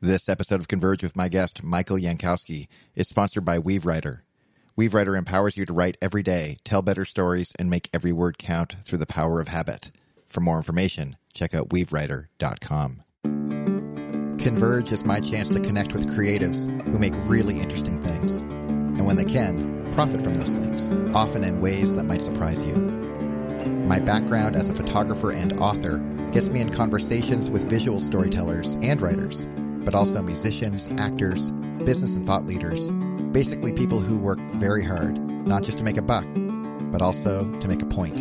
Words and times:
This 0.00 0.28
episode 0.28 0.60
of 0.60 0.68
Converge 0.68 1.02
with 1.02 1.16
my 1.16 1.28
guest, 1.28 1.64
Michael 1.64 1.96
Yankoski, 1.96 2.68
is 2.94 3.08
sponsored 3.08 3.44
by 3.44 3.58
WeaveWriter. 3.58 4.20
WeaveWriter 4.78 5.18
empowers 5.18 5.56
you 5.56 5.66
to 5.66 5.72
write 5.72 5.96
every 6.00 6.22
day, 6.22 6.56
tell 6.64 6.82
better 6.82 7.04
stories, 7.04 7.50
and 7.58 7.68
make 7.68 7.90
every 7.92 8.12
word 8.12 8.38
count 8.38 8.76
through 8.84 8.98
the 9.00 9.06
power 9.06 9.40
of 9.40 9.48
habit. 9.48 9.90
For 10.28 10.38
more 10.38 10.56
information, 10.56 11.16
check 11.34 11.52
out 11.52 11.70
weavewriter.com. 11.70 13.02
Converge 14.38 14.92
is 14.92 15.02
my 15.02 15.18
chance 15.18 15.48
to 15.48 15.58
connect 15.58 15.92
with 15.92 16.06
creatives 16.16 16.64
who 16.84 16.96
make 16.96 17.14
really 17.28 17.58
interesting 17.58 18.00
things. 18.00 18.42
And 18.42 19.04
when 19.04 19.16
they 19.16 19.24
can, 19.24 19.90
profit 19.94 20.22
from 20.22 20.38
those 20.38 20.46
things, 20.46 21.12
often 21.12 21.42
in 21.42 21.60
ways 21.60 21.96
that 21.96 22.04
might 22.04 22.22
surprise 22.22 22.62
you. 22.62 22.76
My 23.88 23.98
background 23.98 24.54
as 24.54 24.68
a 24.68 24.76
photographer 24.76 25.32
and 25.32 25.58
author 25.58 25.98
gets 26.30 26.46
me 26.46 26.60
in 26.60 26.72
conversations 26.72 27.50
with 27.50 27.68
visual 27.68 27.98
storytellers 27.98 28.68
and 28.80 29.02
writers 29.02 29.44
but 29.84 29.94
also 29.94 30.22
musicians, 30.22 30.88
actors, 30.98 31.50
business 31.84 32.12
and 32.12 32.26
thought 32.26 32.44
leaders. 32.44 32.90
Basically, 33.32 33.72
people 33.72 34.00
who 34.00 34.16
work 34.16 34.38
very 34.54 34.84
hard, 34.84 35.18
not 35.46 35.62
just 35.62 35.78
to 35.78 35.84
make 35.84 35.96
a 35.96 36.02
buck, 36.02 36.26
but 36.90 37.02
also 37.02 37.50
to 37.60 37.68
make 37.68 37.82
a 37.82 37.86
point. 37.86 38.16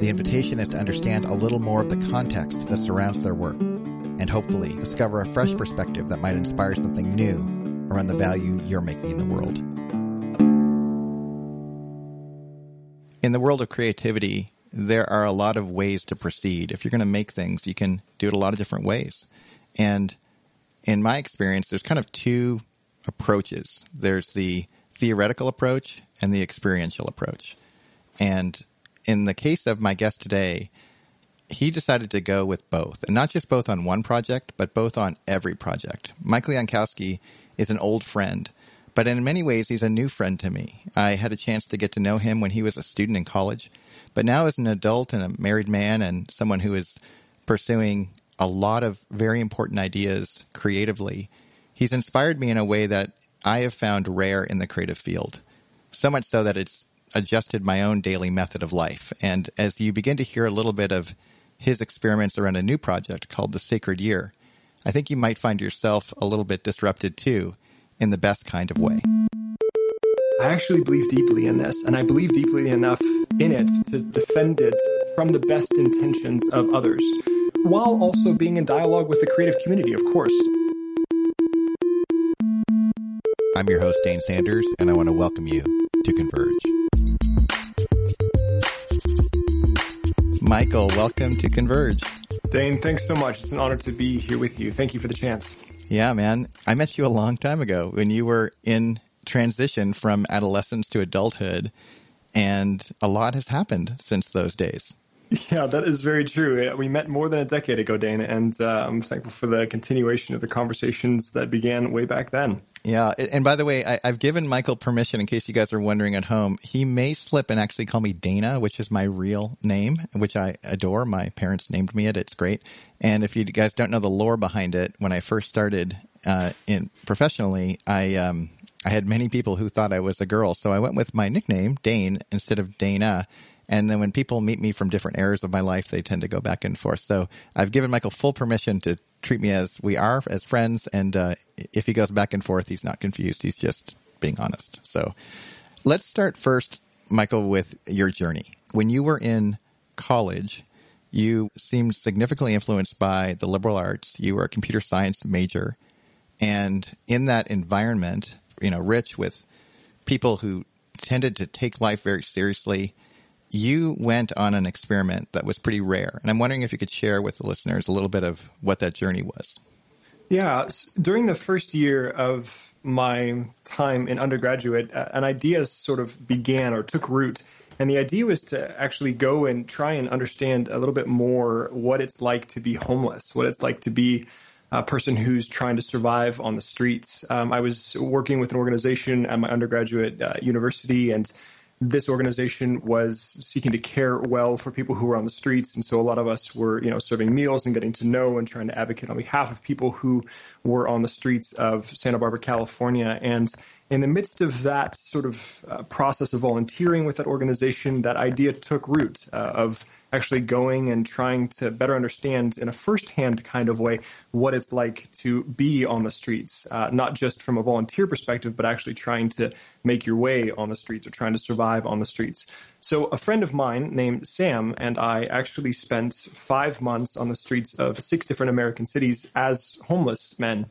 The 0.00 0.08
invitation 0.08 0.60
is 0.60 0.68
to 0.70 0.76
understand 0.76 1.24
a 1.24 1.34
little 1.34 1.58
more 1.58 1.82
of 1.82 1.90
the 1.90 2.10
context 2.10 2.68
that 2.68 2.80
surrounds 2.80 3.24
their 3.24 3.34
work, 3.34 3.60
and 3.60 4.28
hopefully 4.28 4.74
discover 4.74 5.20
a 5.20 5.26
fresh 5.26 5.54
perspective 5.56 6.08
that 6.08 6.20
might 6.20 6.36
inspire 6.36 6.74
something 6.74 7.14
new 7.14 7.36
around 7.90 8.08
the 8.08 8.16
value 8.16 8.60
you're 8.64 8.80
making 8.80 9.10
in 9.10 9.18
the 9.18 9.24
world. 9.24 9.58
In 13.22 13.32
the 13.32 13.40
world 13.40 13.60
of 13.60 13.68
creativity, 13.68 14.52
there 14.72 15.08
are 15.10 15.24
a 15.24 15.32
lot 15.32 15.56
of 15.56 15.70
ways 15.70 16.04
to 16.06 16.16
proceed. 16.16 16.70
If 16.70 16.84
you're 16.84 16.90
going 16.90 17.00
to 17.00 17.06
make 17.06 17.32
things, 17.32 17.66
you 17.66 17.74
can 17.74 18.02
do 18.18 18.26
it 18.28 18.32
a 18.32 18.38
lot 18.38 18.52
of 18.52 18.58
different 18.58 18.84
ways. 18.84 19.26
And 19.76 20.14
in 20.88 21.02
my 21.02 21.18
experience, 21.18 21.68
there's 21.68 21.82
kind 21.82 21.98
of 21.98 22.10
two 22.12 22.60
approaches. 23.06 23.84
There's 23.92 24.28
the 24.28 24.64
theoretical 24.94 25.46
approach 25.46 26.02
and 26.22 26.32
the 26.32 26.40
experiential 26.40 27.06
approach. 27.06 27.58
And 28.18 28.58
in 29.04 29.24
the 29.24 29.34
case 29.34 29.66
of 29.66 29.82
my 29.82 29.92
guest 29.92 30.22
today, 30.22 30.70
he 31.50 31.70
decided 31.70 32.10
to 32.12 32.22
go 32.22 32.46
with 32.46 32.68
both, 32.70 33.04
and 33.04 33.14
not 33.14 33.28
just 33.28 33.50
both 33.50 33.68
on 33.68 33.84
one 33.84 34.02
project, 34.02 34.54
but 34.56 34.72
both 34.72 34.96
on 34.96 35.18
every 35.26 35.54
project. 35.54 36.12
Michael 36.22 36.54
Yankoski 36.54 37.20
is 37.58 37.68
an 37.68 37.78
old 37.78 38.02
friend, 38.02 38.50
but 38.94 39.06
in 39.06 39.22
many 39.22 39.42
ways, 39.42 39.68
he's 39.68 39.82
a 39.82 39.90
new 39.90 40.08
friend 40.08 40.40
to 40.40 40.48
me. 40.48 40.84
I 40.96 41.16
had 41.16 41.32
a 41.32 41.36
chance 41.36 41.66
to 41.66 41.76
get 41.76 41.92
to 41.92 42.00
know 42.00 42.16
him 42.16 42.40
when 42.40 42.52
he 42.52 42.62
was 42.62 42.78
a 42.78 42.82
student 42.82 43.18
in 43.18 43.26
college, 43.26 43.70
but 44.14 44.24
now 44.24 44.46
as 44.46 44.56
an 44.56 44.66
adult 44.66 45.12
and 45.12 45.22
a 45.22 45.40
married 45.40 45.68
man 45.68 46.00
and 46.00 46.30
someone 46.30 46.60
who 46.60 46.74
is 46.74 46.94
pursuing 47.44 48.08
a 48.38 48.46
lot 48.46 48.84
of 48.84 49.04
very 49.10 49.40
important 49.40 49.78
ideas 49.78 50.44
creatively. 50.54 51.28
He's 51.74 51.92
inspired 51.92 52.38
me 52.38 52.50
in 52.50 52.56
a 52.56 52.64
way 52.64 52.86
that 52.86 53.12
I 53.44 53.60
have 53.60 53.74
found 53.74 54.16
rare 54.16 54.44
in 54.44 54.58
the 54.58 54.66
creative 54.66 54.98
field. 54.98 55.40
So 55.90 56.10
much 56.10 56.24
so 56.24 56.44
that 56.44 56.56
it's 56.56 56.86
adjusted 57.14 57.64
my 57.64 57.82
own 57.82 58.00
daily 58.00 58.30
method 58.30 58.62
of 58.62 58.72
life. 58.72 59.12
And 59.22 59.48
as 59.56 59.80
you 59.80 59.92
begin 59.92 60.16
to 60.18 60.22
hear 60.22 60.46
a 60.46 60.50
little 60.50 60.72
bit 60.72 60.92
of 60.92 61.14
his 61.56 61.80
experiments 61.80 62.38
around 62.38 62.56
a 62.56 62.62
new 62.62 62.78
project 62.78 63.28
called 63.28 63.52
The 63.52 63.58
Sacred 63.58 64.00
Year, 64.00 64.32
I 64.84 64.90
think 64.90 65.10
you 65.10 65.16
might 65.16 65.38
find 65.38 65.60
yourself 65.60 66.12
a 66.18 66.26
little 66.26 66.44
bit 66.44 66.62
disrupted 66.62 67.16
too, 67.16 67.54
in 67.98 68.10
the 68.10 68.18
best 68.18 68.44
kind 68.44 68.70
of 68.70 68.78
way. 68.78 69.00
I 70.40 70.44
actually 70.44 70.82
believe 70.82 71.08
deeply 71.10 71.46
in 71.46 71.58
this, 71.58 71.76
and 71.84 71.96
I 71.96 72.02
believe 72.02 72.32
deeply 72.32 72.70
enough 72.70 73.00
in 73.40 73.50
it 73.50 73.68
to 73.90 74.02
defend 74.02 74.60
it 74.60 74.74
from 75.16 75.30
the 75.30 75.40
best 75.40 75.72
intentions 75.76 76.48
of 76.52 76.72
others 76.72 77.02
while 77.68 78.02
also 78.02 78.32
being 78.32 78.56
in 78.56 78.64
dialogue 78.64 79.08
with 79.08 79.20
the 79.20 79.26
creative 79.26 79.60
community, 79.62 79.92
of 79.92 80.02
course. 80.06 80.32
I'm 83.56 83.68
your 83.68 83.80
host, 83.80 83.98
Dane 84.04 84.20
Sanders, 84.20 84.66
and 84.78 84.88
I 84.88 84.94
want 84.94 85.08
to 85.08 85.12
welcome 85.12 85.46
you 85.46 85.62
to 86.04 86.12
Converge. 86.14 86.52
Michael, 90.40 90.88
welcome 90.88 91.36
to 91.36 91.50
Converge. 91.50 92.02
Dane, 92.50 92.80
thanks 92.80 93.06
so 93.06 93.14
much. 93.14 93.40
It's 93.40 93.52
an 93.52 93.58
honor 93.58 93.76
to 93.76 93.92
be 93.92 94.18
here 94.18 94.38
with 94.38 94.58
you. 94.58 94.72
Thank 94.72 94.94
you 94.94 95.00
for 95.00 95.08
the 95.08 95.14
chance. 95.14 95.54
Yeah, 95.88 96.12
man. 96.14 96.48
I 96.66 96.74
met 96.74 96.96
you 96.96 97.04
a 97.04 97.08
long 97.08 97.36
time 97.36 97.60
ago 97.60 97.90
when 97.92 98.08
you 98.08 98.24
were 98.24 98.52
in 98.64 98.98
transition 99.26 99.92
from 99.92 100.24
adolescence 100.30 100.88
to 100.90 101.00
adulthood, 101.00 101.70
and 102.34 102.82
a 103.02 103.08
lot 103.08 103.34
has 103.34 103.48
happened 103.48 103.96
since 104.00 104.30
those 104.30 104.54
days. 104.54 104.92
Yeah, 105.50 105.66
that 105.66 105.84
is 105.84 106.00
very 106.00 106.24
true. 106.24 106.74
We 106.76 106.88
met 106.88 107.08
more 107.08 107.28
than 107.28 107.38
a 107.38 107.44
decade 107.44 107.78
ago, 107.78 107.96
Dana, 107.96 108.24
and 108.24 108.58
uh, 108.60 108.86
I'm 108.88 109.02
thankful 109.02 109.30
for 109.30 109.46
the 109.46 109.66
continuation 109.66 110.34
of 110.34 110.40
the 110.40 110.46
conversations 110.46 111.32
that 111.32 111.50
began 111.50 111.92
way 111.92 112.04
back 112.04 112.30
then. 112.30 112.62
Yeah, 112.84 113.12
and 113.18 113.44
by 113.44 113.56
the 113.56 113.64
way, 113.64 113.84
I, 113.84 114.00
have 114.04 114.18
given 114.18 114.46
Michael 114.46 114.76
permission 114.76 115.20
in 115.20 115.26
case 115.26 115.48
you 115.48 115.54
guys 115.54 115.72
are 115.72 115.80
wondering 115.80 116.14
at 116.14 116.24
home. 116.24 116.58
He 116.62 116.84
may 116.84 117.14
slip 117.14 117.50
and 117.50 117.58
actually 117.58 117.86
call 117.86 118.00
me 118.00 118.12
Dana, 118.12 118.60
which 118.60 118.78
is 118.80 118.90
my 118.90 119.02
real 119.02 119.58
name, 119.62 119.98
which 120.12 120.36
I 120.36 120.56
adore. 120.62 121.04
My 121.04 121.28
parents 121.30 121.68
named 121.70 121.94
me 121.94 122.06
it. 122.06 122.16
It's 122.16 122.34
great. 122.34 122.62
And 123.00 123.24
if 123.24 123.36
you 123.36 123.44
guys 123.44 123.74
don't 123.74 123.90
know 123.90 124.00
the 124.00 124.08
lore 124.08 124.36
behind 124.36 124.74
it, 124.74 124.94
when 124.98 125.12
I 125.12 125.20
first 125.20 125.48
started 125.48 125.98
uh, 126.24 126.52
in 126.66 126.90
professionally, 127.04 127.80
I 127.86 128.14
um, 128.16 128.50
I 128.84 128.90
had 128.90 129.06
many 129.06 129.28
people 129.28 129.56
who 129.56 129.68
thought 129.68 129.92
I 129.92 130.00
was 130.00 130.20
a 130.20 130.26
girl, 130.26 130.54
so 130.54 130.70
I 130.72 130.78
went 130.78 130.94
with 130.94 131.14
my 131.14 131.28
nickname 131.28 131.76
Dane 131.82 132.20
instead 132.30 132.58
of 132.58 132.78
Dana 132.78 133.26
and 133.68 133.90
then 133.90 134.00
when 134.00 134.12
people 134.12 134.40
meet 134.40 134.60
me 134.60 134.72
from 134.72 134.88
different 134.88 135.18
eras 135.18 135.42
of 135.42 135.52
my 135.52 135.60
life, 135.60 135.88
they 135.88 136.00
tend 136.00 136.22
to 136.22 136.28
go 136.28 136.40
back 136.40 136.64
and 136.64 136.78
forth. 136.78 137.00
So 137.00 137.28
I've 137.54 137.70
given 137.70 137.90
Michael 137.90 138.10
full 138.10 138.32
permission 138.32 138.80
to 138.80 138.96
treat 139.20 139.40
me 139.40 139.50
as 139.50 139.78
we 139.82 139.96
are, 139.96 140.22
as 140.26 140.42
friends. 140.42 140.86
And 140.88 141.14
uh, 141.14 141.34
if 141.72 141.86
he 141.86 141.92
goes 141.92 142.10
back 142.10 142.32
and 142.32 142.42
forth, 142.42 142.68
he's 142.68 142.84
not 142.84 143.00
confused. 143.00 143.42
He's 143.42 143.56
just 143.56 143.94
being 144.20 144.40
honest. 144.40 144.80
So 144.82 145.14
let's 145.84 146.06
start 146.06 146.36
first, 146.36 146.80
Michael, 147.10 147.48
with 147.48 147.78
your 147.86 148.08
journey. 148.08 148.46
When 148.72 148.88
you 148.88 149.02
were 149.02 149.18
in 149.18 149.58
college, 149.96 150.64
you 151.10 151.50
seemed 151.56 151.94
significantly 151.96 152.54
influenced 152.54 152.98
by 152.98 153.34
the 153.38 153.46
liberal 153.46 153.76
arts. 153.76 154.14
You 154.18 154.34
were 154.34 154.44
a 154.44 154.48
computer 154.48 154.80
science 154.80 155.24
major. 155.24 155.74
And 156.40 156.86
in 157.06 157.26
that 157.26 157.48
environment, 157.48 158.34
you 158.62 158.70
know, 158.70 158.78
rich 158.78 159.18
with 159.18 159.44
people 160.04 160.38
who 160.38 160.64
tended 161.02 161.36
to 161.36 161.46
take 161.46 161.80
life 161.80 162.02
very 162.02 162.22
seriously, 162.22 162.94
you 163.50 163.96
went 163.98 164.32
on 164.36 164.54
an 164.54 164.66
experiment 164.66 165.28
that 165.32 165.44
was 165.44 165.58
pretty 165.58 165.80
rare. 165.80 166.18
And 166.22 166.30
I'm 166.30 166.38
wondering 166.38 166.62
if 166.62 166.72
you 166.72 166.78
could 166.78 166.90
share 166.90 167.22
with 167.22 167.38
the 167.38 167.46
listeners 167.46 167.88
a 167.88 167.92
little 167.92 168.08
bit 168.08 168.24
of 168.24 168.50
what 168.60 168.80
that 168.80 168.94
journey 168.94 169.22
was. 169.22 169.58
Yeah, 170.28 170.68
during 171.00 171.26
the 171.26 171.34
first 171.34 171.72
year 171.72 172.10
of 172.10 172.74
my 172.82 173.44
time 173.64 174.08
in 174.08 174.18
undergraduate, 174.18 174.90
an 174.92 175.24
idea 175.24 175.64
sort 175.66 176.00
of 176.00 176.26
began 176.26 176.74
or 176.74 176.82
took 176.82 177.08
root. 177.08 177.42
And 177.78 177.88
the 177.88 177.98
idea 177.98 178.26
was 178.26 178.40
to 178.42 178.78
actually 178.80 179.12
go 179.12 179.46
and 179.46 179.68
try 179.68 179.92
and 179.92 180.08
understand 180.08 180.68
a 180.68 180.78
little 180.78 180.94
bit 180.94 181.06
more 181.06 181.68
what 181.72 182.00
it's 182.00 182.20
like 182.20 182.48
to 182.48 182.60
be 182.60 182.74
homeless, 182.74 183.34
what 183.34 183.46
it's 183.46 183.62
like 183.62 183.80
to 183.82 183.90
be 183.90 184.26
a 184.70 184.82
person 184.82 185.16
who's 185.16 185.48
trying 185.48 185.76
to 185.76 185.82
survive 185.82 186.40
on 186.40 186.56
the 186.56 186.60
streets. 186.60 187.24
Um, 187.30 187.52
I 187.52 187.60
was 187.60 187.96
working 187.96 188.40
with 188.40 188.50
an 188.50 188.58
organization 188.58 189.24
at 189.26 189.38
my 189.38 189.48
undergraduate 189.48 190.20
uh, 190.20 190.34
university, 190.42 191.10
and 191.10 191.30
this 191.80 192.08
organization 192.08 192.80
was 192.80 193.20
seeking 193.20 193.72
to 193.72 193.78
care 193.78 194.18
well 194.18 194.56
for 194.56 194.70
people 194.70 194.94
who 194.94 195.06
were 195.06 195.16
on 195.16 195.24
the 195.24 195.30
streets. 195.30 195.74
And 195.74 195.84
so 195.84 196.00
a 196.00 196.02
lot 196.02 196.18
of 196.18 196.26
us 196.26 196.54
were, 196.54 196.82
you 196.82 196.90
know, 196.90 196.98
serving 196.98 197.32
meals 197.34 197.64
and 197.66 197.74
getting 197.74 197.92
to 197.94 198.06
know 198.06 198.38
and 198.38 198.48
trying 198.48 198.68
to 198.68 198.78
advocate 198.78 199.10
on 199.10 199.16
behalf 199.16 199.50
of 199.50 199.62
people 199.62 199.92
who 199.92 200.22
were 200.64 200.88
on 200.88 201.02
the 201.02 201.08
streets 201.08 201.52
of 201.52 201.96
Santa 201.96 202.18
Barbara, 202.18 202.40
California. 202.40 203.18
And 203.22 203.52
in 203.90 204.00
the 204.00 204.08
midst 204.08 204.40
of 204.40 204.62
that 204.64 204.96
sort 204.96 205.24
of 205.24 205.64
uh, 205.68 205.82
process 205.84 206.32
of 206.32 206.40
volunteering 206.40 207.04
with 207.04 207.16
that 207.16 207.26
organization, 207.26 208.02
that 208.02 208.16
idea 208.16 208.52
took 208.52 208.86
root 208.88 209.26
uh, 209.32 209.36
of 209.36 209.84
actually 210.12 210.40
going 210.40 210.88
and 210.90 211.04
trying 211.06 211.48
to 211.48 211.70
better 211.70 211.94
understand 211.94 212.58
in 212.58 212.68
a 212.68 212.72
firsthand 212.72 213.44
kind 213.44 213.68
of 213.68 213.80
way 213.80 214.00
what 214.30 214.54
it's 214.54 214.72
like 214.72 215.10
to 215.12 215.44
be 215.44 215.84
on 215.84 216.04
the 216.04 216.10
streets, 216.10 216.66
uh, 216.70 216.88
not 216.92 217.14
just 217.14 217.42
from 217.42 217.58
a 217.58 217.62
volunteer 217.62 218.06
perspective, 218.06 218.56
but 218.56 218.64
actually 218.64 218.94
trying 218.94 219.28
to 219.28 219.50
make 219.84 220.06
your 220.06 220.16
way 220.16 220.50
on 220.52 220.68
the 220.68 220.76
streets 220.76 221.06
or 221.06 221.10
trying 221.10 221.32
to 221.32 221.38
survive 221.38 221.86
on 221.86 222.00
the 222.00 222.06
streets. 222.06 222.52
So, 222.80 223.06
a 223.06 223.18
friend 223.18 223.42
of 223.42 223.52
mine 223.52 223.94
named 223.94 224.26
Sam 224.26 224.74
and 224.78 224.98
I 224.98 225.24
actually 225.24 225.72
spent 225.72 226.14
five 226.14 226.80
months 226.80 227.16
on 227.16 227.28
the 227.28 227.36
streets 227.36 227.74
of 227.74 228.00
six 228.02 228.26
different 228.26 228.50
American 228.50 228.86
cities 228.86 229.30
as 229.34 229.78
homeless 229.84 230.38
men 230.38 230.66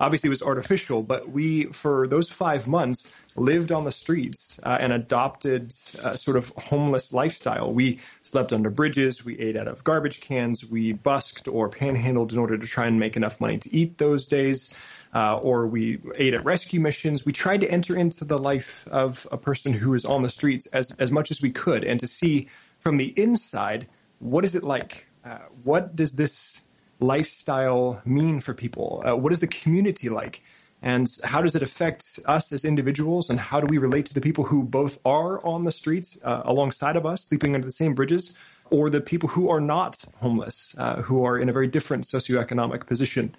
obviously 0.00 0.28
it 0.28 0.30
was 0.30 0.42
artificial, 0.42 1.02
but 1.02 1.30
we, 1.30 1.66
for 1.66 2.08
those 2.08 2.28
five 2.28 2.66
months, 2.66 3.12
lived 3.40 3.72
on 3.72 3.84
the 3.84 3.92
streets 3.92 4.58
uh, 4.62 4.76
and 4.80 4.92
adopted 4.92 5.74
a 6.02 6.16
sort 6.16 6.36
of 6.36 6.50
homeless 6.56 7.12
lifestyle. 7.12 7.72
We 7.72 7.98
slept 8.22 8.52
under 8.52 8.70
bridges, 8.70 9.24
we 9.24 9.38
ate 9.38 9.56
out 9.56 9.66
of 9.66 9.82
garbage 9.82 10.20
cans, 10.20 10.64
we 10.64 10.92
busked 10.92 11.48
or 11.48 11.68
panhandled 11.68 12.32
in 12.32 12.38
order 12.38 12.58
to 12.58 12.66
try 12.66 12.86
and 12.86 13.00
make 13.00 13.16
enough 13.16 13.40
money 13.40 13.58
to 13.58 13.74
eat 13.74 13.98
those 13.98 14.28
days. 14.28 14.74
Uh, 15.12 15.38
or 15.38 15.66
we 15.66 15.98
ate 16.16 16.34
at 16.34 16.44
rescue 16.44 16.78
missions. 16.78 17.26
We 17.26 17.32
tried 17.32 17.62
to 17.62 17.68
enter 17.68 17.96
into 17.96 18.24
the 18.24 18.38
life 18.38 18.86
of 18.92 19.26
a 19.32 19.36
person 19.36 19.72
who 19.72 19.94
is 19.94 20.04
on 20.04 20.22
the 20.22 20.30
streets 20.30 20.66
as, 20.66 20.92
as 21.00 21.10
much 21.10 21.32
as 21.32 21.42
we 21.42 21.50
could 21.50 21.82
and 21.82 21.98
to 21.98 22.06
see 22.06 22.46
from 22.78 22.96
the 22.96 23.12
inside 23.16 23.88
what 24.20 24.44
is 24.44 24.54
it 24.54 24.62
like? 24.62 25.06
Uh, 25.24 25.38
what 25.64 25.96
does 25.96 26.12
this 26.12 26.60
lifestyle 27.00 28.00
mean 28.04 28.38
for 28.38 28.54
people? 28.54 29.02
Uh, 29.04 29.16
what 29.16 29.32
is 29.32 29.40
the 29.40 29.48
community 29.48 30.08
like? 30.08 30.42
And 30.82 31.06
how 31.24 31.42
does 31.42 31.54
it 31.54 31.62
affect 31.62 32.18
us 32.24 32.52
as 32.52 32.64
individuals? 32.64 33.28
And 33.28 33.38
how 33.38 33.60
do 33.60 33.66
we 33.66 33.78
relate 33.78 34.06
to 34.06 34.14
the 34.14 34.20
people 34.20 34.44
who 34.44 34.62
both 34.62 34.98
are 35.04 35.44
on 35.44 35.64
the 35.64 35.72
streets 35.72 36.18
uh, 36.24 36.42
alongside 36.44 36.96
of 36.96 37.04
us, 37.04 37.24
sleeping 37.24 37.54
under 37.54 37.66
the 37.66 37.72
same 37.72 37.94
bridges, 37.94 38.36
or 38.70 38.88
the 38.88 39.00
people 39.00 39.28
who 39.28 39.50
are 39.50 39.60
not 39.60 40.04
homeless, 40.20 40.74
uh, 40.78 41.02
who 41.02 41.24
are 41.24 41.38
in 41.38 41.48
a 41.48 41.52
very 41.52 41.66
different 41.66 42.04
socioeconomic 42.04 42.86
position? 42.86 43.34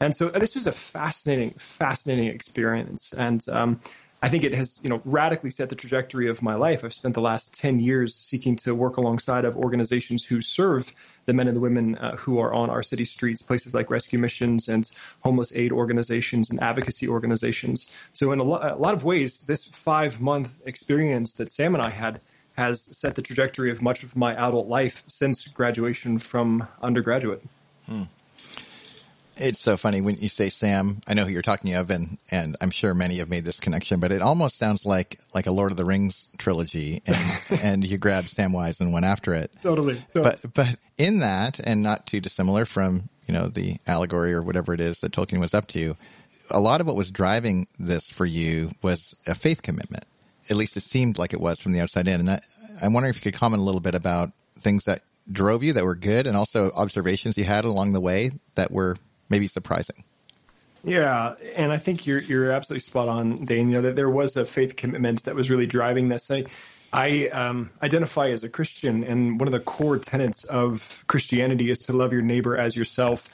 And 0.00 0.14
so 0.14 0.28
uh, 0.28 0.38
this 0.38 0.54
was 0.54 0.66
a 0.66 0.72
fascinating, 0.72 1.50
fascinating 1.58 2.26
experience. 2.26 3.12
And 3.12 3.44
um, 3.50 3.80
I 4.26 4.28
think 4.28 4.42
it 4.42 4.54
has, 4.54 4.80
you 4.82 4.90
know, 4.90 5.00
radically 5.04 5.50
set 5.50 5.68
the 5.68 5.76
trajectory 5.76 6.28
of 6.28 6.42
my 6.42 6.56
life. 6.56 6.82
I've 6.82 6.92
spent 6.92 7.14
the 7.14 7.20
last 7.20 7.56
10 7.60 7.78
years 7.78 8.12
seeking 8.12 8.56
to 8.56 8.74
work 8.74 8.96
alongside 8.96 9.44
of 9.44 9.56
organizations 9.56 10.24
who 10.24 10.42
serve 10.42 10.92
the 11.26 11.32
men 11.32 11.46
and 11.46 11.56
the 11.56 11.60
women 11.60 11.96
uh, 11.98 12.16
who 12.16 12.40
are 12.40 12.52
on 12.52 12.68
our 12.68 12.82
city 12.82 13.04
streets, 13.04 13.40
places 13.40 13.72
like 13.72 13.88
rescue 13.88 14.18
missions 14.18 14.66
and 14.66 14.90
homeless 15.20 15.54
aid 15.54 15.70
organizations 15.70 16.50
and 16.50 16.60
advocacy 16.60 17.06
organizations. 17.06 17.92
So 18.14 18.32
in 18.32 18.40
a, 18.40 18.42
lo- 18.42 18.58
a 18.60 18.74
lot 18.74 18.94
of 18.94 19.04
ways, 19.04 19.42
this 19.42 19.62
five 19.62 20.20
month 20.20 20.54
experience 20.66 21.34
that 21.34 21.48
Sam 21.48 21.76
and 21.76 21.82
I 21.82 21.90
had 21.90 22.20
has 22.56 22.80
set 22.80 23.14
the 23.14 23.22
trajectory 23.22 23.70
of 23.70 23.80
much 23.80 24.02
of 24.02 24.16
my 24.16 24.34
adult 24.34 24.66
life 24.66 25.04
since 25.06 25.46
graduation 25.46 26.18
from 26.18 26.66
undergraduate. 26.82 27.44
Hmm. 27.86 28.02
It's 29.38 29.60
so 29.60 29.76
funny 29.76 30.00
when 30.00 30.16
you 30.16 30.30
say 30.30 30.48
Sam. 30.48 31.02
I 31.06 31.12
know 31.12 31.24
who 31.24 31.30
you're 31.30 31.42
talking 31.42 31.74
of, 31.74 31.90
and 31.90 32.18
and 32.30 32.56
I'm 32.60 32.70
sure 32.70 32.94
many 32.94 33.18
have 33.18 33.28
made 33.28 33.44
this 33.44 33.60
connection. 33.60 34.00
But 34.00 34.10
it 34.10 34.22
almost 34.22 34.58
sounds 34.58 34.86
like 34.86 35.20
like 35.34 35.46
a 35.46 35.50
Lord 35.50 35.72
of 35.72 35.76
the 35.76 35.84
Rings 35.84 36.26
trilogy, 36.38 37.02
and 37.06 37.40
and 37.60 37.84
you 37.84 37.98
grabbed 37.98 38.34
Samwise 38.34 38.80
and 38.80 38.94
went 38.94 39.04
after 39.04 39.34
it. 39.34 39.50
Totally, 39.62 40.02
totally. 40.14 40.38
But 40.42 40.54
but 40.54 40.78
in 40.96 41.18
that, 41.18 41.60
and 41.60 41.82
not 41.82 42.06
too 42.06 42.20
dissimilar 42.20 42.64
from 42.64 43.10
you 43.26 43.34
know 43.34 43.48
the 43.48 43.76
allegory 43.86 44.32
or 44.32 44.42
whatever 44.42 44.72
it 44.72 44.80
is 44.80 45.00
that 45.00 45.12
Tolkien 45.12 45.38
was 45.38 45.52
up 45.52 45.66
to, 45.68 45.96
a 46.50 46.60
lot 46.60 46.80
of 46.80 46.86
what 46.86 46.96
was 46.96 47.10
driving 47.10 47.66
this 47.78 48.08
for 48.08 48.24
you 48.24 48.70
was 48.82 49.14
a 49.26 49.34
faith 49.34 49.60
commitment. 49.60 50.04
At 50.48 50.56
least 50.56 50.76
it 50.78 50.82
seemed 50.82 51.18
like 51.18 51.34
it 51.34 51.40
was 51.40 51.60
from 51.60 51.72
the 51.72 51.80
outside 51.80 52.08
in. 52.08 52.20
And 52.20 52.28
that, 52.28 52.44
I'm 52.80 52.92
wondering 52.92 53.10
if 53.10 53.16
you 53.16 53.32
could 53.32 53.38
comment 53.38 53.60
a 53.60 53.64
little 53.64 53.80
bit 53.80 53.94
about 53.94 54.32
things 54.60 54.84
that 54.84 55.02
drove 55.30 55.62
you 55.62 55.74
that 55.74 55.84
were 55.84 55.96
good, 55.96 56.26
and 56.26 56.36
also 56.36 56.70
observations 56.70 57.36
you 57.36 57.44
had 57.44 57.64
along 57.64 57.92
the 57.92 58.00
way 58.00 58.30
that 58.54 58.70
were 58.70 58.96
maybe 59.28 59.48
surprising. 59.48 60.04
Yeah, 60.84 61.34
and 61.56 61.72
I 61.72 61.78
think 61.78 62.06
you're 62.06 62.20
you're 62.20 62.52
absolutely 62.52 62.80
spot 62.80 63.08
on, 63.08 63.44
Dane. 63.44 63.68
You 63.68 63.74
know 63.74 63.82
that 63.82 63.96
there 63.96 64.08
was 64.08 64.36
a 64.36 64.46
faith 64.46 64.76
commitment 64.76 65.24
that 65.24 65.34
was 65.34 65.50
really 65.50 65.66
driving 65.66 66.08
this. 66.08 66.30
I, 66.30 66.44
I 66.92 67.26
um, 67.28 67.70
identify 67.82 68.30
as 68.30 68.44
a 68.44 68.48
Christian, 68.48 69.02
and 69.02 69.40
one 69.40 69.48
of 69.48 69.52
the 69.52 69.60
core 69.60 69.98
tenets 69.98 70.44
of 70.44 71.04
Christianity 71.08 71.70
is 71.70 71.80
to 71.80 71.92
love 71.92 72.12
your 72.12 72.22
neighbor 72.22 72.56
as 72.56 72.76
yourself. 72.76 73.28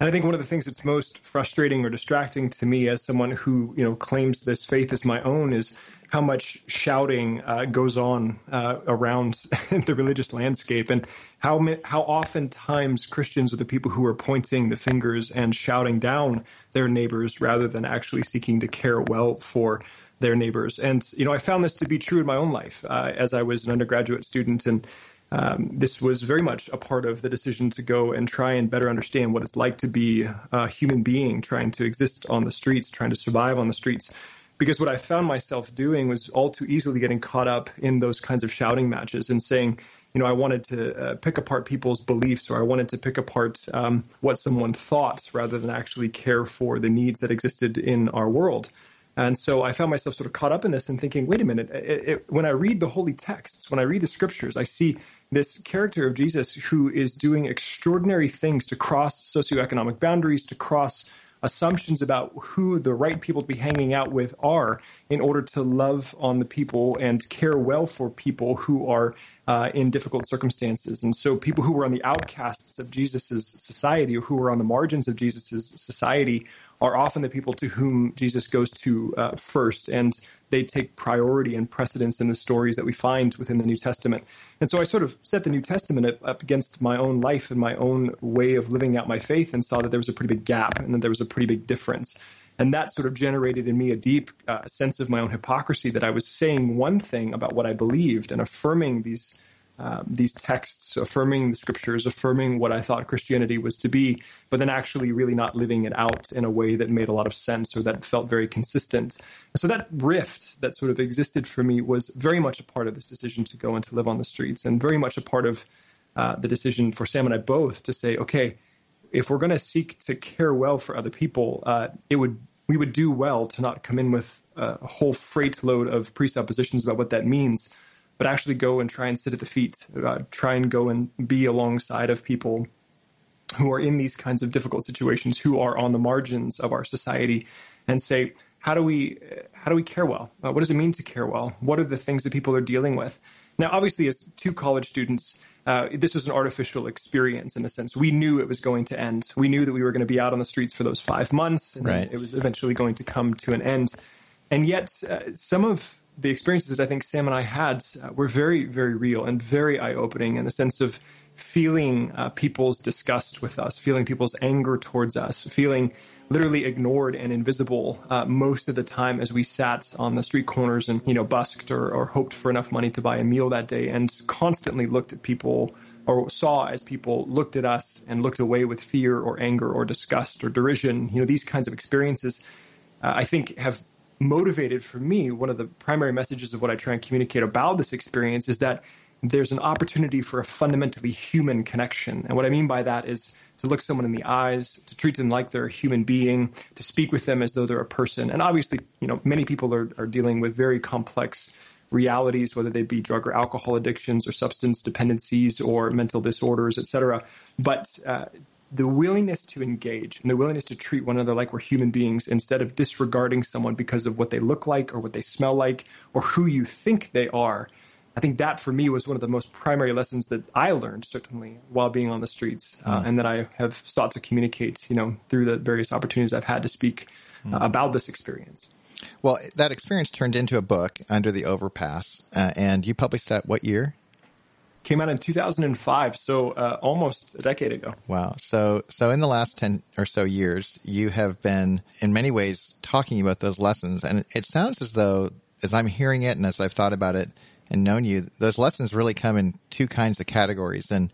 And 0.00 0.08
I 0.08 0.12
think 0.12 0.24
one 0.24 0.34
of 0.34 0.40
the 0.40 0.46
things 0.46 0.64
that's 0.64 0.84
most 0.84 1.18
frustrating 1.18 1.84
or 1.84 1.90
distracting 1.90 2.50
to 2.50 2.66
me 2.66 2.88
as 2.88 3.04
someone 3.04 3.30
who 3.30 3.72
you 3.76 3.84
know 3.84 3.94
claims 3.94 4.40
this 4.40 4.64
faith 4.64 4.92
as 4.92 5.04
my 5.04 5.22
own 5.22 5.52
is 5.52 5.78
how 6.08 6.20
much 6.20 6.62
shouting 6.66 7.42
uh, 7.42 7.64
goes 7.64 7.96
on 7.96 8.38
uh, 8.50 8.78
around 8.86 9.34
the 9.70 9.94
religious 9.94 10.32
landscape, 10.32 10.90
and 10.90 11.06
how 11.38 11.60
how 11.84 12.02
oftentimes 12.02 13.06
Christians 13.06 13.52
are 13.52 13.56
the 13.56 13.64
people 13.64 13.90
who 13.90 14.04
are 14.06 14.14
pointing 14.14 14.68
the 14.68 14.76
fingers 14.76 15.30
and 15.30 15.54
shouting 15.54 15.98
down 15.98 16.44
their 16.72 16.88
neighbors 16.88 17.40
rather 17.40 17.68
than 17.68 17.84
actually 17.84 18.22
seeking 18.22 18.60
to 18.60 18.68
care 18.68 19.00
well 19.00 19.36
for 19.40 19.82
their 20.20 20.34
neighbors. 20.34 20.78
And 20.78 21.02
you 21.12 21.24
know, 21.24 21.32
I 21.32 21.38
found 21.38 21.64
this 21.64 21.74
to 21.74 21.88
be 21.88 21.98
true 21.98 22.20
in 22.20 22.26
my 22.26 22.36
own 22.36 22.52
life 22.52 22.84
uh, 22.88 23.12
as 23.16 23.34
I 23.34 23.42
was 23.42 23.64
an 23.64 23.72
undergraduate 23.72 24.24
student 24.24 24.66
and. 24.66 24.86
Um, 25.32 25.70
this 25.72 26.00
was 26.00 26.22
very 26.22 26.40
much 26.40 26.68
a 26.68 26.76
part 26.76 27.04
of 27.04 27.20
the 27.20 27.28
decision 27.28 27.68
to 27.70 27.82
go 27.82 28.12
and 28.12 28.28
try 28.28 28.52
and 28.52 28.70
better 28.70 28.88
understand 28.88 29.34
what 29.34 29.42
it's 29.42 29.56
like 29.56 29.76
to 29.78 29.88
be 29.88 30.28
a 30.52 30.68
human 30.68 31.02
being 31.02 31.42
trying 31.42 31.72
to 31.72 31.84
exist 31.84 32.26
on 32.30 32.44
the 32.44 32.52
streets, 32.52 32.90
trying 32.90 33.10
to 33.10 33.16
survive 33.16 33.58
on 33.58 33.66
the 33.66 33.74
streets 33.74 34.14
because 34.58 34.80
what 34.80 34.88
I 34.88 34.96
found 34.96 35.26
myself 35.26 35.74
doing 35.74 36.08
was 36.08 36.28
all 36.30 36.50
too 36.50 36.64
easily 36.64 37.00
getting 37.00 37.20
caught 37.20 37.48
up 37.48 37.70
in 37.78 37.98
those 37.98 38.20
kinds 38.20 38.42
of 38.42 38.52
shouting 38.52 38.88
matches 38.88 39.28
and 39.28 39.42
saying, 39.42 39.78
you 40.14 40.20
know, 40.20 40.26
I 40.26 40.32
wanted 40.32 40.64
to 40.64 40.96
uh, 40.96 41.14
pick 41.16 41.36
apart 41.36 41.66
people's 41.66 42.00
beliefs 42.00 42.48
or 42.48 42.58
I 42.58 42.62
wanted 42.62 42.88
to 42.90 42.98
pick 42.98 43.18
apart 43.18 43.60
um, 43.74 44.04
what 44.22 44.36
someone 44.36 44.72
thought 44.72 45.22
rather 45.32 45.58
than 45.58 45.70
actually 45.70 46.08
care 46.08 46.46
for 46.46 46.78
the 46.78 46.88
needs 46.88 47.20
that 47.20 47.30
existed 47.30 47.76
in 47.76 48.08
our 48.10 48.28
world. 48.28 48.70
And 49.18 49.38
so 49.38 49.62
I 49.62 49.72
found 49.72 49.90
myself 49.90 50.14
sort 50.14 50.26
of 50.26 50.34
caught 50.34 50.52
up 50.52 50.64
in 50.64 50.70
this 50.70 50.88
and 50.88 51.00
thinking, 51.00 51.26
wait 51.26 51.40
a 51.40 51.44
minute, 51.44 51.70
it, 51.70 52.08
it, 52.08 52.24
when 52.30 52.44
I 52.44 52.50
read 52.50 52.80
the 52.80 52.88
holy 52.88 53.14
texts, 53.14 53.70
when 53.70 53.78
I 53.78 53.82
read 53.82 54.02
the 54.02 54.06
scriptures, 54.06 54.56
I 54.56 54.64
see 54.64 54.98
this 55.32 55.58
character 55.58 56.06
of 56.06 56.14
Jesus 56.14 56.54
who 56.54 56.90
is 56.90 57.14
doing 57.14 57.46
extraordinary 57.46 58.28
things 58.28 58.66
to 58.66 58.76
cross 58.76 59.32
socioeconomic 59.34 60.00
boundaries, 60.00 60.44
to 60.46 60.54
cross 60.54 61.08
assumptions 61.46 62.02
about 62.02 62.32
who 62.38 62.78
the 62.78 62.92
right 62.92 63.20
people 63.20 63.40
to 63.40 63.48
be 63.48 63.56
hanging 63.56 63.94
out 63.94 64.10
with 64.12 64.34
are 64.42 64.78
in 65.08 65.20
order 65.20 65.40
to 65.40 65.62
love 65.62 66.14
on 66.18 66.38
the 66.40 66.44
people 66.44 66.98
and 67.00 67.26
care 67.30 67.56
well 67.56 67.86
for 67.86 68.10
people 68.10 68.56
who 68.56 68.90
are 68.90 69.14
uh, 69.46 69.70
in 69.72 69.90
difficult 69.90 70.28
circumstances. 70.28 71.02
And 71.04 71.14
so 71.14 71.36
people 71.36 71.62
who 71.62 71.72
were 71.72 71.84
on 71.84 71.92
the 71.92 72.04
outcasts 72.04 72.78
of 72.78 72.90
Jesus' 72.90 73.46
society 73.46 74.16
or 74.16 74.20
who 74.20 74.34
were 74.34 74.50
on 74.50 74.58
the 74.58 74.64
margins 74.64 75.06
of 75.08 75.14
Jesus' 75.16 75.68
society 75.90 76.46
are 76.80 76.96
often 76.96 77.22
the 77.22 77.28
people 77.28 77.54
to 77.54 77.68
whom 77.68 78.12
Jesus 78.16 78.48
goes 78.48 78.70
to 78.70 79.14
uh, 79.16 79.36
first. 79.36 79.88
And 79.88 80.18
they 80.50 80.62
take 80.62 80.96
priority 80.96 81.54
and 81.54 81.70
precedence 81.70 82.20
in 82.20 82.28
the 82.28 82.34
stories 82.34 82.76
that 82.76 82.84
we 82.84 82.92
find 82.92 83.34
within 83.36 83.58
the 83.58 83.64
New 83.64 83.76
Testament. 83.76 84.24
And 84.60 84.70
so 84.70 84.80
I 84.80 84.84
sort 84.84 85.02
of 85.02 85.16
set 85.22 85.44
the 85.44 85.50
New 85.50 85.60
Testament 85.60 86.18
up 86.24 86.42
against 86.42 86.80
my 86.80 86.96
own 86.96 87.20
life 87.20 87.50
and 87.50 87.58
my 87.58 87.74
own 87.76 88.14
way 88.20 88.54
of 88.54 88.70
living 88.70 88.96
out 88.96 89.08
my 89.08 89.18
faith 89.18 89.52
and 89.52 89.64
saw 89.64 89.80
that 89.82 89.90
there 89.90 90.00
was 90.00 90.08
a 90.08 90.12
pretty 90.12 90.34
big 90.34 90.44
gap 90.44 90.78
and 90.78 90.94
that 90.94 91.00
there 91.00 91.10
was 91.10 91.20
a 91.20 91.26
pretty 91.26 91.46
big 91.46 91.66
difference. 91.66 92.18
And 92.58 92.72
that 92.72 92.92
sort 92.92 93.06
of 93.06 93.14
generated 93.14 93.68
in 93.68 93.76
me 93.76 93.90
a 93.90 93.96
deep 93.96 94.30
uh, 94.48 94.64
sense 94.66 94.98
of 95.00 95.10
my 95.10 95.20
own 95.20 95.30
hypocrisy 95.30 95.90
that 95.90 96.02
I 96.02 96.10
was 96.10 96.26
saying 96.26 96.76
one 96.76 96.98
thing 97.00 97.34
about 97.34 97.54
what 97.54 97.66
I 97.66 97.72
believed 97.72 98.32
and 98.32 98.40
affirming 98.40 99.02
these 99.02 99.38
um, 99.78 100.04
these 100.08 100.32
texts, 100.32 100.96
affirming 100.96 101.50
the 101.50 101.56
scriptures, 101.56 102.06
affirming 102.06 102.58
what 102.58 102.72
I 102.72 102.80
thought 102.80 103.06
Christianity 103.06 103.58
was 103.58 103.76
to 103.78 103.88
be, 103.88 104.18
but 104.48 104.58
then 104.58 104.70
actually 104.70 105.12
really 105.12 105.34
not 105.34 105.54
living 105.54 105.84
it 105.84 105.92
out 105.98 106.32
in 106.32 106.44
a 106.44 106.50
way 106.50 106.76
that 106.76 106.88
made 106.88 107.08
a 107.08 107.12
lot 107.12 107.26
of 107.26 107.34
sense 107.34 107.76
or 107.76 107.82
that 107.82 108.04
felt 108.04 108.28
very 108.28 108.48
consistent. 108.48 109.16
And 109.52 109.60
so 109.60 109.68
that 109.68 109.88
rift 109.92 110.60
that 110.62 110.74
sort 110.76 110.90
of 110.90 110.98
existed 110.98 111.46
for 111.46 111.62
me 111.62 111.82
was 111.82 112.08
very 112.16 112.40
much 112.40 112.58
a 112.58 112.64
part 112.64 112.88
of 112.88 112.94
this 112.94 113.06
decision 113.06 113.44
to 113.44 113.56
go 113.58 113.74
and 113.74 113.84
to 113.84 113.94
live 113.94 114.08
on 114.08 114.16
the 114.16 114.24
streets, 114.24 114.64
and 114.64 114.80
very 114.80 114.96
much 114.96 115.18
a 115.18 115.22
part 115.22 115.44
of 115.44 115.66
uh, 116.16 116.36
the 116.36 116.48
decision 116.48 116.92
for 116.92 117.04
Sam 117.04 117.26
and 117.26 117.34
I 117.34 117.38
both 117.38 117.82
to 117.82 117.92
say, 117.92 118.16
okay, 118.16 118.56
if 119.12 119.28
we're 119.28 119.38
going 119.38 119.50
to 119.50 119.58
seek 119.58 119.98
to 120.00 120.14
care 120.14 120.54
well 120.54 120.78
for 120.78 120.96
other 120.96 121.10
people, 121.10 121.62
uh, 121.66 121.88
it 122.08 122.16
would 122.16 122.38
we 122.66 122.76
would 122.76 122.92
do 122.92 123.10
well 123.10 123.46
to 123.46 123.62
not 123.62 123.82
come 123.82 123.98
in 123.98 124.10
with 124.10 124.42
a 124.56 124.84
whole 124.86 125.12
freight 125.12 125.62
load 125.62 125.86
of 125.86 126.12
presuppositions 126.14 126.82
about 126.82 126.96
what 126.96 127.10
that 127.10 127.26
means 127.26 127.72
but 128.18 128.26
actually 128.26 128.54
go 128.54 128.80
and 128.80 128.88
try 128.88 129.06
and 129.08 129.18
sit 129.18 129.32
at 129.32 129.40
the 129.40 129.46
feet, 129.46 129.86
uh, 130.04 130.20
try 130.30 130.54
and 130.54 130.70
go 130.70 130.88
and 130.88 131.10
be 131.28 131.44
alongside 131.44 132.10
of 132.10 132.24
people 132.24 132.66
who 133.56 133.72
are 133.72 133.78
in 133.78 133.98
these 133.98 134.16
kinds 134.16 134.42
of 134.42 134.50
difficult 134.50 134.84
situations, 134.84 135.38
who 135.38 135.60
are 135.60 135.76
on 135.78 135.92
the 135.92 135.98
margins 135.98 136.58
of 136.58 136.72
our 136.72 136.84
society, 136.84 137.46
and 137.86 138.02
say, 138.02 138.32
how 138.58 138.74
do 138.74 138.82
we 138.82 139.18
how 139.52 139.70
do 139.70 139.76
we 139.76 139.82
care 139.82 140.04
well? 140.04 140.32
Uh, 140.42 140.50
what 140.50 140.60
does 140.60 140.70
it 140.70 140.74
mean 140.74 140.92
to 140.92 141.02
care 141.02 141.26
well? 141.26 141.54
What 141.60 141.78
are 141.78 141.84
the 141.84 141.96
things 141.96 142.24
that 142.24 142.32
people 142.32 142.54
are 142.56 142.60
dealing 142.60 142.96
with? 142.96 143.20
Now, 143.58 143.70
obviously, 143.70 144.08
as 144.08 144.28
two 144.36 144.52
college 144.52 144.88
students, 144.88 145.40
uh, 145.66 145.88
this 145.94 146.14
was 146.14 146.26
an 146.26 146.32
artificial 146.32 146.86
experience 146.86 147.56
in 147.56 147.64
a 147.64 147.68
sense. 147.68 147.96
We 147.96 148.10
knew 148.10 148.40
it 148.40 148.48
was 148.48 148.60
going 148.60 148.84
to 148.86 148.98
end. 148.98 149.30
We 149.36 149.48
knew 149.48 149.64
that 149.64 149.72
we 149.72 149.82
were 149.82 149.92
going 149.92 150.00
to 150.00 150.06
be 150.06 150.20
out 150.20 150.32
on 150.32 150.38
the 150.38 150.44
streets 150.44 150.74
for 150.74 150.84
those 150.84 151.00
five 151.00 151.32
months, 151.32 151.76
and 151.76 151.86
right. 151.86 152.08
it 152.10 152.18
was 152.18 152.34
eventually 152.34 152.74
going 152.74 152.96
to 152.96 153.04
come 153.04 153.34
to 153.34 153.52
an 153.52 153.62
end. 153.62 153.94
And 154.50 154.66
yet, 154.66 154.92
uh, 155.08 155.34
some 155.34 155.64
of 155.64 156.00
the 156.18 156.30
experiences 156.30 156.76
that 156.76 156.82
I 156.82 156.86
think 156.86 157.04
Sam 157.04 157.26
and 157.26 157.34
I 157.34 157.42
had 157.42 157.84
uh, 158.02 158.12
were 158.12 158.28
very, 158.28 158.64
very 158.64 158.94
real 158.94 159.24
and 159.24 159.40
very 159.40 159.78
eye 159.78 159.94
opening 159.94 160.36
in 160.36 160.44
the 160.44 160.50
sense 160.50 160.80
of 160.80 160.98
feeling 161.34 162.12
uh, 162.12 162.30
people's 162.30 162.78
disgust 162.78 163.42
with 163.42 163.58
us, 163.58 163.78
feeling 163.78 164.06
people's 164.06 164.34
anger 164.40 164.78
towards 164.78 165.16
us, 165.16 165.44
feeling 165.44 165.92
literally 166.30 166.64
ignored 166.64 167.14
and 167.14 167.32
invisible 167.32 168.02
uh, 168.08 168.24
most 168.24 168.68
of 168.68 168.74
the 168.74 168.82
time 168.82 169.20
as 169.20 169.32
we 169.32 169.42
sat 169.42 169.92
on 169.98 170.14
the 170.14 170.22
street 170.22 170.46
corners 170.46 170.88
and, 170.88 171.02
you 171.06 171.14
know, 171.14 171.22
busked 171.22 171.70
or, 171.70 171.90
or 171.90 172.06
hoped 172.06 172.32
for 172.32 172.50
enough 172.50 172.72
money 172.72 172.90
to 172.90 173.00
buy 173.00 173.18
a 173.18 173.24
meal 173.24 173.50
that 173.50 173.68
day 173.68 173.88
and 173.88 174.20
constantly 174.26 174.86
looked 174.86 175.12
at 175.12 175.22
people 175.22 175.74
or 176.06 176.30
saw 176.30 176.66
as 176.66 176.80
people 176.80 177.26
looked 177.28 177.56
at 177.56 177.64
us 177.64 178.02
and 178.08 178.22
looked 178.22 178.38
away 178.38 178.64
with 178.64 178.80
fear 178.80 179.20
or 179.20 179.40
anger 179.42 179.70
or 179.70 179.84
disgust 179.84 180.42
or 180.42 180.48
derision. 180.48 181.08
You 181.10 181.20
know, 181.20 181.26
these 181.26 181.44
kinds 181.44 181.66
of 181.66 181.72
experiences, 181.74 182.44
uh, 183.02 183.12
I 183.14 183.24
think, 183.24 183.58
have 183.58 183.84
motivated 184.18 184.84
for 184.84 184.98
me, 184.98 185.30
one 185.30 185.50
of 185.50 185.58
the 185.58 185.64
primary 185.64 186.12
messages 186.12 186.52
of 186.54 186.62
what 186.62 186.70
I 186.70 186.76
try 186.76 186.92
and 186.94 187.02
communicate 187.02 187.42
about 187.42 187.78
this 187.78 187.92
experience 187.92 188.48
is 188.48 188.58
that 188.58 188.82
there's 189.22 189.50
an 189.50 189.58
opportunity 189.58 190.20
for 190.22 190.40
a 190.40 190.44
fundamentally 190.44 191.10
human 191.10 191.64
connection. 191.64 192.24
And 192.26 192.36
what 192.36 192.44
I 192.44 192.50
mean 192.50 192.66
by 192.66 192.82
that 192.82 193.08
is 193.08 193.34
to 193.58 193.66
look 193.66 193.80
someone 193.80 194.04
in 194.04 194.12
the 194.12 194.24
eyes, 194.24 194.78
to 194.86 194.96
treat 194.96 195.16
them 195.16 195.30
like 195.30 195.50
they're 195.50 195.66
a 195.66 195.70
human 195.70 196.04
being, 196.04 196.52
to 196.74 196.82
speak 196.82 197.12
with 197.12 197.24
them 197.24 197.42
as 197.42 197.52
though 197.52 197.66
they're 197.66 197.80
a 197.80 197.86
person. 197.86 198.30
And 198.30 198.42
obviously, 198.42 198.78
you 199.00 199.08
know, 199.08 199.20
many 199.24 199.44
people 199.44 199.72
are, 199.74 199.90
are 199.96 200.06
dealing 200.06 200.40
with 200.40 200.54
very 200.54 200.78
complex 200.78 201.52
realities, 201.90 202.54
whether 202.54 202.68
they 202.68 202.82
be 202.82 203.00
drug 203.00 203.26
or 203.26 203.32
alcohol 203.32 203.76
addictions 203.76 204.26
or 204.26 204.32
substance 204.32 204.82
dependencies 204.82 205.60
or 205.60 205.90
mental 205.90 206.20
disorders, 206.20 206.76
et 206.78 206.86
cetera. 206.86 207.24
But 207.58 207.86
uh, 208.04 208.26
the 208.72 208.86
willingness 208.86 209.46
to 209.46 209.62
engage 209.62 210.20
and 210.20 210.30
the 210.30 210.36
willingness 210.36 210.64
to 210.64 210.74
treat 210.74 211.04
one 211.04 211.16
another 211.16 211.34
like 211.34 211.52
we're 211.52 211.60
human 211.60 211.90
beings 211.90 212.26
instead 212.26 212.60
of 212.60 212.74
disregarding 212.74 213.42
someone 213.42 213.74
because 213.74 214.06
of 214.06 214.18
what 214.18 214.30
they 214.30 214.38
look 214.38 214.66
like 214.66 214.94
or 214.94 214.98
what 214.98 215.12
they 215.12 215.20
smell 215.20 215.54
like 215.54 215.84
or 216.14 216.22
who 216.22 216.46
you 216.46 216.64
think 216.64 217.10
they 217.12 217.28
are. 217.28 217.68
I 218.16 218.20
think 218.20 218.38
that 218.38 218.58
for 218.58 218.72
me 218.72 218.88
was 218.88 219.06
one 219.06 219.14
of 219.14 219.20
the 219.20 219.28
most 219.28 219.52
primary 219.52 219.92
lessons 219.92 220.28
that 220.28 220.42
I 220.54 220.70
learned 220.72 221.04
certainly 221.04 221.58
while 221.68 221.90
being 221.90 222.10
on 222.10 222.20
the 222.20 222.26
streets, 222.26 222.80
uh, 222.84 223.00
mm. 223.00 223.06
and 223.06 223.18
that 223.18 223.26
I 223.26 223.46
have 223.56 223.82
sought 223.86 224.12
to 224.12 224.20
communicate, 224.20 224.88
you 224.88 224.96
know, 224.96 225.16
through 225.28 225.44
the 225.44 225.56
various 225.56 225.92
opportunities 225.92 226.32
I've 226.32 226.44
had 226.44 226.62
to 226.62 226.68
speak 226.68 227.08
uh, 227.44 227.50
mm. 227.50 227.64
about 227.64 227.92
this 227.92 228.08
experience. 228.08 228.70
Well, 229.20 229.38
that 229.56 229.70
experience 229.70 230.10
turned 230.10 230.34
into 230.34 230.56
a 230.56 230.62
book 230.62 230.98
under 231.10 231.30
the 231.30 231.44
overpass, 231.44 232.22
uh, 232.34 232.52
and 232.56 232.86
you 232.86 232.94
published 232.94 233.28
that 233.28 233.46
what 233.46 233.62
year? 233.62 233.94
Came 234.86 235.00
out 235.00 235.08
in 235.08 235.18
2005, 235.18 236.16
so 236.16 236.52
uh, 236.52 236.78
almost 236.80 237.34
a 237.34 237.38
decade 237.38 237.72
ago. 237.72 237.92
Wow. 238.06 238.36
So, 238.38 238.84
so 238.88 239.10
in 239.10 239.18
the 239.18 239.26
last 239.26 239.58
10 239.58 239.82
or 239.98 240.06
so 240.06 240.22
years, 240.22 240.78
you 240.84 241.08
have 241.08 241.42
been 241.42 241.82
in 241.98 242.12
many 242.12 242.30
ways 242.30 242.72
talking 242.82 243.20
about 243.20 243.40
those 243.40 243.58
lessons. 243.58 244.04
And 244.04 244.24
it 244.32 244.46
sounds 244.46 244.80
as 244.80 244.92
though, 244.92 245.30
as 245.64 245.74
I'm 245.74 245.88
hearing 245.88 246.22
it 246.22 246.36
and 246.36 246.46
as 246.46 246.60
I've 246.60 246.72
thought 246.72 246.92
about 246.92 247.16
it 247.16 247.28
and 247.68 247.82
known 247.82 248.04
you, 248.04 248.28
those 248.38 248.58
lessons 248.58 248.94
really 248.94 249.12
come 249.12 249.36
in 249.36 249.58
two 249.70 249.88
kinds 249.88 250.20
of 250.20 250.26
categories. 250.26 250.86
And 250.92 251.12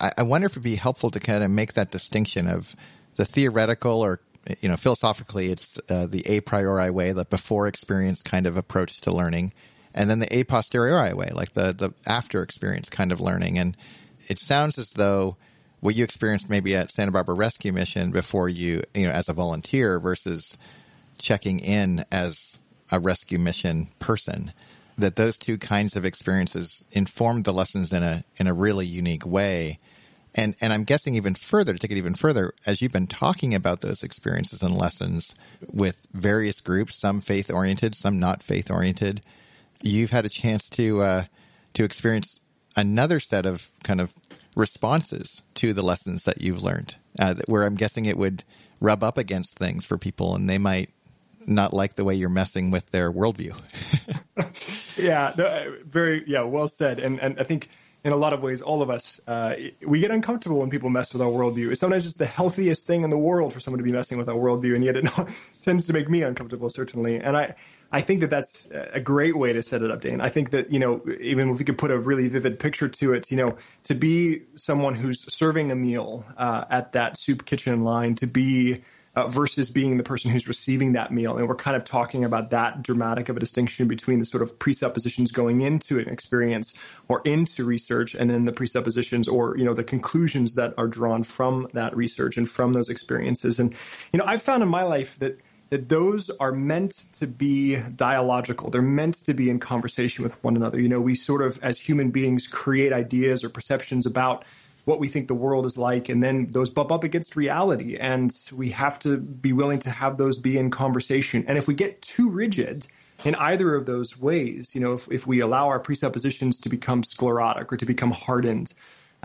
I, 0.00 0.12
I 0.16 0.22
wonder 0.22 0.46
if 0.46 0.54
it'd 0.54 0.62
be 0.62 0.76
helpful 0.76 1.10
to 1.10 1.20
kind 1.20 1.44
of 1.44 1.50
make 1.50 1.74
that 1.74 1.90
distinction 1.90 2.48
of 2.48 2.74
the 3.16 3.26
theoretical 3.26 4.00
or 4.00 4.20
you 4.60 4.68
know, 4.70 4.76
philosophically, 4.76 5.50
it's 5.50 5.76
uh, 5.90 6.06
the 6.06 6.22
a 6.26 6.40
priori 6.40 6.88
way, 6.90 7.12
the 7.12 7.24
before 7.24 7.66
experience 7.66 8.22
kind 8.22 8.46
of 8.46 8.56
approach 8.56 9.00
to 9.02 9.12
learning 9.12 9.52
and 9.96 10.08
then 10.08 10.18
the 10.18 10.36
a 10.36 10.44
posteriori 10.44 11.14
way, 11.14 11.30
like 11.34 11.52
the 11.54 11.72
the 11.72 11.90
after 12.06 12.42
experience 12.42 12.88
kind 12.88 13.10
of 13.10 13.20
learning. 13.20 13.58
And 13.58 13.76
it 14.28 14.38
sounds 14.38 14.78
as 14.78 14.90
though 14.90 15.36
what 15.80 15.94
you 15.94 16.04
experienced 16.04 16.50
maybe 16.50 16.76
at 16.76 16.92
Santa 16.92 17.12
Barbara 17.12 17.34
Rescue 17.34 17.72
Mission 17.72 18.10
before 18.10 18.48
you, 18.48 18.82
you 18.94 19.06
know, 19.06 19.12
as 19.12 19.28
a 19.28 19.32
volunteer 19.32 19.98
versus 19.98 20.56
checking 21.18 21.60
in 21.60 22.04
as 22.12 22.56
a 22.90 23.00
rescue 23.00 23.38
mission 23.38 23.88
person, 23.98 24.52
that 24.98 25.16
those 25.16 25.38
two 25.38 25.58
kinds 25.58 25.96
of 25.96 26.04
experiences 26.04 26.84
informed 26.92 27.44
the 27.44 27.52
lessons 27.52 27.92
in 27.92 28.02
a 28.02 28.22
in 28.36 28.46
a 28.46 28.54
really 28.54 28.86
unique 28.86 29.26
way. 29.26 29.78
And 30.34 30.54
and 30.60 30.72
I'm 30.72 30.84
guessing 30.84 31.14
even 31.14 31.34
further 31.34 31.72
to 31.72 31.78
take 31.78 31.90
it 31.90 31.96
even 31.96 32.14
further, 32.14 32.52
as 32.66 32.82
you've 32.82 32.92
been 32.92 33.06
talking 33.06 33.54
about 33.54 33.80
those 33.80 34.02
experiences 34.02 34.60
and 34.60 34.76
lessons 34.76 35.30
with 35.72 36.06
various 36.12 36.60
groups, 36.60 36.96
some 36.96 37.22
faith 37.22 37.50
oriented, 37.50 37.94
some 37.94 38.18
not 38.18 38.42
faith 38.42 38.70
oriented, 38.70 39.22
you've 39.82 40.10
had 40.10 40.26
a 40.26 40.28
chance 40.28 40.68
to 40.70 41.02
uh, 41.02 41.24
to 41.74 41.84
experience 41.84 42.40
another 42.76 43.20
set 43.20 43.46
of 43.46 43.70
kind 43.82 44.00
of 44.00 44.12
responses 44.54 45.42
to 45.54 45.72
the 45.72 45.82
lessons 45.82 46.24
that 46.24 46.40
you've 46.40 46.62
learned, 46.62 46.94
uh, 47.20 47.34
where 47.46 47.64
I'm 47.64 47.74
guessing 47.74 48.06
it 48.06 48.16
would 48.16 48.44
rub 48.80 49.02
up 49.02 49.18
against 49.18 49.58
things 49.58 49.84
for 49.84 49.98
people, 49.98 50.34
and 50.34 50.48
they 50.48 50.58
might 50.58 50.90
not 51.46 51.72
like 51.72 51.94
the 51.94 52.04
way 52.04 52.14
you're 52.14 52.28
messing 52.28 52.70
with 52.70 52.90
their 52.90 53.12
worldview. 53.12 53.56
yeah, 54.96 55.32
no, 55.36 55.44
uh, 55.44 55.70
very 55.84 56.24
yeah, 56.26 56.42
well 56.42 56.68
said, 56.68 56.98
and 56.98 57.20
and 57.20 57.38
I 57.40 57.44
think 57.44 57.68
in 58.06 58.12
a 58.12 58.16
lot 58.16 58.32
of 58.32 58.40
ways, 58.40 58.62
all 58.62 58.82
of 58.82 58.90
us, 58.90 59.20
uh, 59.26 59.54
we 59.84 59.98
get 59.98 60.12
uncomfortable 60.12 60.60
when 60.60 60.70
people 60.70 60.88
mess 60.88 61.12
with 61.12 61.20
our 61.20 61.28
worldview. 61.28 61.76
Sometimes 61.76 62.06
it's 62.06 62.14
the 62.14 62.24
healthiest 62.24 62.86
thing 62.86 63.02
in 63.02 63.10
the 63.10 63.18
world 63.18 63.52
for 63.52 63.58
someone 63.58 63.78
to 63.78 63.84
be 63.84 63.90
messing 63.90 64.16
with 64.16 64.28
our 64.28 64.36
worldview, 64.36 64.76
and 64.76 64.84
yet 64.84 64.96
it 64.96 65.10
tends 65.60 65.86
to 65.86 65.92
make 65.92 66.08
me 66.08 66.22
uncomfortable, 66.22 66.70
certainly. 66.70 67.16
And 67.16 67.36
I, 67.36 67.56
I 67.92 68.00
think 68.00 68.20
that 68.20 68.30
that's 68.30 68.66
a 68.72 69.00
great 69.00 69.36
way 69.36 69.52
to 69.52 69.62
set 69.62 69.82
it 69.82 69.90
up, 69.90 70.00
Dane. 70.00 70.20
I 70.20 70.28
think 70.28 70.50
that, 70.50 70.72
you 70.72 70.78
know, 70.78 71.02
even 71.20 71.50
if 71.50 71.58
we 71.58 71.64
could 71.64 71.78
put 71.78 71.90
a 71.90 71.98
really 71.98 72.28
vivid 72.28 72.58
picture 72.58 72.88
to 72.88 73.14
it, 73.14 73.30
you 73.30 73.36
know, 73.36 73.56
to 73.84 73.94
be 73.94 74.42
someone 74.56 74.94
who's 74.94 75.32
serving 75.32 75.70
a 75.70 75.76
meal 75.76 76.24
uh, 76.36 76.64
at 76.68 76.92
that 76.92 77.16
soup 77.16 77.44
kitchen 77.44 77.84
line, 77.84 78.14
to 78.16 78.26
be 78.26 78.82
uh, 79.16 79.26
versus 79.28 79.70
being 79.70 79.96
the 79.96 80.02
person 80.02 80.30
who's 80.30 80.46
receiving 80.46 80.92
that 80.92 81.10
meal. 81.10 81.38
And 81.38 81.48
we're 81.48 81.54
kind 81.56 81.76
of 81.76 81.84
talking 81.84 82.22
about 82.22 82.50
that 82.50 82.82
dramatic 82.82 83.30
of 83.30 83.36
a 83.36 83.40
distinction 83.40 83.88
between 83.88 84.18
the 84.18 84.26
sort 84.26 84.42
of 84.42 84.58
presuppositions 84.58 85.32
going 85.32 85.62
into 85.62 85.98
an 85.98 86.08
experience 86.08 86.74
or 87.08 87.22
into 87.24 87.64
research 87.64 88.14
and 88.14 88.28
then 88.28 88.44
the 88.44 88.52
presuppositions 88.52 89.26
or, 89.26 89.56
you 89.56 89.64
know, 89.64 89.72
the 89.72 89.84
conclusions 89.84 90.54
that 90.54 90.74
are 90.76 90.86
drawn 90.86 91.22
from 91.22 91.66
that 91.72 91.96
research 91.96 92.36
and 92.36 92.48
from 92.48 92.74
those 92.74 92.90
experiences. 92.90 93.58
And, 93.58 93.74
you 94.12 94.18
know, 94.18 94.24
I've 94.26 94.42
found 94.42 94.62
in 94.62 94.68
my 94.68 94.82
life 94.82 95.18
that 95.20 95.40
that 95.70 95.88
those 95.88 96.30
are 96.38 96.52
meant 96.52 97.06
to 97.12 97.26
be 97.26 97.76
dialogical. 97.96 98.70
They're 98.70 98.82
meant 98.82 99.16
to 99.24 99.34
be 99.34 99.50
in 99.50 99.58
conversation 99.58 100.22
with 100.22 100.42
one 100.44 100.56
another. 100.56 100.80
You 100.80 100.88
know, 100.88 101.00
we 101.00 101.14
sort 101.14 101.42
of, 101.42 101.58
as 101.62 101.78
human 101.78 102.10
beings, 102.10 102.46
create 102.46 102.92
ideas 102.92 103.42
or 103.42 103.48
perceptions 103.48 104.06
about 104.06 104.44
what 104.84 105.00
we 105.00 105.08
think 105.08 105.26
the 105.26 105.34
world 105.34 105.66
is 105.66 105.76
like, 105.76 106.08
and 106.08 106.22
then 106.22 106.46
those 106.52 106.70
bump 106.70 106.92
up 106.92 107.02
against 107.02 107.34
reality. 107.34 107.96
And 107.96 108.32
we 108.52 108.70
have 108.70 109.00
to 109.00 109.16
be 109.16 109.52
willing 109.52 109.80
to 109.80 109.90
have 109.90 110.16
those 110.16 110.38
be 110.38 110.56
in 110.56 110.70
conversation. 110.70 111.44
And 111.48 111.58
if 111.58 111.66
we 111.66 111.74
get 111.74 112.00
too 112.00 112.30
rigid 112.30 112.86
in 113.24 113.34
either 113.34 113.74
of 113.74 113.86
those 113.86 114.16
ways, 114.16 114.74
you 114.74 114.80
know, 114.80 114.92
if, 114.92 115.10
if 115.10 115.26
we 115.26 115.40
allow 115.40 115.66
our 115.66 115.80
presuppositions 115.80 116.60
to 116.60 116.68
become 116.68 117.02
sclerotic 117.02 117.72
or 117.72 117.76
to 117.76 117.84
become 117.84 118.12
hardened, 118.12 118.72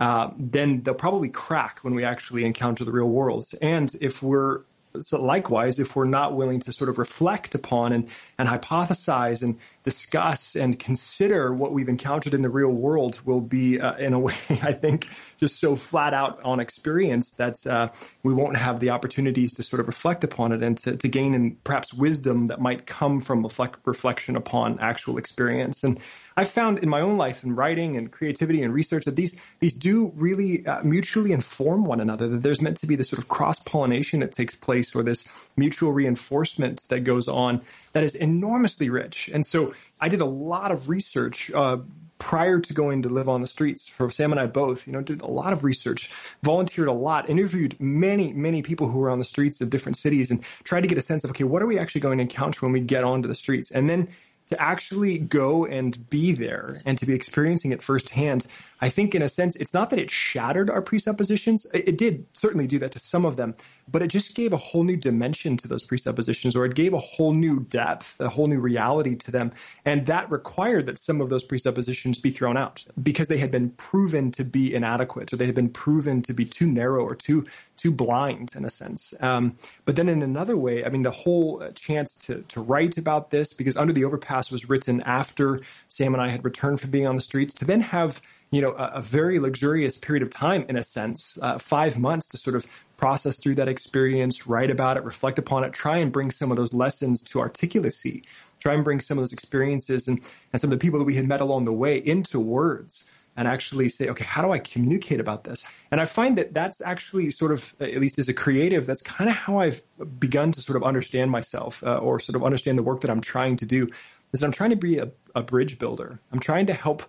uh, 0.00 0.30
then 0.36 0.82
they'll 0.82 0.94
probably 0.94 1.28
crack 1.28 1.78
when 1.82 1.94
we 1.94 2.02
actually 2.02 2.44
encounter 2.44 2.84
the 2.84 2.90
real 2.90 3.08
world. 3.08 3.46
And 3.60 3.94
if 4.00 4.20
we're 4.20 4.62
so 5.00 5.22
likewise, 5.22 5.78
if 5.78 5.96
we're 5.96 6.04
not 6.04 6.36
willing 6.36 6.60
to 6.60 6.72
sort 6.72 6.90
of 6.90 6.98
reflect 6.98 7.54
upon 7.54 7.92
and, 7.92 8.08
and 8.38 8.48
hypothesize 8.48 9.42
and 9.42 9.58
discuss 9.82 10.54
and 10.54 10.78
consider 10.78 11.52
what 11.52 11.72
we've 11.72 11.88
encountered 11.88 12.34
in 12.34 12.42
the 12.42 12.48
real 12.48 12.70
world, 12.70 13.20
will 13.24 13.40
be, 13.40 13.80
uh, 13.80 13.94
in 13.94 14.12
a 14.12 14.18
way, 14.26 14.34
I 14.50 14.72
think, 14.72 15.08
just 15.38 15.58
so 15.58 15.76
flat 15.76 16.14
out 16.14 16.42
on 16.44 16.60
experience 16.60 17.32
that 17.32 17.66
uh, 17.66 17.88
we 18.22 18.32
won't 18.32 18.56
have 18.56 18.80
the 18.80 18.90
opportunities 18.90 19.52
to 19.54 19.62
sort 19.62 19.80
of 19.80 19.86
reflect 19.86 20.24
upon 20.24 20.52
it 20.52 20.62
and 20.62 20.78
to, 20.78 20.96
to 20.96 21.08
gain 21.08 21.34
in 21.34 21.56
perhaps 21.64 21.92
wisdom 21.92 22.48
that 22.48 22.60
might 22.60 22.86
come 22.86 23.20
from 23.20 23.42
reflect, 23.42 23.78
reflection 23.84 24.36
upon 24.36 24.78
actual 24.80 25.18
experience. 25.18 25.82
And 25.82 25.98
I've 26.36 26.50
found 26.50 26.78
in 26.78 26.88
my 26.88 27.00
own 27.00 27.16
life 27.16 27.44
in 27.44 27.54
writing 27.54 27.96
and 27.96 28.10
creativity 28.10 28.62
and 28.62 28.72
research 28.72 29.04
that 29.04 29.16
these 29.16 29.36
these 29.60 29.74
do 29.74 30.12
really 30.16 30.66
uh, 30.66 30.82
mutually 30.82 31.32
inform 31.32 31.84
one 31.84 32.00
another. 32.00 32.28
That 32.28 32.42
there's 32.42 32.62
meant 32.62 32.78
to 32.78 32.86
be 32.86 32.96
this 32.96 33.08
sort 33.08 33.18
of 33.18 33.28
cross 33.28 33.60
pollination 33.60 34.20
that 34.20 34.32
takes 34.32 34.54
place, 34.54 34.94
or 34.94 35.02
this 35.02 35.24
mutual 35.56 35.92
reinforcement 35.92 36.88
that 36.88 37.00
goes 37.00 37.28
on 37.28 37.62
that 37.92 38.04
is 38.04 38.14
enormously 38.14 38.90
rich. 38.90 39.30
And 39.32 39.44
so 39.44 39.74
I 40.00 40.08
did 40.08 40.20
a 40.20 40.26
lot 40.26 40.70
of 40.70 40.88
research. 40.88 41.50
Uh, 41.50 41.78
prior 42.22 42.60
to 42.60 42.72
going 42.72 43.02
to 43.02 43.08
live 43.08 43.28
on 43.28 43.40
the 43.40 43.48
streets 43.48 43.88
for 43.88 44.08
Sam 44.08 44.30
and 44.30 44.40
I 44.40 44.46
both, 44.46 44.86
you 44.86 44.92
know, 44.92 45.00
did 45.00 45.22
a 45.22 45.26
lot 45.26 45.52
of 45.52 45.64
research, 45.64 46.08
volunteered 46.44 46.86
a 46.86 46.92
lot, 46.92 47.28
interviewed 47.28 47.74
many, 47.80 48.32
many 48.32 48.62
people 48.62 48.88
who 48.88 49.00
were 49.00 49.10
on 49.10 49.18
the 49.18 49.24
streets 49.24 49.60
of 49.60 49.70
different 49.70 49.96
cities 49.96 50.30
and 50.30 50.40
tried 50.62 50.82
to 50.82 50.86
get 50.86 50.96
a 50.96 51.00
sense 51.00 51.24
of, 51.24 51.30
okay, 51.30 51.42
what 51.42 51.62
are 51.62 51.66
we 51.66 51.80
actually 51.80 52.00
going 52.00 52.18
to 52.18 52.22
encounter 52.22 52.60
when 52.60 52.70
we 52.70 52.78
get 52.78 53.02
onto 53.02 53.26
the 53.26 53.34
streets? 53.34 53.72
And 53.72 53.90
then 53.90 54.08
to 54.50 54.62
actually 54.62 55.18
go 55.18 55.64
and 55.66 56.08
be 56.10 56.30
there 56.30 56.80
and 56.86 56.96
to 56.98 57.06
be 57.06 57.12
experiencing 57.12 57.72
it 57.72 57.82
firsthand, 57.82 58.46
I 58.82 58.88
think 58.88 59.14
in 59.14 59.22
a 59.22 59.28
sense, 59.28 59.54
it's 59.56 59.72
not 59.72 59.90
that 59.90 60.00
it 60.00 60.10
shattered 60.10 60.68
our 60.68 60.82
presuppositions. 60.82 61.66
It 61.72 61.96
did 61.96 62.26
certainly 62.32 62.66
do 62.66 62.80
that 62.80 62.90
to 62.92 62.98
some 62.98 63.24
of 63.24 63.36
them, 63.36 63.54
but 63.88 64.02
it 64.02 64.08
just 64.08 64.34
gave 64.34 64.52
a 64.52 64.56
whole 64.56 64.82
new 64.82 64.96
dimension 64.96 65.56
to 65.58 65.68
those 65.68 65.84
presuppositions, 65.84 66.56
or 66.56 66.64
it 66.66 66.74
gave 66.74 66.92
a 66.92 66.98
whole 66.98 67.32
new 67.32 67.60
depth, 67.60 68.20
a 68.20 68.28
whole 68.28 68.48
new 68.48 68.58
reality 68.58 69.14
to 69.14 69.30
them. 69.30 69.52
And 69.84 70.06
that 70.06 70.28
required 70.32 70.86
that 70.86 70.98
some 70.98 71.20
of 71.20 71.28
those 71.28 71.44
presuppositions 71.44 72.18
be 72.18 72.32
thrown 72.32 72.56
out 72.56 72.84
because 73.00 73.28
they 73.28 73.38
had 73.38 73.52
been 73.52 73.70
proven 73.70 74.32
to 74.32 74.44
be 74.44 74.74
inadequate, 74.74 75.32
or 75.32 75.36
they 75.36 75.46
had 75.46 75.54
been 75.54 75.70
proven 75.70 76.20
to 76.22 76.32
be 76.32 76.44
too 76.44 76.66
narrow 76.66 77.04
or 77.04 77.14
too 77.14 77.44
too 77.76 77.92
blind 77.92 78.52
in 78.56 78.64
a 78.64 78.70
sense. 78.70 79.14
Um, 79.20 79.56
but 79.84 79.96
then 79.96 80.08
in 80.08 80.22
another 80.22 80.56
way, 80.56 80.84
I 80.84 80.88
mean, 80.88 81.02
the 81.02 81.10
whole 81.10 81.68
chance 81.76 82.16
to 82.26 82.42
to 82.48 82.60
write 82.60 82.98
about 82.98 83.30
this 83.30 83.52
because 83.52 83.76
Under 83.76 83.92
the 83.92 84.04
Overpass 84.04 84.50
was 84.50 84.68
written 84.68 85.00
after 85.02 85.60
Sam 85.86 86.14
and 86.14 86.22
I 86.22 86.30
had 86.30 86.44
returned 86.44 86.80
from 86.80 86.90
being 86.90 87.06
on 87.06 87.14
the 87.14 87.22
streets 87.22 87.54
to 87.54 87.64
then 87.64 87.80
have 87.80 88.20
you 88.52 88.60
know, 88.60 88.72
a, 88.72 88.98
a, 88.98 89.02
very 89.02 89.40
luxurious 89.40 89.96
period 89.96 90.22
of 90.22 90.30
time 90.30 90.64
in 90.68 90.76
a 90.76 90.82
sense, 90.82 91.38
uh, 91.40 91.58
five 91.58 91.98
months 91.98 92.28
to 92.28 92.36
sort 92.36 92.54
of 92.54 92.66
process 92.98 93.38
through 93.38 93.54
that 93.54 93.66
experience, 93.66 94.46
write 94.46 94.70
about 94.70 94.98
it, 94.98 95.04
reflect 95.04 95.38
upon 95.38 95.64
it, 95.64 95.72
try 95.72 95.96
and 95.96 96.12
bring 96.12 96.30
some 96.30 96.50
of 96.50 96.58
those 96.58 96.74
lessons 96.74 97.22
to 97.22 97.38
articulacy, 97.38 98.22
try 98.60 98.74
and 98.74 98.84
bring 98.84 99.00
some 99.00 99.16
of 99.16 99.22
those 99.22 99.32
experiences 99.32 100.06
and, 100.06 100.20
and 100.52 100.60
some 100.60 100.70
of 100.70 100.78
the 100.78 100.82
people 100.82 100.98
that 100.98 101.06
we 101.06 101.16
had 101.16 101.26
met 101.26 101.40
along 101.40 101.64
the 101.64 101.72
way 101.72 101.96
into 101.96 102.38
words 102.38 103.06
and 103.38 103.48
actually 103.48 103.88
say, 103.88 104.10
okay, 104.10 104.24
how 104.24 104.42
do 104.42 104.52
I 104.52 104.58
communicate 104.58 105.18
about 105.18 105.44
this? 105.44 105.64
And 105.90 105.98
I 106.02 106.04
find 106.04 106.36
that 106.36 106.52
that's 106.52 106.82
actually 106.82 107.30
sort 107.30 107.52
of, 107.52 107.74
at 107.80 107.96
least 107.96 108.18
as 108.18 108.28
a 108.28 108.34
creative, 108.34 108.84
that's 108.84 109.00
kind 109.00 109.30
of 109.30 109.34
how 109.34 109.60
I've 109.60 109.80
begun 110.20 110.52
to 110.52 110.60
sort 110.60 110.76
of 110.76 110.82
understand 110.82 111.30
myself 111.30 111.82
uh, 111.82 111.96
or 111.96 112.20
sort 112.20 112.36
of 112.36 112.44
understand 112.44 112.76
the 112.76 112.82
work 112.82 113.00
that 113.00 113.10
I'm 113.10 113.22
trying 113.22 113.56
to 113.56 113.66
do. 113.66 113.88
Is 114.34 114.42
I'm 114.42 114.52
trying 114.52 114.70
to 114.70 114.76
be 114.76 114.98
a, 114.98 115.10
a 115.34 115.42
bridge 115.42 115.78
builder. 115.78 116.18
I'm 116.30 116.40
trying 116.40 116.66
to 116.66 116.74
help 116.74 117.02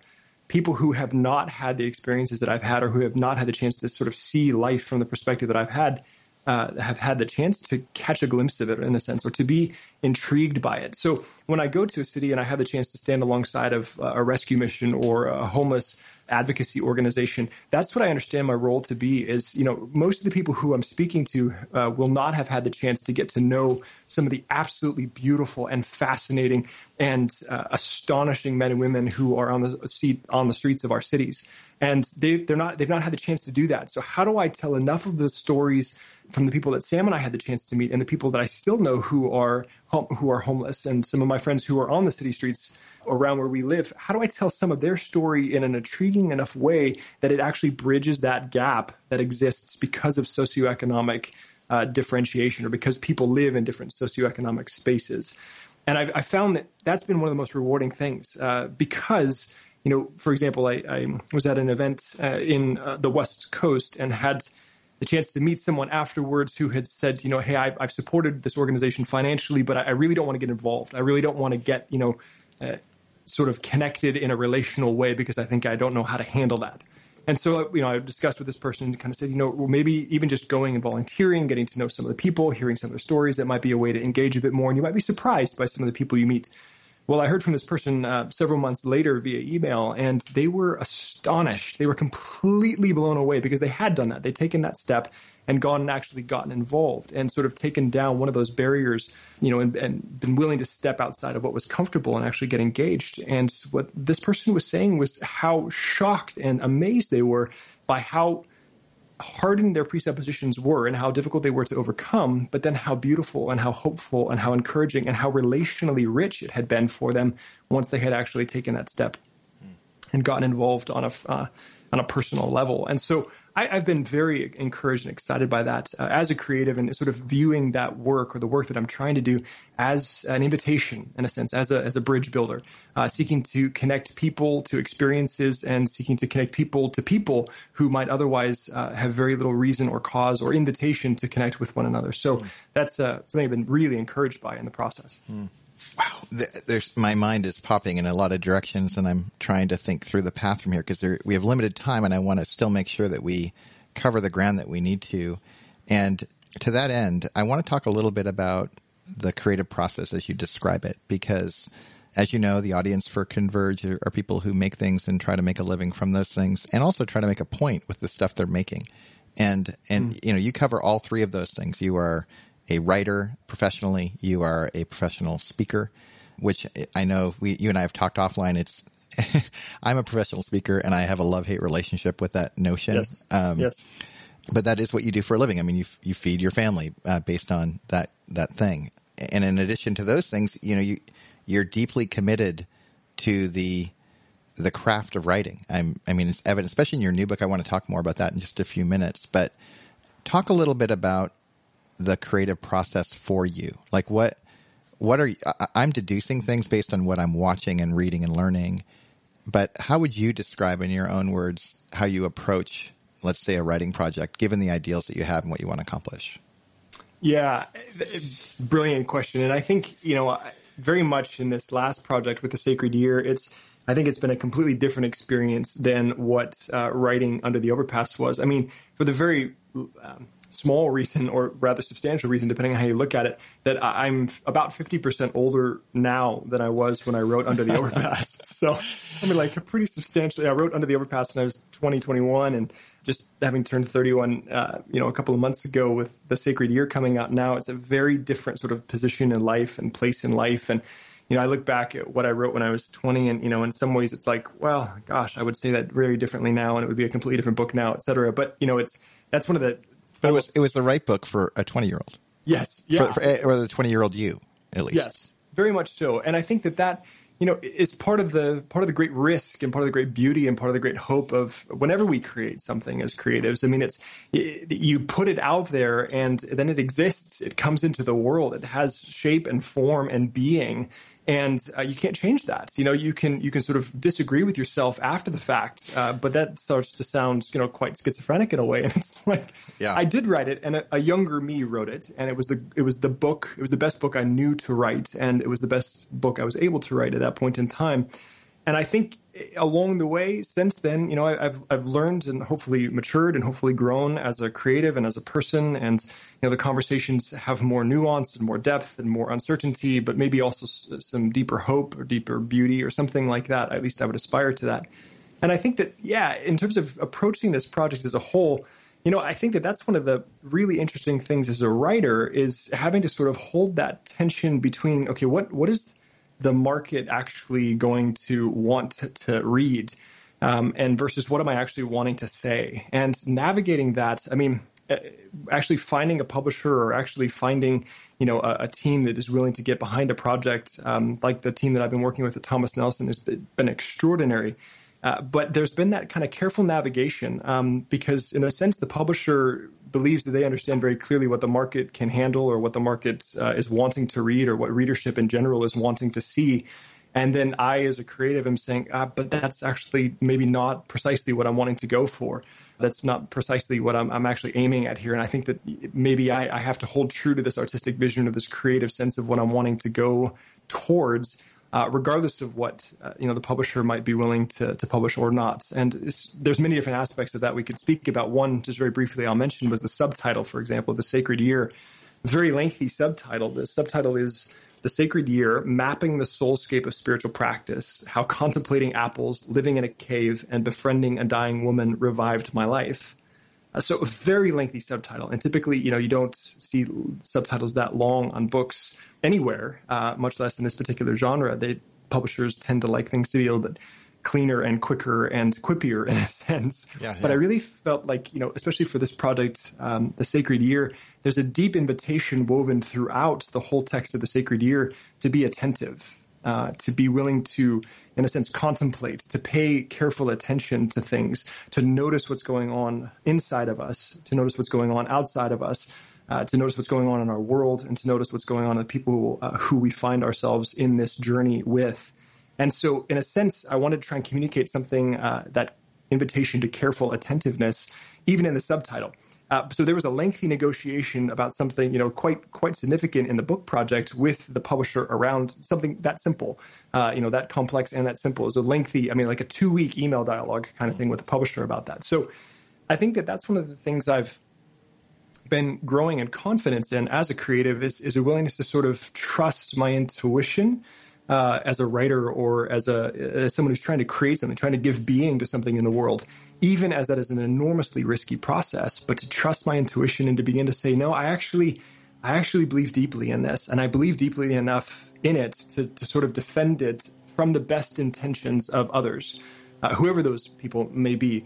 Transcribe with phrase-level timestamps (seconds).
[0.54, 3.48] people who have not had the experiences that I've had or who have not had
[3.48, 6.04] the chance to sort of see life from the perspective that I've had
[6.46, 9.30] uh, have had the chance to catch a glimpse of it in a sense or
[9.30, 10.96] to be intrigued by it.
[10.96, 13.72] So when I go to a city and I have the chance to stand alongside
[13.72, 17.48] of a rescue mission or a homeless advocacy organization.
[17.70, 19.28] That's what I understand my role to be.
[19.28, 22.48] Is you know most of the people who I'm speaking to uh, will not have
[22.48, 27.34] had the chance to get to know some of the absolutely beautiful and fascinating and
[27.48, 31.00] uh, astonishing men and women who are on the seat on the streets of our
[31.00, 31.48] cities
[31.80, 33.90] and they they're not they've not had the chance to do that.
[33.90, 35.98] So how do I tell enough of the stories
[36.30, 38.30] from the people that Sam and I had the chance to meet, and the people
[38.30, 41.78] that I still know who are who are homeless, and some of my friends who
[41.80, 43.92] are on the city streets around where we live?
[43.96, 47.40] How do I tell some of their story in an intriguing enough way that it
[47.40, 51.32] actually bridges that gap that exists because of socioeconomic
[51.70, 55.36] uh, differentiation or because people live in different socioeconomic spaces?
[55.86, 59.52] And I've, I found that that's been one of the most rewarding things uh, because
[59.84, 63.50] you know, for example, I, I was at an event uh, in uh, the West
[63.50, 64.42] Coast and had
[64.98, 68.42] the chance to meet someone afterwards who had said, you know, hey, I've, I've supported
[68.42, 70.94] this organization financially, but I, I, really don't want to get involved.
[70.94, 72.16] I really don't want to get, you know,
[72.60, 72.76] uh,
[73.26, 76.24] sort of connected in a relational way because I think I don't know how to
[76.24, 76.84] handle that.
[77.26, 79.48] And so, you know, I discussed with this person and kind of said, you know,
[79.48, 82.76] well, maybe even just going and volunteering, getting to know some of the people, hearing
[82.76, 84.70] some of their stories, that might be a way to engage a bit more.
[84.70, 86.50] And you might be surprised by some of the people you meet.
[87.06, 90.76] Well, I heard from this person uh, several months later via email, and they were
[90.76, 91.78] astonished.
[91.78, 94.22] They were completely blown away because they had done that.
[94.22, 95.12] They'd taken that step
[95.46, 99.12] and gone and actually gotten involved and sort of taken down one of those barriers,
[99.42, 102.48] you know, and, and been willing to step outside of what was comfortable and actually
[102.48, 103.22] get engaged.
[103.24, 107.50] And what this person was saying was how shocked and amazed they were
[107.86, 108.44] by how
[109.20, 113.50] hardened their presuppositions were and how difficult they were to overcome, but then how beautiful
[113.50, 117.34] and how hopeful and how encouraging and how relationally rich it had been for them
[117.70, 119.16] once they had actually taken that step
[120.12, 121.46] and gotten involved on a uh,
[121.92, 122.86] on a personal level.
[122.86, 126.76] And so I, have been very encouraged and excited by that uh, as a creative
[126.76, 129.38] and sort of viewing that work or the work that I'm trying to do
[129.78, 132.62] as an invitation, in a sense, as a, as a bridge builder,
[132.96, 137.88] uh, seeking to connect people to experiences and seeking to connect people to people who
[137.88, 141.86] might otherwise uh, have very little reason or cause or invitation to connect with one
[141.86, 142.12] another.
[142.12, 142.46] So mm.
[142.72, 145.20] that's uh, something I've been really encouraged by in the process.
[145.30, 145.48] Mm.
[145.96, 146.26] Wow,
[146.66, 150.04] there's my mind is popping in a lot of directions, and I'm trying to think
[150.04, 152.70] through the path from here because we have limited time, and I want to still
[152.70, 153.52] make sure that we
[153.94, 155.38] cover the ground that we need to.
[155.86, 156.26] And
[156.60, 158.70] to that end, I want to talk a little bit about
[159.06, 161.68] the creative process as you describe it, because
[162.16, 165.36] as you know, the audience for Converge are, are people who make things and try
[165.36, 168.00] to make a living from those things, and also try to make a point with
[168.00, 168.82] the stuff they're making.
[169.36, 170.24] And and mm.
[170.24, 171.80] you know, you cover all three of those things.
[171.80, 172.26] You are
[172.68, 174.12] a writer professionally.
[174.20, 175.90] You are a professional speaker,
[176.38, 178.56] which I know we, you and I have talked offline.
[178.56, 178.82] It's,
[179.82, 182.96] I'm a professional speaker and I have a love hate relationship with that notion.
[182.96, 183.24] Yes.
[183.30, 183.86] Um, yes.
[184.52, 185.58] But that is what you do for a living.
[185.58, 188.90] I mean, you, you feed your family uh, based on that, that thing.
[189.16, 191.00] And in addition to those things, you know, you,
[191.46, 192.66] you're deeply committed
[193.18, 193.88] to the,
[194.56, 195.64] the craft of writing.
[195.70, 197.40] I'm, I mean, it's evident, especially in your new book.
[197.40, 199.54] I want to talk more about that in just a few minutes, but
[200.24, 201.32] talk a little bit about
[201.98, 203.76] the creative process for you?
[203.92, 204.38] Like what
[204.98, 205.36] what are you?
[205.74, 208.84] I'm deducing things based on what I'm watching and reading and learning,
[209.46, 212.92] but how would you describe in your own words how you approach
[213.24, 215.80] let's say a writing project given the ideals that you have and what you want
[215.80, 216.38] to accomplish?
[217.20, 217.64] Yeah,
[218.60, 219.42] brilliant question.
[219.42, 220.38] And I think, you know,
[220.76, 223.48] very much in this last project with the Sacred Year, it's
[223.88, 228.18] I think it's been a completely different experience than what uh, writing under the overpass
[228.18, 228.40] was.
[228.40, 232.86] I mean, for the very um, small reason, or rather substantial reason, depending on how
[232.86, 237.20] you look at it, that I'm about 50% older now than I was when I
[237.20, 238.38] wrote Under the Overpass.
[238.42, 238.78] so,
[239.22, 240.46] I mean, like, pretty substantially.
[240.46, 244.48] I wrote Under the Overpass when I was 20, 21, and just having turned 31,
[244.50, 247.56] uh, you know, a couple of months ago with the Sacred Year coming out now,
[247.56, 250.70] it's a very different sort of position in life and place in life.
[250.70, 250.80] And,
[251.28, 253.48] you know, I look back at what I wrote when I was 20, and, you
[253.48, 256.76] know, in some ways it's like, well, gosh, I would say that very differently now,
[256.76, 258.32] and it would be a completely different book now, et cetera.
[258.32, 259.78] But, you know, it's, that's one of the
[260.24, 262.18] but it was it was the right book for a twenty year old.
[262.44, 264.40] Yes, yeah, for, for, eh, or the twenty year old you
[264.72, 264.96] at least.
[264.96, 266.20] Yes, very much so.
[266.20, 267.04] And I think that that
[267.38, 269.92] you know is part of the part of the great risk and part of the
[269.92, 273.64] great beauty and part of the great hope of whenever we create something as creatives.
[273.64, 277.40] I mean, it's it, you put it out there and then it exists.
[277.40, 278.54] It comes into the world.
[278.54, 280.90] It has shape and form and being
[281.26, 282.72] and uh, you can't change that.
[282.76, 286.12] You know, you can you can sort of disagree with yourself after the fact, uh,
[286.12, 288.82] but that starts to sound you know quite schizophrenic in a way.
[288.84, 289.94] And it's like, yeah.
[289.96, 292.62] I did write it, and a, a, younger me wrote it, and it was the
[292.76, 295.48] it was the book, it was the best book I knew to write, and it
[295.48, 298.08] was the best book I was able to write at that point in time.
[298.66, 299.18] And I think
[299.56, 303.42] along the way since then, you know, I, have I've learned and hopefully matured and
[303.42, 305.76] hopefully grown as a creative and as a person.
[305.76, 306.10] And you
[306.42, 310.66] know, the conversations have more nuance and more depth and more uncertainty, but maybe also
[310.66, 313.72] some deeper hope or deeper beauty or something like that.
[313.72, 314.86] At least I would aspire to that.
[315.42, 318.64] And I think that, yeah, in terms of approaching this project as a whole,
[319.04, 322.26] you know, I think that that's one of the really interesting things as a writer
[322.26, 325.94] is having to sort of hold that tension between, okay, what, what is
[326.40, 329.92] the market actually going to want to, read?
[330.42, 332.86] Um, and versus what am I actually wanting to say?
[332.92, 334.96] And navigating that, I mean, uh,
[335.50, 337.86] actually finding a publisher or actually finding
[338.18, 341.40] you know a, a team that is willing to get behind a project um, like
[341.40, 344.56] the team that I've been working with at Thomas Nelson has been extraordinary.
[345.04, 348.86] Uh, but there's been that kind of careful navigation um, because, in a sense, the
[348.86, 352.80] publisher believes that they understand very clearly what the market can handle or what the
[352.90, 356.66] market uh, is wanting to read or what readership in general is wanting to see.
[357.14, 361.32] And then I, as a creative, am saying, ah, but that's actually maybe not precisely
[361.32, 362.42] what I'm wanting to go for
[362.78, 365.12] that's not precisely what I'm, I'm, actually aiming at here.
[365.12, 365.60] And I think that
[365.94, 369.16] maybe I, I, have to hold true to this artistic vision or this creative sense
[369.16, 370.34] of what I'm wanting to go
[370.68, 371.38] towards,
[371.74, 375.18] uh, regardless of what uh, you know the publisher might be willing to, to publish
[375.18, 375.68] or not.
[375.74, 375.92] And
[376.38, 378.30] there's many different aspects of that we could speak about.
[378.30, 381.72] One, just very briefly, I'll mention was the subtitle, for example, the Sacred Year.
[382.24, 383.50] Very lengthy subtitle.
[383.50, 384.46] The subtitle is
[384.82, 389.88] the sacred year, mapping the soulscape of spiritual practice, how contemplating apples, living in a
[389.88, 393.16] cave, and befriending a dying woman revived my life.
[393.74, 396.86] Uh, so a very lengthy subtitle, and typically, you know, you don't see
[397.22, 401.56] subtitles that long on books anywhere, uh, much less in this particular genre.
[401.56, 403.80] They publishers tend to like things to be a little bit
[404.22, 406.86] cleaner and quicker and quippier in a sense.
[407.00, 407.18] Yeah, yeah.
[407.20, 410.90] But I really felt like, you know, especially for this project, um, The Sacred Year,
[411.22, 415.44] there's a deep invitation woven throughout the whole text of The Sacred Year to be
[415.44, 417.82] attentive, uh, to be willing to,
[418.16, 423.10] in a sense, contemplate, to pay careful attention to things, to notice what's going on
[423.24, 425.92] inside of us, to notice what's going on outside of us.
[426.28, 428.72] Uh, to notice what's going on in our world and to notice what's going on
[428.72, 432.12] in the people uh, who we find ourselves in this journey with.
[432.58, 435.76] And so, in a sense, I wanted to try and communicate something uh, that
[436.10, 437.88] invitation to careful attentiveness,
[438.26, 439.12] even in the subtitle.
[439.50, 443.36] Uh, so there was a lengthy negotiation about something, you know, quite quite significant in
[443.36, 446.58] the book project with the publisher around something that simple,
[446.94, 448.46] uh, you know, that complex and that simple.
[448.46, 451.08] It was a lengthy, I mean, like a two week email dialogue kind of thing
[451.10, 452.04] with the publisher about that.
[452.04, 452.30] So
[452.88, 454.38] I think that that's one of the things I've
[455.48, 459.12] been growing in confidence in as a creative is, is a willingness to sort of
[459.12, 460.84] trust my intuition
[461.28, 464.72] uh, as a writer or as a as someone who's trying to create something, trying
[464.72, 466.24] to give being to something in the world,
[466.60, 469.00] even as that is an enormously risky process.
[469.00, 471.78] But to trust my intuition and to begin to say, no, I actually,
[472.22, 476.04] I actually believe deeply in this, and I believe deeply enough in it to, to
[476.04, 479.40] sort of defend it from the best intentions of others,
[479.82, 481.44] uh, whoever those people may be,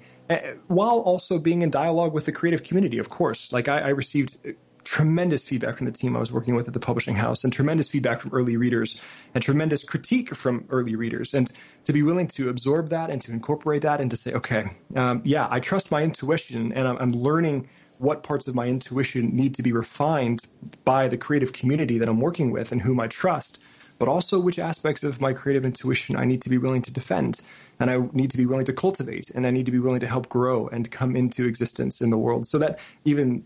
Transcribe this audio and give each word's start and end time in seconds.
while 0.67 1.01
also 1.01 1.39
being 1.39 1.63
in 1.63 1.71
dialogue 1.71 2.13
with 2.13 2.27
the 2.27 2.33
creative 2.33 2.63
community. 2.63 2.99
Of 2.99 3.09
course, 3.09 3.53
like 3.53 3.69
I, 3.69 3.81
I 3.81 3.89
received 3.89 4.39
tremendous 4.89 5.45
feedback 5.45 5.77
from 5.77 5.85
the 5.85 5.93
team 5.93 6.17
I 6.17 6.21
was 6.21 6.33
working 6.33 6.55
with 6.55 6.67
at 6.67 6.73
the 6.73 6.81
publishing 6.81 7.15
house 7.15 7.45
and 7.45 7.53
tremendous 7.53 7.91
feedback 7.91 8.23
from 8.23 8.31
early 8.33 8.57
readers 8.57 8.99
and 9.35 9.45
tremendous 9.45 9.85
critique 9.85 10.35
from 10.35 10.65
early 10.71 10.97
readers. 10.97 11.35
And 11.35 11.51
to 11.85 11.93
be 11.93 12.03
willing 12.03 12.27
to 12.29 12.49
absorb 12.49 12.89
that 12.89 13.11
and 13.11 13.21
to 13.21 13.33
incorporate 13.33 13.83
that 13.83 14.01
and 14.01 14.11
to 14.11 14.17
say, 14.17 14.33
okay, 14.33 14.71
um, 14.97 15.21
yeah, 15.27 15.47
I 15.51 15.61
trust 15.61 15.91
my 15.91 16.03
intuition 16.03 16.73
and 16.73 16.89
I'm, 16.89 16.97
I'm 16.97 17.13
learning 17.13 17.69
what 17.99 18.23
parts 18.23 18.49
of 18.49 18.55
my 18.55 18.67
intuition 18.67 19.37
need 19.37 19.55
to 19.57 19.63
be 19.63 19.73
refined 19.73 20.45
by 20.85 21.07
the 21.07 21.19
creative 21.19 21.53
community 21.53 21.99
that 21.99 22.09
I'm 22.09 22.21
working 22.21 22.51
with 22.51 22.73
and 22.73 22.81
whom 22.81 22.99
I 22.99 23.09
trust, 23.09 23.63
but 23.99 24.09
also 24.09 24.41
which 24.41 24.59
aspects 24.59 25.03
of 25.03 25.21
my 25.21 25.35
creative 25.35 25.67
intuition 25.67 26.17
I 26.17 26.25
need 26.25 26.41
to 26.43 26.49
be 26.49 26.57
willing 26.57 26.81
to 26.83 26.91
defend 26.91 27.41
and 27.81 27.91
I 27.91 27.99
need 28.13 28.31
to 28.31 28.37
be 28.37 28.47
willing 28.47 28.65
to 28.67 28.73
cultivate 28.73 29.31
and 29.31 29.47
I 29.47 29.51
need 29.51 29.67
to 29.67 29.73
be 29.73 29.79
willing 29.79 30.01
to 30.01 30.07
help 30.07 30.29
grow 30.29 30.69
and 30.69 30.91
come 30.91 31.17
into 31.17 31.47
existence 31.47 32.01
in 32.01 32.11
the 32.11 32.19
world 32.19 32.47
so 32.47 32.59
that 32.59 32.79
even 33.05 33.45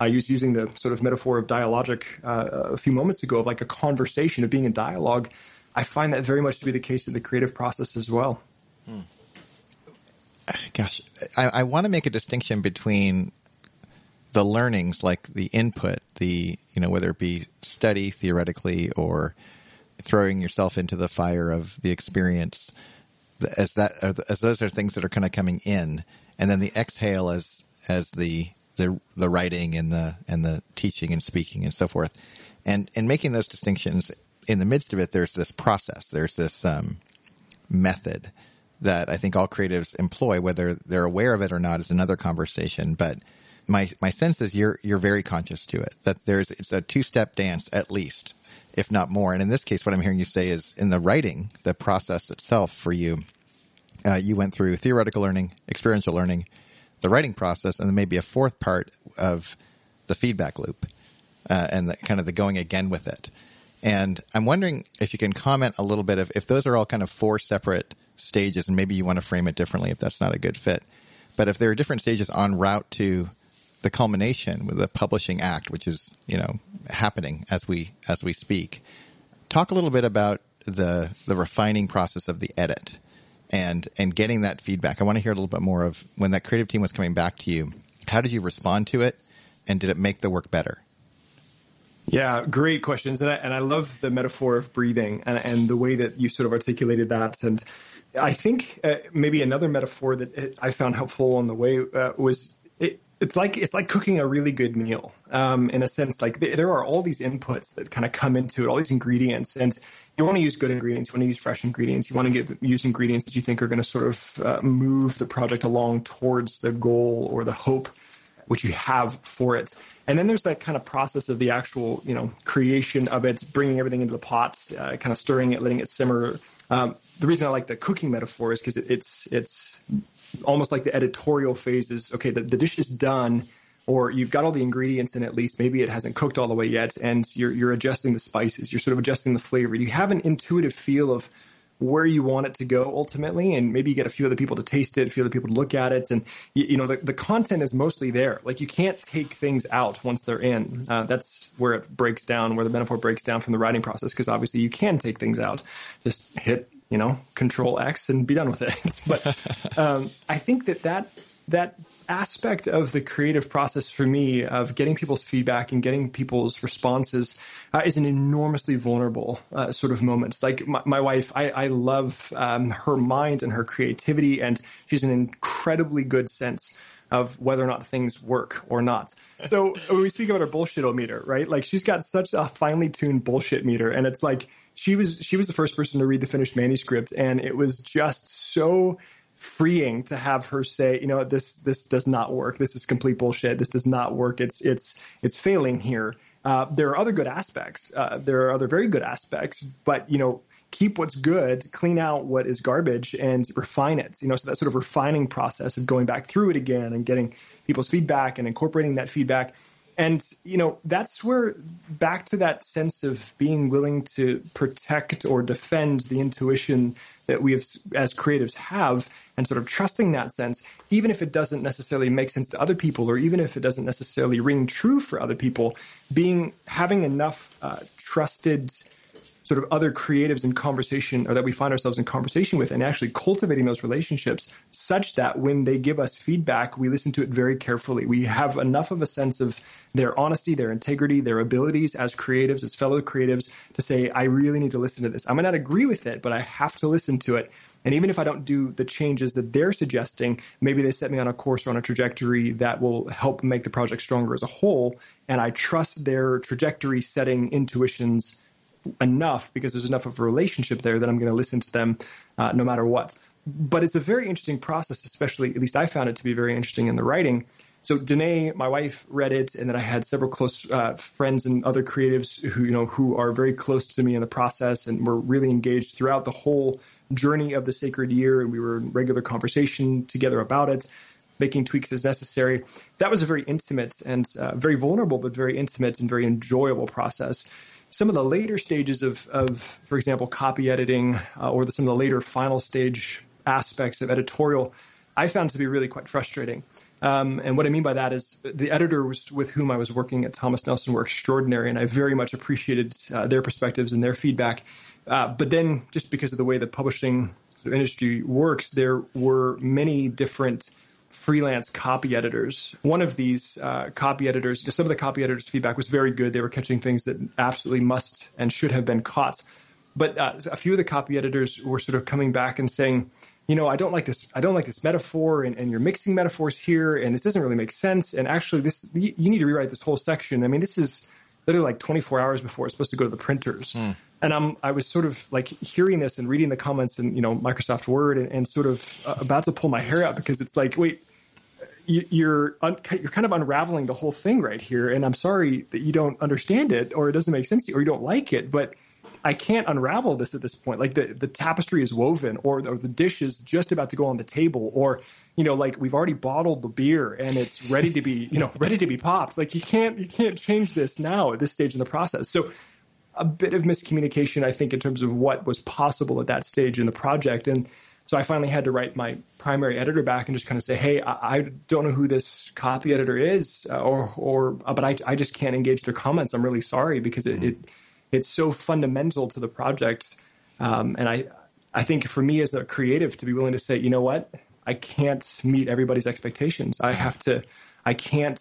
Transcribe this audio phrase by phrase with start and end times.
[0.00, 3.46] I was using the sort of metaphor of dialogic uh, a few moments ago of
[3.46, 5.30] like a conversation of being in dialogue.
[5.74, 8.40] I find that very much to be the case in the creative process as well.
[8.86, 9.00] Hmm.
[10.74, 11.00] Gosh,
[11.36, 13.32] I, I want to make a distinction between
[14.32, 19.34] the learnings, like the input, the you know whether it be study theoretically or
[20.02, 22.70] throwing yourself into the fire of the experience,
[23.46, 23.92] as that
[24.28, 26.04] as those are things that are kind of coming in,
[26.38, 31.12] and then the exhale as as the the the writing and the and the teaching
[31.12, 32.12] and speaking and so forth,
[32.64, 34.10] and and making those distinctions
[34.48, 36.98] in the midst of it, there's this process, there's this um,
[37.68, 38.30] method
[38.80, 42.16] that I think all creatives employ, whether they're aware of it or not, is another
[42.16, 42.94] conversation.
[42.94, 43.18] But
[43.66, 47.02] my my sense is you're you're very conscious to it that there's it's a two
[47.02, 48.34] step dance at least,
[48.74, 49.32] if not more.
[49.32, 52.30] And in this case, what I'm hearing you say is in the writing, the process
[52.30, 53.18] itself for you,
[54.04, 56.46] uh, you went through theoretical learning, experiential learning,
[57.00, 59.56] the writing process, and then maybe a fourth part of
[60.06, 60.86] the feedback loop
[61.48, 63.30] uh, and the, kind of the going again with it.
[63.82, 66.86] And I'm wondering if you can comment a little bit of if those are all
[66.86, 70.20] kind of four separate stages, and maybe you want to frame it differently if that's
[70.20, 70.82] not a good fit.
[71.36, 73.28] But if there are different stages en route to
[73.82, 78.32] the culmination with the publishing act, which is you know happening as we as we
[78.32, 78.82] speak,
[79.50, 82.94] talk a little bit about the the refining process of the edit
[83.54, 85.00] and and getting that feedback.
[85.00, 87.14] I want to hear a little bit more of when that creative team was coming
[87.14, 87.70] back to you.
[88.08, 89.16] How did you respond to it,
[89.68, 90.82] and did it make the work better?
[92.06, 95.76] Yeah, great questions, and I, and I love the metaphor of breathing and, and the
[95.76, 97.42] way that you sort of articulated that.
[97.42, 97.62] And
[98.20, 102.58] I think uh, maybe another metaphor that I found helpful on the way uh, was
[103.24, 106.20] it's like it's like cooking a really good meal um, in a sense.
[106.20, 109.56] Like there are all these inputs that kind of come into it, all these ingredients,
[109.56, 109.76] and
[110.18, 111.08] you want to use good ingredients.
[111.08, 112.10] You want to use fresh ingredients.
[112.10, 115.16] You want to use ingredients that you think are going to sort of uh, move
[115.16, 117.88] the project along towards the goal or the hope
[118.46, 119.74] which you have for it.
[120.06, 123.42] And then there's that kind of process of the actual, you know, creation of it,
[123.54, 126.38] bringing everything into the pot, uh, kind of stirring it, letting it simmer.
[126.68, 129.80] Um, the reason I like the cooking metaphor is because it, it's it's
[130.44, 132.12] almost like the editorial phases.
[132.14, 132.30] okay.
[132.30, 133.46] The, the dish is done,
[133.86, 135.58] or you've got all the ingredients in at least.
[135.58, 138.72] Maybe it hasn't cooked all the way yet, and you're you're adjusting the spices.
[138.72, 139.74] You're sort of adjusting the flavor.
[139.74, 141.28] You have an intuitive feel of
[141.78, 144.56] where you want it to go ultimately and maybe you get a few other people
[144.56, 146.86] to taste it a few other people to look at it and you, you know
[146.86, 150.84] the, the content is mostly there like you can't take things out once they're in
[150.88, 154.10] uh, that's where it breaks down where the metaphor breaks down from the writing process
[154.10, 155.62] because obviously you can take things out
[156.04, 159.36] just hit you know control x and be done with it but
[159.76, 161.10] um, i think that that
[161.48, 161.74] that
[162.08, 167.34] aspect of the creative process for me of getting people's feedback and getting people's responses
[167.72, 170.38] uh, is an enormously vulnerable uh, sort of moment.
[170.42, 175.02] Like my, my wife, I, I love um, her mind and her creativity, and she's
[175.02, 176.78] an incredibly good sense
[177.10, 179.12] of whether or not things work or not.
[179.48, 181.46] So when we speak about her bullshit meter, right?
[181.46, 185.36] Like she's got such a finely tuned bullshit meter, and it's like she was she
[185.36, 188.98] was the first person to read the finished manuscript, and it was just so
[189.36, 192.58] freeing to have her say, you know, this this does not work.
[192.58, 193.58] This is complete bullshit.
[193.58, 194.40] This does not work.
[194.40, 196.14] It's it's it's failing here.
[196.44, 197.92] Uh, there are other good aspects.
[197.96, 202.24] Uh, there are other very good aspects, but you know, keep what's good, clean out
[202.24, 204.20] what is garbage, and refine it.
[204.20, 207.06] You know, so that sort of refining process of going back through it again and
[207.06, 207.34] getting
[207.66, 209.54] people's feedback and incorporating that feedback.
[209.96, 211.54] And you know, that's where
[211.88, 217.52] back to that sense of being willing to protect or defend the intuition that we
[217.52, 222.08] have, as creatives have and sort of trusting that sense, even if it doesn't necessarily
[222.08, 225.34] make sense to other people, or even if it doesn't necessarily ring true for other
[225.34, 225.76] people,
[226.12, 228.72] being having enough uh, trusted
[229.44, 232.82] sort of other creatives in conversation or that we find ourselves in conversation with and
[232.82, 237.28] actually cultivating those relationships such that when they give us feedback, we listen to it
[237.28, 238.06] very carefully.
[238.06, 239.60] We have enough of a sense of
[239.92, 244.58] their honesty, their integrity, their abilities as creatives, as fellow creatives to say, I really
[244.58, 245.28] need to listen to this.
[245.28, 247.50] I might not agree with it, but I have to listen to it.
[247.84, 251.18] And even if I don't do the changes that they're suggesting, maybe they set me
[251.18, 254.42] on a course or on a trajectory that will help make the project stronger as
[254.42, 254.98] a whole.
[255.28, 258.40] And I trust their trajectory setting intuitions
[259.00, 261.98] enough because there's enough of a relationship there that I'm going to listen to them
[262.38, 263.14] uh, no matter what.
[263.46, 266.54] But it's a very interesting process, especially, at least I found it to be very
[266.54, 267.44] interesting in the writing.
[267.82, 271.62] So Danae, my wife, read it, and then I had several close uh, friends and
[271.66, 275.06] other creatives who you know who are very close to me in the process, and
[275.06, 276.80] were really engaged throughout the whole
[277.12, 278.40] journey of the sacred year.
[278.40, 280.86] And we were in regular conversation together about it,
[281.38, 282.64] making tweaks as necessary.
[282.98, 286.86] That was a very intimate and uh, very vulnerable, but very intimate and very enjoyable
[286.86, 287.44] process
[287.94, 291.84] some of the later stages of, of for example, copy editing uh, or the, some
[291.84, 294.74] of the later final stage aspects of editorial,
[295.16, 296.64] I found to be really quite frustrating.
[297.02, 300.24] Um, and what I mean by that is the editors with whom I was working
[300.24, 304.14] at Thomas Nelson were extraordinary, and I very much appreciated uh, their perspectives and their
[304.14, 304.64] feedback.
[305.06, 310.08] Uh, but then, just because of the way the publishing industry works, there were many
[310.08, 310.70] different
[311.14, 312.76] freelance copy editors.
[312.82, 316.32] One of these uh, copy editors, some of the copy editors' feedback was very good.
[316.32, 319.42] They were catching things that absolutely must and should have been caught.
[319.96, 323.10] But uh, a few of the copy editors were sort of coming back and saying,
[323.46, 324.26] you know, I don't like this.
[324.34, 327.54] I don't like this metaphor, and, and you're mixing metaphors here, and this doesn't really
[327.54, 328.14] make sense.
[328.14, 330.42] And actually, this you need to rewrite this whole section.
[330.44, 331.08] I mean, this is
[331.46, 333.72] literally like 24 hours before it's supposed to go to the printers.
[333.72, 333.96] Mm.
[334.22, 337.20] And I'm, I was sort of like hearing this and reading the comments in, you
[337.20, 340.40] know, Microsoft Word and, and sort of uh, about to pull my hair out because
[340.40, 341.04] it's like, wait,
[341.86, 344.90] you're un- you're kind of unraveling the whole thing right here.
[344.90, 347.76] And I'm sorry that you don't understand it or it doesn't make sense to you
[347.76, 348.74] or you don't like it, but
[349.24, 350.78] I can't unravel this at this point.
[350.78, 354.06] Like the, the tapestry is woven or, or the dish is just about to go
[354.06, 355.00] on the table or,
[355.36, 358.52] you know, like we've already bottled the beer and it's ready to be, you know,
[358.58, 359.38] ready to be popped.
[359.38, 362.28] Like you can't, you can't change this now at this stage in the process.
[362.28, 362.50] So
[363.14, 366.78] a bit of miscommunication, I think, in terms of what was possible at that stage
[366.78, 367.48] in the project.
[367.48, 367.68] And
[368.06, 370.76] so I finally had to write my primary editor back and just kind of say,
[370.76, 374.96] "Hey, I, I don't know who this copy editor is, uh, or or but I,
[375.06, 376.34] I just can't engage their comments.
[376.34, 377.56] I'm really sorry because it, it
[378.12, 380.16] it's so fundamental to the project,
[380.60, 381.26] um, and I
[381.72, 384.30] I think for me as a creative to be willing to say, you know what,
[384.66, 386.80] I can't meet everybody's expectations.
[386.80, 387.42] I have to,
[387.84, 388.40] I can't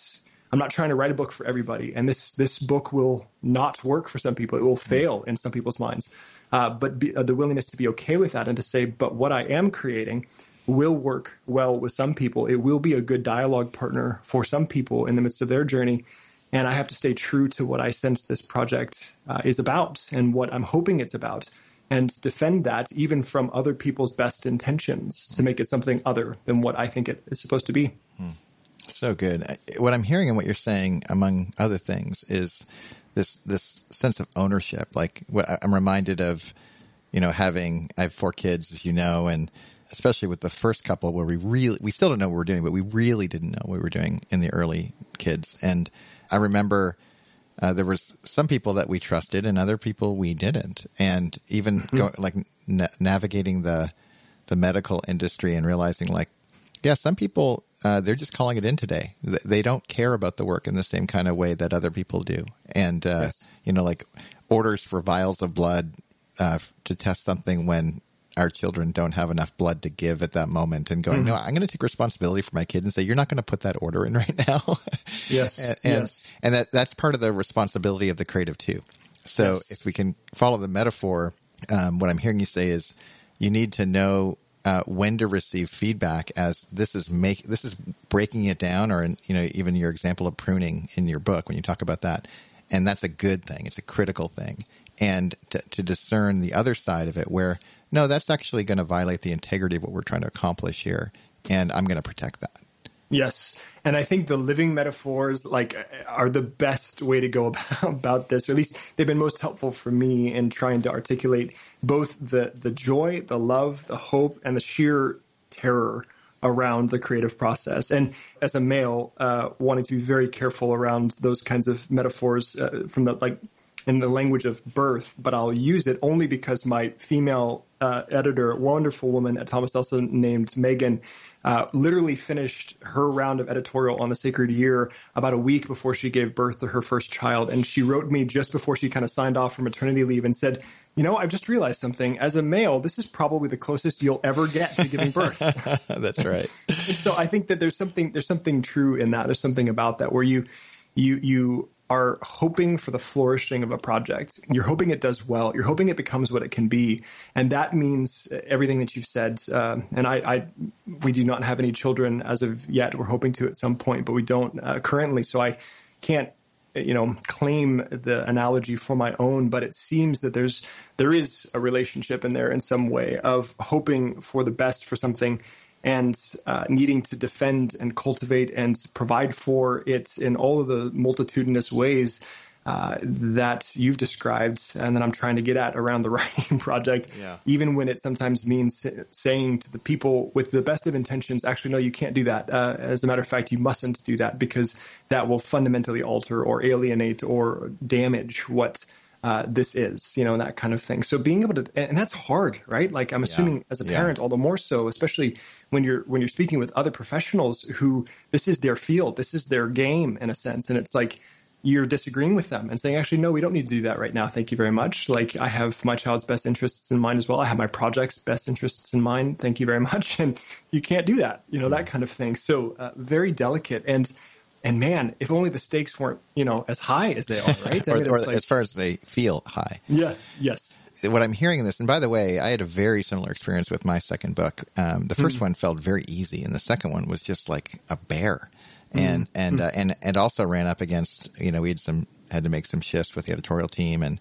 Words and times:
I'm 0.53 0.59
not 0.59 0.69
trying 0.69 0.89
to 0.89 0.95
write 0.95 1.09
a 1.09 1.15
book 1.15 1.31
for 1.31 1.47
everybody, 1.47 1.93
and 1.95 2.07
this 2.07 2.31
this 2.33 2.59
book 2.59 2.93
will 2.93 3.25
not 3.41 3.83
work 3.83 4.07
for 4.07 4.19
some 4.19 4.35
people. 4.35 4.55
It 4.55 4.61
will 4.61 4.75
fail 4.75 5.23
in 5.25 5.35
some 5.35 5.51
people's 5.51 5.79
minds. 5.79 6.13
Uh, 6.51 6.69
but 6.69 6.99
be, 6.99 7.15
uh, 7.15 7.23
the 7.23 7.33
willingness 7.33 7.65
to 7.67 7.77
be 7.77 7.87
okay 7.87 8.17
with 8.17 8.33
that 8.33 8.47
and 8.47 8.55
to 8.55 8.61
say, 8.61 8.85
but 8.85 9.15
what 9.15 9.31
I 9.31 9.41
am 9.45 9.71
creating 9.71 10.27
will 10.67 10.93
work 10.93 11.39
well 11.47 11.75
with 11.75 11.91
some 11.91 12.13
people. 12.13 12.45
It 12.45 12.57
will 12.57 12.77
be 12.77 12.93
a 12.93 13.01
good 13.01 13.23
dialogue 13.23 13.73
partner 13.73 14.19
for 14.21 14.43
some 14.43 14.67
people 14.67 15.07
in 15.07 15.15
the 15.15 15.23
midst 15.23 15.41
of 15.41 15.47
their 15.47 15.63
journey. 15.63 16.05
And 16.53 16.67
I 16.67 16.73
have 16.73 16.87
to 16.89 16.95
stay 16.95 17.13
true 17.15 17.47
to 17.49 17.65
what 17.65 17.81
I 17.81 17.89
sense 17.89 18.23
this 18.23 18.41
project 18.41 19.15
uh, 19.27 19.41
is 19.43 19.57
about 19.57 20.05
and 20.11 20.33
what 20.35 20.53
I'm 20.53 20.63
hoping 20.63 20.99
it's 20.99 21.15
about 21.15 21.49
and 21.89 22.21
defend 22.21 22.63
that 22.63 22.91
even 22.91 23.23
from 23.23 23.49
other 23.53 23.73
people's 23.73 24.11
best 24.11 24.45
intentions 24.45 25.27
to 25.29 25.43
make 25.43 25.59
it 25.59 25.67
something 25.67 26.01
other 26.05 26.35
than 26.45 26.61
what 26.61 26.77
I 26.77 26.87
think 26.87 27.09
it 27.09 27.23
is 27.27 27.41
supposed 27.41 27.65
to 27.65 27.73
be. 27.73 27.95
Hmm. 28.17 28.29
So 28.87 29.15
good. 29.15 29.57
What 29.77 29.93
I'm 29.93 30.03
hearing 30.03 30.29
and 30.29 30.37
what 30.37 30.45
you're 30.45 30.55
saying, 30.55 31.03
among 31.09 31.53
other 31.57 31.77
things, 31.77 32.23
is 32.27 32.63
this 33.15 33.35
this 33.45 33.81
sense 33.89 34.19
of 34.19 34.27
ownership. 34.35 34.89
Like 34.95 35.23
what 35.27 35.49
I'm 35.63 35.73
reminded 35.73 36.21
of, 36.21 36.53
you 37.11 37.19
know, 37.19 37.31
having 37.31 37.89
I 37.97 38.03
have 38.03 38.13
four 38.13 38.31
kids, 38.31 38.71
as 38.71 38.85
you 38.85 38.93
know, 38.93 39.27
and 39.27 39.49
especially 39.91 40.27
with 40.27 40.41
the 40.41 40.49
first 40.49 40.83
couple 40.83 41.13
where 41.13 41.25
we 41.25 41.37
really 41.37 41.77
we 41.81 41.91
still 41.91 42.09
don't 42.09 42.19
know 42.19 42.29
what 42.29 42.35
we're 42.35 42.43
doing, 42.43 42.63
but 42.63 42.71
we 42.71 42.81
really 42.81 43.27
didn't 43.27 43.51
know 43.51 43.61
what 43.65 43.77
we 43.77 43.83
were 43.83 43.89
doing 43.89 44.21
in 44.29 44.41
the 44.41 44.51
early 44.51 44.93
kids. 45.17 45.57
And 45.61 45.89
I 46.33 46.37
remember 46.37 46.97
uh, 47.61 47.73
there 47.73 47.85
was 47.85 48.17
some 48.25 48.47
people 48.47 48.73
that 48.75 48.89
we 48.89 48.99
trusted 48.99 49.45
and 49.45 49.57
other 49.57 49.77
people 49.77 50.15
we 50.15 50.33
didn't, 50.33 50.85
and 50.97 51.37
even 51.47 51.81
mm-hmm. 51.81 51.97
go, 51.97 52.11
like 52.17 52.35
na- 52.67 52.87
navigating 52.99 53.61
the 53.61 53.91
the 54.47 54.55
medical 54.55 55.01
industry 55.07 55.55
and 55.55 55.65
realizing 55.65 56.09
like, 56.09 56.29
yeah, 56.83 56.95
some 56.95 57.15
people 57.15 57.63
uh, 57.83 57.99
they're 57.99 58.15
just 58.15 58.33
calling 58.33 58.57
it 58.57 58.65
in 58.65 58.77
today. 58.77 59.15
They 59.21 59.61
don't 59.61 59.85
care 59.87 60.13
about 60.13 60.37
the 60.37 60.45
work 60.45 60.67
in 60.67 60.75
the 60.75 60.83
same 60.83 61.05
kind 61.05 61.27
of 61.27 61.35
way 61.35 61.53
that 61.53 61.73
other 61.73 61.91
people 61.91 62.21
do. 62.21 62.45
And, 62.71 63.05
uh, 63.05 63.19
yes. 63.23 63.47
you 63.65 63.73
know, 63.73 63.83
like 63.83 64.05
orders 64.49 64.81
for 64.81 65.01
vials 65.01 65.41
of 65.41 65.53
blood 65.53 65.93
uh, 66.39 66.59
to 66.85 66.95
test 66.95 67.23
something 67.23 67.65
when 67.65 68.01
our 68.35 68.49
children 68.49 68.91
don't 68.91 69.13
have 69.13 69.29
enough 69.29 69.55
blood 69.57 69.83
to 69.83 69.89
give 69.89 70.23
at 70.23 70.33
that 70.33 70.49
moment 70.49 70.89
and 70.91 71.03
going, 71.03 71.19
mm-hmm. 71.19 71.27
no, 71.27 71.35
I'm 71.35 71.53
going 71.53 71.61
to 71.61 71.67
take 71.67 71.83
responsibility 71.83 72.41
for 72.41 72.55
my 72.55 72.65
kid 72.65 72.83
and 72.83 72.93
say, 72.93 73.03
you're 73.03 73.15
not 73.15 73.29
going 73.29 73.37
to 73.37 73.43
put 73.43 73.61
that 73.61 73.75
order 73.81 74.05
in 74.05 74.13
right 74.13 74.47
now. 74.47 74.79
yes. 75.29 75.59
and, 75.59 75.77
and, 75.83 76.01
yes. 76.01 76.27
and 76.41 76.55
that, 76.55 76.71
that's 76.71 76.93
part 76.93 77.15
of 77.15 77.21
the 77.21 77.31
responsibility 77.31 78.09
of 78.09 78.17
the 78.17 78.25
creative 78.25 78.57
too. 78.57 78.81
So 79.25 79.53
yes. 79.53 79.71
if 79.71 79.85
we 79.85 79.93
can 79.93 80.15
follow 80.33 80.57
the 80.57 80.67
metaphor, 80.67 81.33
um, 81.71 81.99
what 81.99 82.09
I'm 82.09 82.17
hearing 82.17 82.39
you 82.39 82.45
say 82.45 82.69
is 82.69 82.93
you 83.39 83.49
need 83.49 83.73
to 83.73 83.85
know 83.85 84.37
uh, 84.65 84.81
when 84.85 85.17
to 85.17 85.27
receive 85.27 85.69
feedback 85.69 86.31
as 86.35 86.67
this 86.71 86.95
is 86.95 87.09
make 87.09 87.43
this 87.43 87.65
is 87.65 87.75
breaking 88.09 88.45
it 88.45 88.57
down 88.57 88.91
or 88.91 89.03
in, 89.03 89.17
you 89.25 89.35
know 89.35 89.47
even 89.51 89.75
your 89.75 89.89
example 89.89 90.25
of 90.25 90.37
pruning 90.37 90.87
in 90.95 91.07
your 91.07 91.19
book 91.19 91.49
when 91.49 91.57
you 91.57 91.61
talk 91.61 91.81
about 91.81 92.01
that 92.01 92.29
and 92.71 92.87
that's 92.87 93.03
a 93.03 93.09
good 93.09 93.43
thing 93.43 93.65
it's 93.65 93.77
a 93.77 93.81
critical 93.81 94.29
thing 94.29 94.57
and 94.99 95.35
to, 95.49 95.61
to 95.71 95.83
discern 95.83 96.39
the 96.39 96.53
other 96.53 96.75
side 96.75 97.09
of 97.09 97.17
it 97.17 97.29
where 97.29 97.59
no 97.93 98.07
that's 98.07 98.29
actually 98.29 98.63
going 98.63 98.77
to 98.77 98.83
violate 98.83 99.21
the 99.21 99.31
integrity 99.31 99.77
of 99.77 99.83
what 99.83 99.91
we're 99.91 100.01
trying 100.01 100.21
to 100.21 100.27
accomplish 100.27 100.83
here 100.83 101.11
and 101.49 101.71
i'm 101.71 101.85
going 101.85 101.95
to 101.95 102.01
protect 102.01 102.41
that 102.41 102.59
Yes. 103.13 103.57
And 103.85 103.95
I 103.95 104.03
think 104.03 104.27
the 104.27 104.37
living 104.37 104.73
metaphors 104.73 105.45
like 105.45 105.77
are 106.07 106.29
the 106.29 106.41
best 106.41 107.01
way 107.01 107.19
to 107.19 107.27
go 107.27 107.47
about, 107.47 107.83
about 107.83 108.29
this, 108.29 108.49
or 108.49 108.53
at 108.53 108.55
least 108.55 108.75
they've 108.95 109.07
been 109.07 109.17
most 109.17 109.39
helpful 109.39 109.71
for 109.71 109.91
me 109.91 110.33
in 110.33 110.49
trying 110.49 110.81
to 110.83 110.89
articulate 110.89 111.53
both 111.81 112.17
the, 112.19 112.51
the 112.55 112.71
joy, 112.71 113.21
the 113.21 113.37
love, 113.37 113.85
the 113.87 113.97
hope, 113.97 114.39
and 114.45 114.55
the 114.55 114.61
sheer 114.61 115.19
terror 115.49 116.03
around 116.41 116.89
the 116.89 116.99
creative 116.99 117.37
process. 117.37 117.91
And 117.91 118.13
as 118.41 118.55
a 118.55 118.59
male, 118.59 119.13
uh, 119.17 119.49
wanting 119.59 119.85
to 119.85 119.95
be 119.95 120.01
very 120.01 120.27
careful 120.27 120.73
around 120.73 121.11
those 121.21 121.41
kinds 121.41 121.67
of 121.67 121.89
metaphors 121.91 122.55
uh, 122.55 122.83
from 122.89 123.03
the 123.03 123.13
like 123.13 123.39
in 123.85 123.97
the 123.97 124.09
language 124.09 124.45
of 124.45 124.63
birth, 124.65 125.13
but 125.17 125.33
I'll 125.33 125.53
use 125.53 125.87
it 125.87 125.99
only 126.01 126.27
because 126.27 126.65
my 126.65 126.89
female 126.97 127.65
uh, 127.81 128.03
editor, 128.09 128.55
wonderful 128.55 129.11
woman 129.11 129.37
at 129.37 129.47
Thomas 129.47 129.73
Nelson 129.73 130.21
named 130.21 130.55
Megan, 130.55 131.01
uh, 131.43 131.65
literally 131.73 132.15
finished 132.15 132.77
her 132.81 133.09
round 133.09 133.41
of 133.41 133.49
editorial 133.49 134.01
on 134.01 134.07
the 134.07 134.15
sacred 134.15 134.49
year 134.49 134.89
about 135.15 135.33
a 135.33 135.37
week 135.37 135.67
before 135.67 135.93
she 135.93 136.09
gave 136.09 136.33
birth 136.33 136.59
to 136.59 136.67
her 136.67 136.81
first 136.81 137.11
child. 137.11 137.49
And 137.49 137.65
she 137.65 137.81
wrote 137.81 138.09
me 138.09 138.23
just 138.23 138.53
before 138.53 138.77
she 138.77 138.89
kind 138.89 139.03
of 139.03 139.11
signed 139.11 139.35
off 139.35 139.55
for 139.55 139.63
maternity 139.63 140.05
leave 140.05 140.23
and 140.23 140.33
said, 140.33 140.63
you 140.95 141.03
know, 141.03 141.17
I've 141.17 141.29
just 141.29 141.49
realized 141.49 141.81
something. 141.81 142.19
As 142.19 142.35
a 142.35 142.41
male, 142.41 142.79
this 142.79 142.97
is 142.97 143.05
probably 143.05 143.49
the 143.49 143.57
closest 143.57 144.01
you'll 144.01 144.21
ever 144.23 144.47
get 144.47 144.77
to 144.77 144.87
giving 144.87 145.11
birth. 145.11 145.39
That's 145.87 146.23
right. 146.23 146.49
so 146.95 147.15
I 147.17 147.27
think 147.27 147.47
that 147.47 147.59
there's 147.59 147.75
something 147.75 148.11
there's 148.11 148.27
something 148.27 148.61
true 148.61 148.95
in 148.95 149.11
that. 149.11 149.25
There's 149.25 149.39
something 149.39 149.67
about 149.67 149.97
that 149.97 150.13
where 150.13 150.23
you 150.23 150.43
you 150.95 151.15
you 151.15 151.69
are 151.93 152.19
hoping 152.21 152.77
for 152.77 152.91
the 152.91 152.99
flourishing 152.99 153.61
of 153.63 153.71
a 153.71 153.77
project. 153.77 154.39
You're 154.51 154.69
hoping 154.71 154.89
it 154.89 155.01
does 155.01 155.19
well. 155.27 155.51
You're 155.53 155.69
hoping 155.71 155.89
it 155.89 155.97
becomes 155.97 156.31
what 156.31 156.43
it 156.43 156.51
can 156.57 156.67
be, 156.67 156.87
and 157.35 157.51
that 157.51 157.73
means 157.73 158.27
everything 158.55 158.79
that 158.79 158.95
you've 158.95 159.11
said. 159.17 159.41
Uh, 159.59 159.77
and 159.97 160.05
I, 160.07 160.15
I, 160.33 160.47
we 161.05 161.11
do 161.11 161.23
not 161.23 161.43
have 161.43 161.59
any 161.59 161.71
children 161.71 162.21
as 162.21 162.41
of 162.41 162.69
yet. 162.69 162.95
We're 162.95 163.13
hoping 163.15 163.33
to 163.33 163.47
at 163.47 163.55
some 163.55 163.75
point, 163.75 164.05
but 164.05 164.13
we 164.13 164.23
don't 164.23 164.53
uh, 164.63 164.79
currently. 164.79 165.23
So 165.23 165.41
I 165.41 165.57
can't, 166.01 166.29
you 166.75 166.93
know, 166.93 167.15
claim 167.27 167.87
the 167.89 168.27
analogy 168.27 168.75
for 168.75 168.95
my 168.95 169.15
own. 169.19 169.49
But 169.49 169.63
it 169.63 169.73
seems 169.75 170.21
that 170.21 170.33
there's 170.33 170.65
there 170.97 171.13
is 171.13 171.49
a 171.53 171.59
relationship 171.59 172.25
in 172.25 172.33
there 172.33 172.51
in 172.51 172.59
some 172.59 172.89
way 172.89 173.19
of 173.19 173.53
hoping 173.59 174.21
for 174.21 174.43
the 174.43 174.55
best 174.63 174.85
for 174.85 174.95
something 174.95 175.41
and 175.83 176.19
uh, 176.45 176.65
needing 176.69 177.01
to 177.01 177.15
defend 177.15 177.75
and 177.79 177.95
cultivate 177.95 178.51
and 178.51 178.83
provide 178.93 179.35
for 179.35 179.83
it 179.85 180.17
in 180.17 180.35
all 180.35 180.59
of 180.61 180.67
the 180.67 180.89
multitudinous 180.93 181.71
ways 181.71 182.19
uh, 182.65 182.97
that 183.01 183.69
you've 183.75 183.97
described 183.97 184.63
and 184.75 184.95
that 184.95 185.03
I'm 185.03 185.11
trying 185.11 185.35
to 185.35 185.41
get 185.41 185.57
at 185.57 185.75
around 185.75 186.03
the 186.03 186.09
writing 186.09 186.59
project, 186.59 187.11
yeah. 187.19 187.37
even 187.45 187.75
when 187.75 187.89
it 187.89 187.99
sometimes 187.99 188.45
means 188.45 188.87
saying 189.11 189.59
to 189.59 189.71
the 189.71 189.79
people 189.79 190.31
with 190.33 190.51
the 190.51 190.61
best 190.61 190.87
of 190.87 190.95
intentions, 190.95 191.43
actually, 191.43 191.71
no, 191.71 191.77
you 191.77 191.91
can't 191.91 192.13
do 192.13 192.23
that. 192.23 192.49
Uh, 192.53 192.77
as 192.79 193.03
a 193.03 193.07
matter 193.07 193.21
of 193.21 193.27
fact, 193.27 193.51
you 193.51 193.57
mustn't 193.57 194.01
do 194.05 194.15
that 194.17 194.39
because 194.39 194.75
that 195.09 195.27
will 195.27 195.39
fundamentally 195.39 196.01
alter 196.01 196.41
or 196.41 196.63
alienate 196.63 197.21
or 197.21 197.71
damage 197.85 198.47
what 198.47 198.85
uh, 199.23 199.45
this 199.47 199.73
is, 199.73 200.15
you 200.17 200.23
know, 200.25 200.33
and 200.33 200.41
that 200.41 200.57
kind 200.57 200.73
of 200.73 200.81
thing. 200.81 201.01
So 201.01 201.17
being 201.17 201.41
able 201.43 201.55
to, 201.55 201.65
and 201.75 201.97
that's 201.97 202.11
hard, 202.11 202.59
right? 202.67 202.91
Like 202.91 203.13
I'm 203.13 203.23
assuming 203.23 203.57
yeah. 203.57 203.63
as 203.71 203.79
a 203.79 203.85
parent, 203.85 204.17
yeah. 204.17 204.21
all 204.21 204.27
the 204.27 204.37
more 204.37 204.57
so, 204.57 204.89
especially 204.89 205.37
when 205.69 205.83
you're 205.83 206.01
when 206.01 206.19
you're 206.19 206.27
speaking 206.27 206.59
with 206.59 206.71
other 206.73 206.91
professionals 206.91 207.61
who 207.61 208.05
this 208.31 208.47
is 208.47 208.59
their 208.59 208.75
field, 208.75 209.15
this 209.15 209.33
is 209.33 209.45
their 209.45 209.67
game 209.67 210.17
in 210.19 210.29
a 210.29 210.35
sense, 210.35 210.69
and 210.69 210.77
it's 210.77 210.93
like 210.93 211.19
you're 211.65 211.85
disagreeing 211.85 212.35
with 212.35 212.49
them 212.49 212.69
and 212.69 212.77
saying, 212.77 212.97
actually, 212.97 213.19
no, 213.19 213.31
we 213.31 213.39
don't 213.39 213.53
need 213.53 213.69
to 213.69 213.75
do 213.75 213.81
that 213.83 213.97
right 213.97 214.13
now. 214.13 214.27
Thank 214.27 214.51
you 214.51 214.57
very 214.57 214.71
much. 214.71 215.07
Like 215.07 215.39
I 215.39 215.47
have 215.47 215.83
my 215.85 215.95
child's 215.95 216.25
best 216.25 216.45
interests 216.45 216.91
in 216.91 216.99
mind 216.99 217.17
as 217.17 217.29
well. 217.29 217.39
I 217.39 217.45
have 217.45 217.57
my 217.57 217.67
project's 217.67 218.17
best 218.17 218.49
interests 218.49 218.93
in 218.93 218.99
mind. 219.01 219.39
Thank 219.39 219.61
you 219.61 219.65
very 219.65 219.79
much. 219.91 220.19
And 220.19 220.37
you 220.71 220.81
can't 220.81 221.05
do 221.05 221.15
that, 221.17 221.45
you 221.49 221.59
know, 221.59 221.67
yeah. 221.67 221.77
that 221.77 221.87
kind 221.87 222.03
of 222.03 222.11
thing. 222.11 222.35
So 222.35 222.75
uh, 222.77 222.91
very 222.97 223.31
delicate 223.31 223.83
and 223.87 224.11
and 224.63 224.79
man, 224.79 225.15
if 225.19 225.31
only 225.31 225.49
the 225.49 225.59
stakes 225.59 225.99
weren't, 225.99 226.19
you 226.35 226.45
know, 226.45 226.65
as 226.67 226.79
high 226.79 227.11
as 227.11 227.25
they 227.25 227.39
are, 227.39 227.55
right? 227.65 227.87
or, 227.87 227.95
mean, 227.95 228.07
or 228.07 228.19
like, 228.19 228.29
as 228.29 228.45
far 228.45 228.61
as 228.61 228.71
they 228.71 228.95
feel 228.97 229.43
high. 229.45 229.81
Yeah. 229.87 230.13
Yes. 230.39 230.77
What 231.01 231.21
I'm 231.21 231.33
hearing 231.33 231.59
in 231.59 231.65
this, 231.65 231.79
and 231.79 231.87
by 231.87 231.99
the 231.99 232.07
way, 232.07 232.39
I 232.39 232.49
had 232.49 232.61
a 232.61 232.65
very 232.65 233.03
similar 233.03 233.29
experience 233.29 233.69
with 233.69 233.83
my 233.83 233.99
second 233.99 234.35
book. 234.35 234.63
Um, 234.77 235.07
the 235.07 235.15
1st 235.15 235.35
mm 235.35 235.41
one 235.41 235.53
felt 235.53 235.79
very 235.79 236.05
easy, 236.07 236.43
and 236.43 236.55
the 236.55 236.61
second 236.61 236.93
one 236.93 237.09
was 237.09 237.21
just 237.21 237.49
like 237.49 237.81
a 237.89 237.97
bear, 237.97 238.49
and 238.93 239.25
mm 239.25 239.29
and 239.35 239.59
mm 239.59 239.65
uh, 239.65 239.71
and 239.73 239.95
and 240.01 240.15
also 240.15 240.45
ran 240.45 240.65
up 240.65 240.79
against, 240.79 241.29
you 241.37 241.51
know, 241.51 241.61
we 241.61 241.69
had 241.69 241.81
some 241.81 242.07
had 242.31 242.45
to 242.45 242.49
make 242.49 242.65
some 242.65 242.79
shifts 242.79 243.17
with 243.17 243.25
the 243.25 243.33
editorial 243.33 243.67
team 243.67 244.01
and 244.01 244.19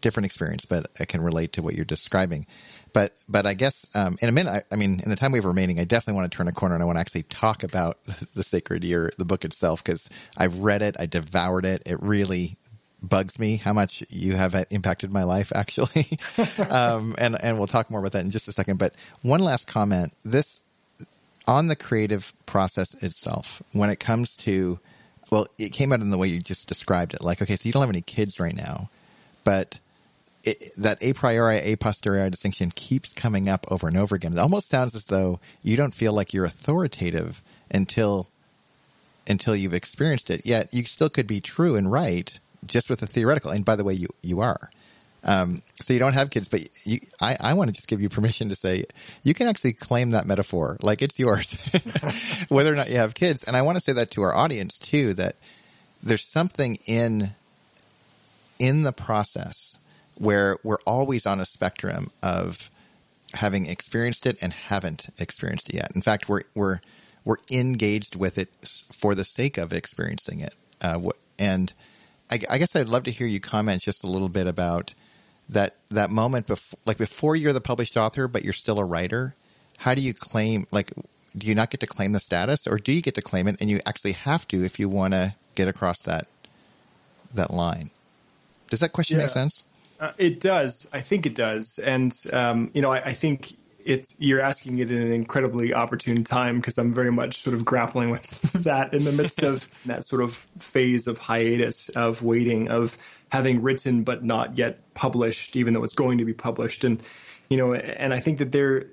different 0.00 0.26
experience, 0.26 0.64
but 0.64 0.90
I 1.00 1.04
can 1.04 1.20
relate 1.20 1.52
to 1.54 1.62
what 1.62 1.74
you're 1.74 1.84
describing. 1.84 2.46
But 2.92 3.12
but 3.28 3.46
I 3.46 3.54
guess 3.54 3.86
um, 3.94 4.16
in 4.20 4.28
a 4.28 4.32
minute, 4.32 4.50
I, 4.50 4.62
I, 4.74 4.76
mean, 4.76 5.00
in 5.00 5.10
the 5.10 5.16
time 5.16 5.32
we 5.32 5.38
have 5.38 5.44
remaining, 5.44 5.78
I 5.78 5.84
definitely 5.84 6.14
want 6.14 6.30
to 6.30 6.36
turn 6.36 6.48
a 6.48 6.52
corner 6.52 6.74
and 6.74 6.82
I 6.82 6.86
want 6.86 6.96
to 6.96 7.00
actually 7.00 7.24
talk 7.24 7.62
about 7.62 7.98
the 8.34 8.42
Sacred 8.42 8.84
Year, 8.84 9.12
the 9.18 9.24
book 9.24 9.44
itself, 9.44 9.84
because 9.84 10.08
I've 10.36 10.58
read 10.58 10.82
it, 10.82 10.96
I 10.98 11.06
devoured 11.06 11.64
it. 11.64 11.82
It 11.84 12.02
really 12.02 12.56
bugs 13.02 13.38
me 13.38 13.56
how 13.56 13.72
much 13.72 14.02
you 14.08 14.34
have 14.34 14.66
impacted 14.70 15.12
my 15.12 15.24
life, 15.24 15.52
actually. 15.54 16.18
um, 16.70 17.14
and 17.18 17.36
and 17.42 17.58
we'll 17.58 17.66
talk 17.66 17.90
more 17.90 18.00
about 18.00 18.12
that 18.12 18.24
in 18.24 18.30
just 18.30 18.48
a 18.48 18.52
second. 18.52 18.78
But 18.78 18.94
one 19.22 19.40
last 19.40 19.66
comment: 19.66 20.14
this 20.24 20.60
on 21.46 21.68
the 21.68 21.76
creative 21.76 22.32
process 22.46 22.94
itself, 23.02 23.62
when 23.72 23.90
it 23.90 24.00
comes 24.00 24.36
to 24.38 24.78
well, 25.30 25.46
it 25.58 25.72
came 25.72 25.92
out 25.92 26.00
in 26.00 26.10
the 26.10 26.18
way 26.18 26.28
you 26.28 26.38
just 26.40 26.66
described 26.68 27.14
it. 27.14 27.22
Like, 27.22 27.42
okay, 27.42 27.56
so 27.56 27.62
you 27.64 27.72
don't 27.72 27.82
have 27.82 27.90
any 27.90 28.00
kids 28.00 28.40
right 28.40 28.54
now, 28.54 28.88
but 29.44 29.78
it, 30.44 30.72
that 30.76 30.98
a 31.02 31.12
priori, 31.12 31.58
a 31.58 31.76
posteriori 31.76 32.30
distinction 32.30 32.70
keeps 32.70 33.12
coming 33.12 33.48
up 33.48 33.66
over 33.70 33.88
and 33.88 33.96
over 33.96 34.14
again. 34.14 34.32
It 34.32 34.38
almost 34.38 34.68
sounds 34.68 34.94
as 34.94 35.06
though 35.06 35.40
you 35.62 35.76
don't 35.76 35.94
feel 35.94 36.12
like 36.12 36.32
you're 36.32 36.44
authoritative 36.44 37.42
until 37.70 38.28
until 39.26 39.54
you've 39.54 39.74
experienced 39.74 40.30
it. 40.30 40.46
Yet 40.46 40.72
you 40.72 40.84
still 40.84 41.10
could 41.10 41.26
be 41.26 41.40
true 41.40 41.76
and 41.76 41.90
right 41.90 42.38
just 42.64 42.88
with 42.88 43.02
a 43.02 43.06
theoretical. 43.06 43.50
And 43.50 43.64
by 43.64 43.76
the 43.76 43.84
way, 43.84 43.94
you 43.94 44.08
you 44.22 44.40
are. 44.40 44.70
Um, 45.24 45.62
so 45.80 45.92
you 45.92 45.98
don't 45.98 46.12
have 46.12 46.30
kids, 46.30 46.46
but 46.46 46.60
you, 46.84 47.00
I, 47.20 47.36
I 47.40 47.54
want 47.54 47.68
to 47.68 47.74
just 47.74 47.88
give 47.88 48.00
you 48.00 48.08
permission 48.08 48.50
to 48.50 48.54
say 48.54 48.84
you 49.24 49.34
can 49.34 49.48
actually 49.48 49.72
claim 49.72 50.10
that 50.10 50.26
metaphor 50.26 50.76
like 50.80 51.02
it's 51.02 51.18
yours, 51.18 51.58
whether 52.48 52.72
or 52.72 52.76
not 52.76 52.88
you 52.88 52.96
have 52.96 53.14
kids. 53.14 53.42
And 53.42 53.56
I 53.56 53.62
want 53.62 53.76
to 53.76 53.80
say 53.80 53.92
that 53.94 54.12
to 54.12 54.22
our 54.22 54.34
audience 54.34 54.78
too, 54.78 55.14
that 55.14 55.34
there's 56.02 56.24
something 56.24 56.78
in 56.86 57.34
in 58.60 58.84
the 58.84 58.92
process 58.92 59.76
where 60.18 60.56
we're 60.62 60.80
always 60.86 61.26
on 61.26 61.40
a 61.40 61.46
spectrum 61.46 62.10
of 62.22 62.70
having 63.34 63.66
experienced 63.66 64.26
it 64.26 64.36
and 64.40 64.52
haven't 64.52 65.06
experienced 65.18 65.68
it 65.68 65.76
yet. 65.76 65.92
In 65.94 66.02
fact, 66.02 66.28
we're 66.28 66.42
we're 66.54 66.80
we're 67.24 67.36
engaged 67.50 68.16
with 68.16 68.38
it 68.38 68.48
for 68.92 69.14
the 69.14 69.24
sake 69.24 69.58
of 69.58 69.72
experiencing 69.72 70.40
it. 70.40 70.54
Uh, 70.80 71.10
and 71.38 71.72
I, 72.30 72.40
I, 72.48 72.58
guess 72.58 72.74
I'd 72.74 72.88
love 72.88 73.04
to 73.04 73.10
hear 73.10 73.26
you 73.26 73.40
comment 73.40 73.82
just 73.82 74.02
a 74.02 74.06
little 74.06 74.28
bit 74.28 74.46
about 74.46 74.94
that 75.50 75.76
that 75.90 76.10
moment 76.10 76.46
before, 76.46 76.78
like 76.84 76.98
before 76.98 77.36
you're 77.36 77.52
the 77.52 77.60
published 77.60 77.96
author, 77.96 78.28
but 78.28 78.44
you're 78.44 78.52
still 78.52 78.78
a 78.78 78.84
writer. 78.84 79.34
How 79.78 79.94
do 79.94 80.02
you 80.02 80.14
claim 80.14 80.66
like? 80.70 80.92
Do 81.36 81.46
you 81.46 81.54
not 81.54 81.70
get 81.70 81.80
to 81.80 81.86
claim 81.86 82.12
the 82.12 82.20
status, 82.20 82.66
or 82.66 82.78
do 82.78 82.92
you 82.92 83.02
get 83.02 83.14
to 83.14 83.22
claim 83.22 83.46
it, 83.46 83.56
and 83.60 83.70
you 83.70 83.78
actually 83.86 84.12
have 84.12 84.48
to 84.48 84.64
if 84.64 84.80
you 84.80 84.88
want 84.88 85.14
to 85.14 85.34
get 85.54 85.68
across 85.68 86.00
that 86.00 86.26
that 87.34 87.52
line? 87.52 87.90
Does 88.70 88.80
that 88.80 88.92
question 88.92 89.18
yeah. 89.18 89.24
make 89.24 89.32
sense? 89.32 89.62
Uh, 90.00 90.12
it 90.16 90.40
does. 90.40 90.86
I 90.92 91.00
think 91.00 91.26
it 91.26 91.34
does. 91.34 91.78
And, 91.78 92.16
um, 92.32 92.70
you 92.72 92.82
know, 92.82 92.92
I, 92.92 93.06
I, 93.06 93.12
think 93.12 93.56
it's, 93.84 94.14
you're 94.18 94.40
asking 94.40 94.78
it 94.78 94.92
in 94.92 94.98
an 94.98 95.12
incredibly 95.12 95.74
opportune 95.74 96.22
time 96.22 96.60
because 96.60 96.78
I'm 96.78 96.94
very 96.94 97.10
much 97.10 97.42
sort 97.42 97.54
of 97.54 97.64
grappling 97.64 98.10
with 98.10 98.52
that 98.52 98.94
in 98.94 99.04
the 99.04 99.12
midst 99.12 99.42
of 99.42 99.68
that 99.86 100.04
sort 100.04 100.22
of 100.22 100.46
phase 100.60 101.08
of 101.08 101.18
hiatus, 101.18 101.88
of 101.90 102.22
waiting, 102.22 102.68
of 102.68 102.96
having 103.32 103.60
written 103.60 104.04
but 104.04 104.22
not 104.22 104.56
yet 104.56 104.78
published, 104.94 105.56
even 105.56 105.74
though 105.74 105.82
it's 105.82 105.94
going 105.94 106.18
to 106.18 106.24
be 106.24 106.34
published. 106.34 106.84
And, 106.84 107.02
you 107.48 107.56
know, 107.56 107.74
and 107.74 108.14
I 108.14 108.20
think 108.20 108.38
that 108.38 108.52
there, 108.52 108.86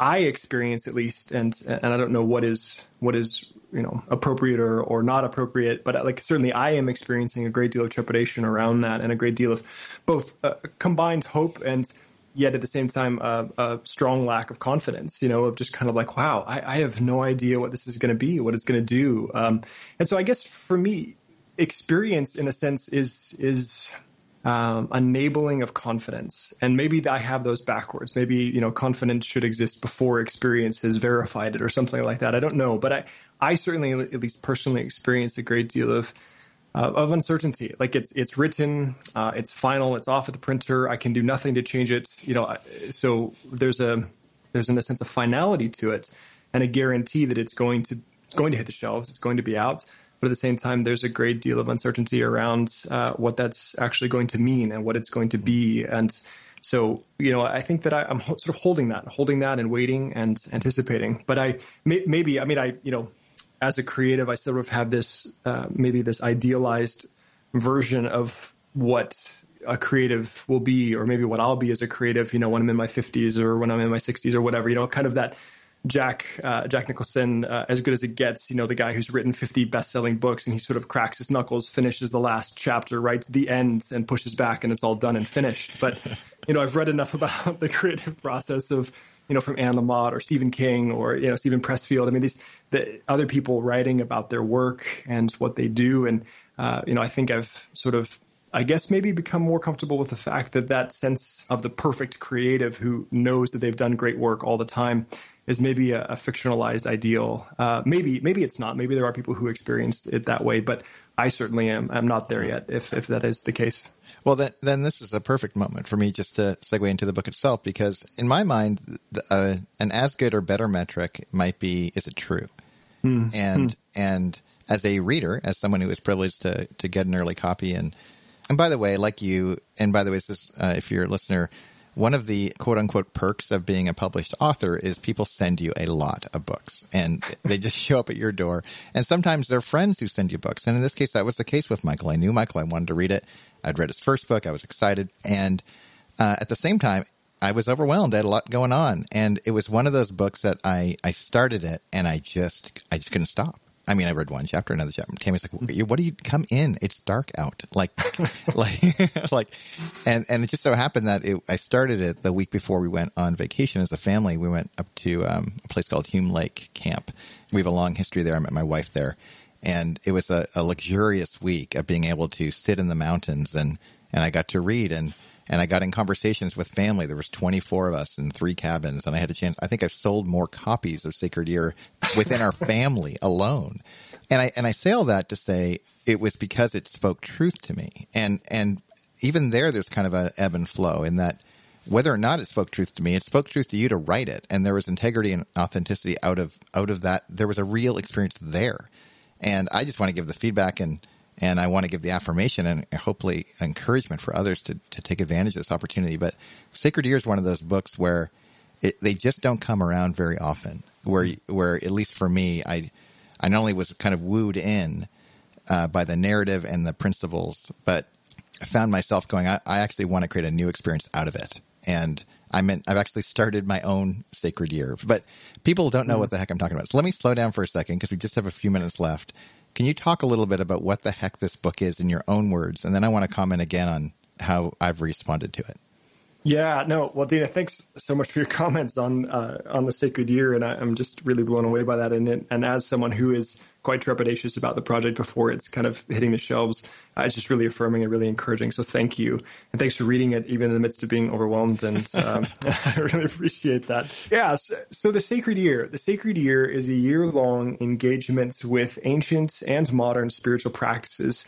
I 0.00 0.18
experience 0.18 0.86
at 0.86 0.94
least, 0.94 1.32
and 1.32 1.58
and 1.66 1.86
I 1.86 1.96
don't 1.96 2.12
know 2.12 2.22
what 2.22 2.44
is 2.44 2.82
what 3.00 3.16
is 3.16 3.46
you 3.72 3.82
know 3.82 4.02
appropriate 4.08 4.60
or, 4.60 4.80
or 4.80 5.02
not 5.02 5.24
appropriate 5.24 5.84
but 5.84 6.04
like 6.04 6.20
certainly 6.20 6.52
i 6.52 6.70
am 6.70 6.88
experiencing 6.88 7.46
a 7.46 7.50
great 7.50 7.70
deal 7.70 7.84
of 7.84 7.90
trepidation 7.90 8.44
around 8.44 8.82
that 8.82 9.00
and 9.00 9.12
a 9.12 9.16
great 9.16 9.34
deal 9.34 9.52
of 9.52 9.62
both 10.06 10.36
uh, 10.44 10.54
combined 10.78 11.24
hope 11.24 11.60
and 11.64 11.92
yet 12.34 12.54
at 12.54 12.60
the 12.60 12.66
same 12.66 12.86
time 12.86 13.18
uh, 13.22 13.44
a 13.58 13.80
strong 13.84 14.24
lack 14.24 14.50
of 14.50 14.58
confidence 14.58 15.20
you 15.20 15.28
know 15.28 15.44
of 15.44 15.56
just 15.56 15.72
kind 15.72 15.88
of 15.88 15.96
like 15.96 16.16
wow 16.16 16.44
i, 16.46 16.76
I 16.76 16.78
have 16.78 17.00
no 17.00 17.22
idea 17.22 17.58
what 17.58 17.70
this 17.70 17.86
is 17.86 17.98
going 17.98 18.10
to 18.10 18.18
be 18.18 18.40
what 18.40 18.54
it's 18.54 18.64
going 18.64 18.80
to 18.80 18.94
do. 18.94 19.30
Um, 19.34 19.62
and 19.98 20.08
so 20.08 20.16
i 20.16 20.22
guess 20.22 20.42
for 20.42 20.78
me 20.78 21.16
experience 21.58 22.36
in 22.36 22.48
a 22.48 22.52
sense 22.52 22.88
is 22.88 23.34
is 23.38 23.90
um, 24.46 24.88
enabling 24.94 25.62
of 25.62 25.74
confidence. 25.74 26.54
And 26.62 26.76
maybe 26.76 27.06
I 27.08 27.18
have 27.18 27.42
those 27.42 27.60
backwards. 27.60 28.14
Maybe, 28.14 28.36
you 28.36 28.60
know, 28.60 28.70
confidence 28.70 29.26
should 29.26 29.42
exist 29.42 29.80
before 29.80 30.20
experience 30.20 30.78
has 30.80 30.98
verified 30.98 31.56
it 31.56 31.62
or 31.62 31.68
something 31.68 32.00
like 32.04 32.20
that. 32.20 32.36
I 32.36 32.38
don't 32.38 32.54
know. 32.54 32.78
But 32.78 32.92
I, 32.92 33.04
I 33.40 33.56
certainly, 33.56 33.90
at 33.92 34.20
least 34.20 34.42
personally, 34.42 34.82
experienced 34.82 35.36
a 35.36 35.42
great 35.42 35.68
deal 35.68 35.90
of, 35.90 36.14
uh, 36.76 36.92
of 36.94 37.10
uncertainty. 37.10 37.74
Like 37.80 37.96
it's, 37.96 38.12
it's 38.12 38.38
written, 38.38 38.94
uh, 39.16 39.32
it's 39.34 39.50
final, 39.50 39.96
it's 39.96 40.06
off 40.06 40.28
at 40.28 40.32
the 40.32 40.38
printer. 40.38 40.88
I 40.88 40.96
can 40.96 41.12
do 41.12 41.24
nothing 41.24 41.54
to 41.56 41.62
change 41.62 41.90
it. 41.90 42.16
You 42.22 42.34
know, 42.34 42.56
so 42.90 43.34
there's 43.50 43.80
a, 43.80 44.04
there's 44.52 44.68
in 44.68 44.78
a 44.78 44.82
sense 44.82 45.00
of 45.00 45.08
finality 45.08 45.68
to 45.70 45.90
it 45.90 46.08
and 46.52 46.62
a 46.62 46.68
guarantee 46.68 47.24
that 47.24 47.36
it's 47.36 47.52
going 47.52 47.82
to, 47.82 47.98
it's 48.26 48.36
going 48.36 48.52
to 48.52 48.58
hit 48.58 48.66
the 48.66 48.72
shelves. 48.72 49.08
It's 49.08 49.18
going 49.18 49.38
to 49.38 49.42
be 49.42 49.58
out 49.58 49.84
but 50.20 50.26
at 50.26 50.30
the 50.30 50.36
same 50.36 50.56
time, 50.56 50.82
there's 50.82 51.04
a 51.04 51.08
great 51.08 51.40
deal 51.40 51.58
of 51.58 51.68
uncertainty 51.68 52.22
around 52.22 52.82
uh, 52.90 53.12
what 53.14 53.36
that's 53.36 53.78
actually 53.78 54.08
going 54.08 54.26
to 54.28 54.38
mean 54.38 54.72
and 54.72 54.84
what 54.84 54.96
it's 54.96 55.10
going 55.10 55.28
to 55.30 55.38
be. 55.38 55.84
And 55.84 56.18
so, 56.62 57.00
you 57.18 57.30
know, 57.30 57.42
I 57.42 57.60
think 57.60 57.82
that 57.82 57.92
I, 57.92 58.10
am 58.10 58.20
sort 58.20 58.48
of 58.48 58.56
holding 58.56 58.88
that, 58.88 59.06
holding 59.06 59.40
that, 59.40 59.58
and 59.58 59.70
waiting 59.70 60.12
and 60.14 60.42
anticipating. 60.52 61.22
But 61.26 61.38
I 61.38 61.58
may, 61.84 62.02
maybe, 62.06 62.40
I 62.40 62.44
mean, 62.44 62.58
I, 62.58 62.74
you 62.82 62.90
know, 62.90 63.08
as 63.60 63.78
a 63.78 63.82
creative, 63.82 64.28
I 64.28 64.34
sort 64.34 64.58
of 64.58 64.68
have 64.68 64.90
this 64.90 65.30
uh, 65.44 65.66
maybe 65.70 66.02
this 66.02 66.22
idealized 66.22 67.06
version 67.54 68.06
of 68.06 68.52
what 68.74 69.14
a 69.66 69.76
creative 69.76 70.44
will 70.48 70.60
be, 70.60 70.94
or 70.94 71.06
maybe 71.06 71.24
what 71.24 71.40
I'll 71.40 71.56
be 71.56 71.70
as 71.70 71.82
a 71.82 71.88
creative, 71.88 72.32
you 72.32 72.38
know, 72.38 72.48
when 72.48 72.62
I'm 72.62 72.70
in 72.70 72.76
my 72.76 72.86
50s 72.86 73.38
or 73.38 73.58
when 73.58 73.70
I'm 73.70 73.80
in 73.80 73.88
my 73.88 73.96
60s 73.98 74.34
or 74.34 74.40
whatever, 74.40 74.68
you 74.68 74.74
know, 74.74 74.86
kind 74.86 75.06
of 75.06 75.14
that 75.14 75.34
Jack 75.86 76.26
uh, 76.42 76.66
Jack 76.66 76.88
Nicholson, 76.88 77.44
uh, 77.44 77.66
as 77.68 77.80
good 77.80 77.94
as 77.94 78.02
it 78.02 78.14
gets, 78.14 78.50
you 78.50 78.56
know, 78.56 78.66
the 78.66 78.74
guy 78.74 78.92
who's 78.92 79.10
written 79.10 79.32
50 79.32 79.64
best-selling 79.64 80.16
books, 80.16 80.46
and 80.46 80.54
he 80.54 80.58
sort 80.58 80.76
of 80.76 80.88
cracks 80.88 81.18
his 81.18 81.30
knuckles, 81.30 81.68
finishes 81.68 82.10
the 82.10 82.20
last 82.20 82.56
chapter, 82.56 83.00
writes 83.00 83.26
the 83.28 83.48
end, 83.48 83.84
and 83.92 84.06
pushes 84.08 84.34
back, 84.34 84.64
and 84.64 84.72
it's 84.72 84.82
all 84.82 84.94
done 84.94 85.16
and 85.16 85.28
finished. 85.28 85.78
But 85.80 85.98
you 86.48 86.54
know, 86.54 86.60
I've 86.60 86.76
read 86.76 86.88
enough 86.88 87.14
about 87.14 87.60
the 87.60 87.68
creative 87.68 88.20
process 88.22 88.70
of 88.70 88.92
you 89.28 89.34
know 89.34 89.40
from 89.40 89.58
Anne 89.58 89.74
Lamott 89.74 90.12
or 90.12 90.20
Stephen 90.20 90.50
King 90.50 90.92
or 90.92 91.16
you 91.16 91.28
know 91.28 91.36
Steven 91.36 91.60
Pressfield. 91.60 92.08
I 92.08 92.10
mean, 92.10 92.22
these 92.22 92.42
the 92.70 93.00
other 93.08 93.26
people 93.26 93.62
writing 93.62 94.00
about 94.00 94.30
their 94.30 94.42
work 94.42 95.04
and 95.06 95.30
what 95.32 95.56
they 95.56 95.68
do, 95.68 96.06
and 96.06 96.24
uh, 96.58 96.82
you 96.86 96.94
know, 96.94 97.02
I 97.02 97.08
think 97.08 97.30
I've 97.30 97.68
sort 97.74 97.94
of 97.94 98.18
I 98.52 98.62
guess 98.62 98.90
maybe 98.90 99.12
become 99.12 99.42
more 99.42 99.60
comfortable 99.60 99.98
with 99.98 100.08
the 100.10 100.16
fact 100.16 100.52
that 100.52 100.68
that 100.68 100.92
sense 100.92 101.44
of 101.50 101.62
the 101.62 101.68
perfect 101.68 102.18
creative 102.20 102.78
who 102.78 103.06
knows 103.10 103.50
that 103.50 103.58
they've 103.58 103.76
done 103.76 103.96
great 103.96 104.18
work 104.18 104.44
all 104.44 104.56
the 104.56 104.64
time 104.64 105.06
is 105.46 105.60
maybe 105.60 105.92
a, 105.92 106.04
a 106.04 106.14
fictionalized 106.14 106.86
ideal. 106.86 107.46
Uh, 107.58 107.82
maybe 107.84 108.20
maybe 108.20 108.42
it's 108.42 108.58
not. 108.58 108.76
Maybe 108.76 108.94
there 108.94 109.06
are 109.06 109.12
people 109.12 109.34
who 109.34 109.48
experienced 109.48 110.06
it 110.06 110.26
that 110.26 110.44
way, 110.44 110.60
but 110.60 110.82
I 111.16 111.28
certainly 111.28 111.70
am. 111.70 111.90
I'm 111.90 112.08
not 112.08 112.28
there 112.28 112.44
yet. 112.44 112.66
If 112.68 112.92
if 112.92 113.06
that 113.08 113.24
is 113.24 113.42
the 113.42 113.52
case. 113.52 113.88
Well, 114.24 114.36
then 114.36 114.52
then 114.62 114.82
this 114.82 115.00
is 115.00 115.12
a 115.12 115.20
perfect 115.20 115.56
moment 115.56 115.88
for 115.88 115.96
me 115.96 116.12
just 116.12 116.36
to 116.36 116.56
segue 116.62 116.88
into 116.88 117.06
the 117.06 117.12
book 117.12 117.28
itself 117.28 117.62
because 117.62 118.04
in 118.16 118.26
my 118.26 118.42
mind, 118.42 118.98
uh, 119.30 119.56
an 119.78 119.92
as 119.92 120.14
good 120.14 120.34
or 120.34 120.40
better 120.40 120.68
metric 120.68 121.28
might 121.32 121.58
be 121.58 121.92
is 121.94 122.06
it 122.06 122.16
true, 122.16 122.48
mm. 123.04 123.34
and 123.34 123.70
mm. 123.70 123.76
and 123.94 124.40
as 124.68 124.84
a 124.84 124.98
reader, 124.98 125.40
as 125.44 125.58
someone 125.58 125.80
who 125.80 125.90
is 125.90 126.00
privileged 126.00 126.42
to 126.42 126.66
to 126.66 126.88
get 126.88 127.06
an 127.06 127.14
early 127.14 127.34
copy 127.34 127.74
and 127.74 127.94
and 128.48 128.56
by 128.56 128.68
the 128.68 128.78
way, 128.78 128.96
like 128.96 129.22
you, 129.22 129.58
and 129.78 129.92
by 129.92 130.04
the 130.04 130.10
way, 130.10 130.20
this, 130.26 130.50
uh, 130.56 130.74
if 130.76 130.90
you're 130.90 131.04
a 131.04 131.08
listener, 131.08 131.50
one 131.96 132.12
of 132.12 132.26
the 132.26 132.52
quote 132.58 132.76
unquote 132.76 133.14
perks 133.14 133.50
of 133.50 133.64
being 133.64 133.88
a 133.88 133.94
published 133.94 134.34
author 134.38 134.76
is 134.76 134.98
people 134.98 135.24
send 135.24 135.62
you 135.62 135.72
a 135.78 135.86
lot 135.86 136.26
of 136.34 136.44
books 136.44 136.84
and 136.92 137.24
they 137.42 137.56
just 137.56 137.76
show 137.86 137.98
up 137.98 138.10
at 138.10 138.16
your 138.16 138.32
door. 138.32 138.62
And 138.92 139.06
sometimes 139.06 139.48
they're 139.48 139.62
friends 139.62 139.98
who 139.98 140.06
send 140.06 140.30
you 140.30 140.36
books. 140.36 140.66
And 140.66 140.76
in 140.76 140.82
this 140.82 140.94
case, 140.94 141.12
that 141.12 141.24
was 141.24 141.36
the 141.36 141.44
case 141.44 141.70
with 141.70 141.84
Michael. 141.84 142.10
I 142.10 142.16
knew 142.16 142.34
Michael. 142.34 142.60
I 142.60 142.64
wanted 142.64 142.88
to 142.88 142.94
read 142.94 143.10
it. 143.10 143.24
I'd 143.64 143.78
read 143.78 143.88
his 143.88 143.98
first 143.98 144.28
book. 144.28 144.46
I 144.46 144.50
was 144.50 144.62
excited. 144.62 145.08
And 145.24 145.62
uh, 146.18 146.36
at 146.38 146.50
the 146.50 146.56
same 146.56 146.78
time, 146.78 147.06
I 147.40 147.52
was 147.52 147.66
overwhelmed. 147.66 148.12
I 148.12 148.18
had 148.18 148.26
a 148.26 148.28
lot 148.28 148.50
going 148.50 148.72
on. 148.72 149.06
And 149.10 149.40
it 149.46 149.52
was 149.52 149.70
one 149.70 149.86
of 149.86 149.94
those 149.94 150.10
books 150.10 150.42
that 150.42 150.58
I, 150.62 150.98
I 151.02 151.12
started 151.12 151.64
it 151.64 151.80
and 151.94 152.06
I 152.06 152.18
just, 152.18 152.78
I 152.92 152.98
just 152.98 153.10
couldn't 153.10 153.28
stop. 153.28 153.58
I 153.88 153.94
mean, 153.94 154.08
I 154.08 154.12
read 154.12 154.30
one 154.30 154.46
chapter, 154.46 154.72
another 154.74 154.90
chapter. 154.90 155.14
Tammy's 155.16 155.44
like, 155.44 155.52
"What 155.52 155.96
do 155.96 156.02
you 156.02 156.12
come 156.12 156.44
in? 156.50 156.78
It's 156.82 156.98
dark 157.00 157.30
out." 157.38 157.62
Like, 157.74 157.92
like, 158.54 159.32
like, 159.32 159.54
and 160.06 160.24
and 160.28 160.42
it 160.42 160.50
just 160.50 160.62
so 160.62 160.74
happened 160.74 161.08
that 161.08 161.24
it, 161.24 161.40
I 161.48 161.56
started 161.56 162.00
it 162.00 162.22
the 162.22 162.32
week 162.32 162.50
before 162.50 162.80
we 162.80 162.88
went 162.88 163.12
on 163.16 163.36
vacation 163.36 163.82
as 163.82 163.92
a 163.92 163.96
family. 163.96 164.36
We 164.36 164.48
went 164.48 164.70
up 164.78 164.86
to 164.96 165.26
um, 165.26 165.52
a 165.64 165.68
place 165.68 165.88
called 165.88 166.06
Hume 166.06 166.30
Lake 166.30 166.70
Camp. 166.74 167.12
We 167.52 167.60
have 167.60 167.66
a 167.66 167.70
long 167.70 167.94
history 167.94 168.22
there. 168.22 168.34
I 168.34 168.38
met 168.38 168.52
my 168.52 168.62
wife 168.62 168.92
there, 168.92 169.16
and 169.62 170.00
it 170.04 170.12
was 170.12 170.30
a, 170.30 170.48
a 170.54 170.62
luxurious 170.62 171.40
week 171.40 171.74
of 171.74 171.86
being 171.86 172.04
able 172.04 172.28
to 172.30 172.50
sit 172.50 172.78
in 172.78 172.88
the 172.88 172.94
mountains 172.94 173.54
and 173.54 173.78
and 174.12 174.22
I 174.22 174.30
got 174.30 174.48
to 174.48 174.60
read 174.60 174.92
and 174.92 175.12
and 175.48 175.60
I 175.60 175.66
got 175.66 175.82
in 175.82 175.90
conversations 175.90 176.56
with 176.56 176.68
family. 176.68 177.06
There 177.06 177.16
was 177.16 177.28
24 177.28 177.88
of 177.88 177.94
us 177.94 178.18
in 178.18 178.30
three 178.30 178.54
cabins, 178.54 179.06
and 179.06 179.14
I 179.14 179.18
had 179.18 179.30
a 179.30 179.34
chance. 179.34 179.56
I 179.60 179.66
think 179.66 179.82
I've 179.82 179.92
sold 179.92 180.26
more 180.26 180.46
copies 180.46 181.04
of 181.04 181.14
Sacred 181.14 181.48
Year 181.48 181.74
within 182.16 182.40
our 182.40 182.52
family 182.66 183.16
alone. 183.22 183.80
And 184.30 184.40
I 184.40 184.50
and 184.56 184.66
I 184.66 184.72
say 184.72 184.92
all 184.92 185.04
that 185.04 185.28
to 185.28 185.36
say 185.36 185.78
it 186.04 186.20
was 186.20 186.36
because 186.36 186.74
it 186.74 186.88
spoke 186.88 187.20
truth 187.20 187.60
to 187.62 187.74
me. 187.74 188.08
And 188.14 188.40
and 188.48 188.82
even 189.20 189.50
there, 189.50 189.72
there's 189.72 189.88
kind 189.88 190.06
of 190.06 190.14
an 190.14 190.30
ebb 190.36 190.54
and 190.54 190.68
flow 190.68 191.02
in 191.02 191.16
that 191.16 191.40
whether 191.86 192.12
or 192.12 192.18
not 192.18 192.40
it 192.40 192.48
spoke 192.48 192.70
truth 192.70 192.94
to 192.94 193.02
me, 193.02 193.14
it 193.14 193.22
spoke 193.22 193.48
truth 193.48 193.68
to 193.68 193.76
you 193.76 193.88
to 193.88 193.96
write 193.96 194.28
it, 194.28 194.44
and 194.50 194.66
there 194.66 194.74
was 194.74 194.88
integrity 194.88 195.32
and 195.32 195.46
authenticity 195.56 196.16
out 196.22 196.38
of 196.38 196.58
out 196.74 196.90
of 196.90 197.02
that. 197.02 197.24
There 197.28 197.46
was 197.46 197.58
a 197.58 197.64
real 197.64 197.96
experience 197.96 198.34
there, 198.40 198.90
and 199.40 199.68
I 199.70 199.84
just 199.84 200.00
want 200.00 200.10
to 200.10 200.14
give 200.14 200.26
the 200.26 200.34
feedback 200.34 200.80
and 200.80 200.98
and 201.38 201.60
I 201.60 201.66
want 201.66 201.84
to 201.84 201.90
give 201.90 202.02
the 202.02 202.10
affirmation 202.10 202.66
and 202.66 202.86
hopefully 202.94 203.46
encouragement 203.60 204.22
for 204.22 204.34
others 204.34 204.62
to, 204.62 204.74
to 204.74 205.02
take 205.02 205.20
advantage 205.20 205.54
of 205.54 205.60
this 205.60 205.70
opportunity. 205.70 206.16
But 206.16 206.34
Sacred 206.72 207.06
Year 207.06 207.16
is 207.16 207.26
one 207.26 207.38
of 207.38 207.44
those 207.44 207.60
books 207.60 207.98
where 207.98 208.30
it, 208.80 209.00
they 209.00 209.14
just 209.14 209.40
don't 209.40 209.60
come 209.60 209.82
around 209.82 210.16
very 210.16 210.38
often. 210.38 210.82
Where 211.04 211.26
where 211.46 211.76
at 211.76 211.90
least 211.90 212.14
for 212.14 212.28
me, 212.28 212.62
I 212.64 212.90
I 213.38 213.48
not 213.48 213.60
only 213.60 213.74
was 213.74 213.92
kind 213.92 214.14
of 214.14 214.22
wooed 214.22 214.56
in 214.56 215.06
uh, 215.68 215.86
by 215.88 216.04
the 216.04 216.16
narrative 216.16 216.64
and 216.64 216.86
the 216.86 216.92
principles, 216.92 217.70
but 217.84 218.08
I 218.60 218.64
found 218.64 218.90
myself 218.90 219.28
going, 219.28 219.46
I, 219.46 219.60
I 219.66 219.80
actually 219.80 220.06
want 220.06 220.22
to 220.22 220.28
create 220.28 220.46
a 220.46 220.50
new 220.50 220.68
experience 220.68 221.08
out 221.14 221.28
of 221.28 221.34
it. 221.34 221.60
And 221.84 222.24
I 222.50 222.62
meant 222.62 222.84
I've 222.88 222.96
actually 222.96 223.22
started 223.22 223.66
my 223.66 223.80
own 223.82 224.24
sacred 224.32 224.72
year, 224.72 224.96
but 225.04 225.24
people 225.64 225.90
don't 225.90 226.08
know 226.08 226.16
mm. 226.16 226.20
what 226.20 226.30
the 226.30 226.38
heck 226.38 226.50
I'm 226.50 226.58
talking 226.58 226.76
about. 226.76 226.88
So 226.88 226.96
let 226.96 227.04
me 227.04 227.10
slow 227.10 227.34
down 227.34 227.52
for 227.52 227.62
a 227.62 227.68
second 227.68 227.96
because 227.96 228.10
we 228.10 228.16
just 228.16 228.34
have 228.34 228.46
a 228.46 228.50
few 228.50 228.70
minutes 228.70 228.98
left 228.98 229.32
can 229.76 229.84
you 229.84 229.92
talk 229.92 230.22
a 230.22 230.26
little 230.26 230.46
bit 230.46 230.58
about 230.58 230.80
what 230.80 231.02
the 231.02 231.12
heck 231.12 231.38
this 231.38 231.54
book 231.54 231.82
is 231.82 232.00
in 232.00 232.08
your 232.08 232.24
own 232.26 232.50
words? 232.50 232.82
And 232.82 232.94
then 232.94 233.04
I 233.04 233.08
want 233.08 233.28
to 233.28 233.28
comment 233.28 233.60
again 233.60 233.88
on 233.88 234.12
how 234.40 234.72
I've 234.80 235.02
responded 235.02 235.52
to 235.52 235.60
it. 235.68 235.76
Yeah, 236.44 236.84
no. 236.86 237.12
Well, 237.12 237.26
Dane, 237.26 237.46
thanks 237.46 237.82
so 237.98 238.14
much 238.14 238.32
for 238.32 238.38
your 238.38 238.46
comments 238.62 238.96
on 238.96 239.28
uh, 239.28 239.60
on 239.68 239.84
the 239.84 239.92
Sacred 239.92 240.30
Year, 240.30 240.54
and 240.54 240.64
I, 240.64 240.80
am 240.80 240.94
just 240.94 241.20
really 241.26 241.42
blown 241.42 241.66
away 241.66 241.82
by 241.82 241.96
that. 241.96 242.14
And 242.14 242.46
and 242.50 242.64
as 242.64 242.86
someone 242.86 243.12
who 243.12 243.34
is 243.34 243.62
quite 243.86 244.00
trepidatious 244.00 244.56
about 244.56 244.74
the 244.74 244.82
project 244.82 245.16
before 245.16 245.52
it's 245.52 245.68
kind 245.68 245.86
of 245.86 246.04
hitting 246.08 246.32
the 246.32 246.38
shelves. 246.38 246.82
Uh, 247.16 247.22
it's 247.22 247.36
just 247.36 247.50
really 247.50 247.66
affirming 247.66 248.02
and 248.02 248.10
really 248.10 248.26
encouraging. 248.26 248.72
So 248.72 248.82
thank 248.82 249.16
you, 249.16 249.38
and 249.72 249.78
thanks 249.78 249.94
for 249.94 250.02
reading 250.02 250.32
it 250.32 250.44
even 250.48 250.70
in 250.70 250.74
the 250.74 250.80
midst 250.80 251.04
of 251.04 251.08
being 251.08 251.30
overwhelmed. 251.30 251.84
And 251.84 252.08
um, 252.14 252.48
I 252.64 252.94
really 252.96 253.26
appreciate 253.26 253.86
that. 253.86 254.10
Yeah. 254.28 254.56
So, 254.56 254.74
so 254.90 255.12
the 255.12 255.20
Sacred 255.20 255.56
Year, 255.56 255.86
the 255.86 255.98
Sacred 255.98 256.36
Year 256.36 256.64
is 256.64 256.88
a 256.88 256.94
year 256.94 257.26
long 257.26 257.78
engagement 257.80 258.64
with 258.64 258.98
ancient 259.04 259.62
and 259.68 259.90
modern 259.92 260.30
spiritual 260.30 260.72
practices 260.72 261.44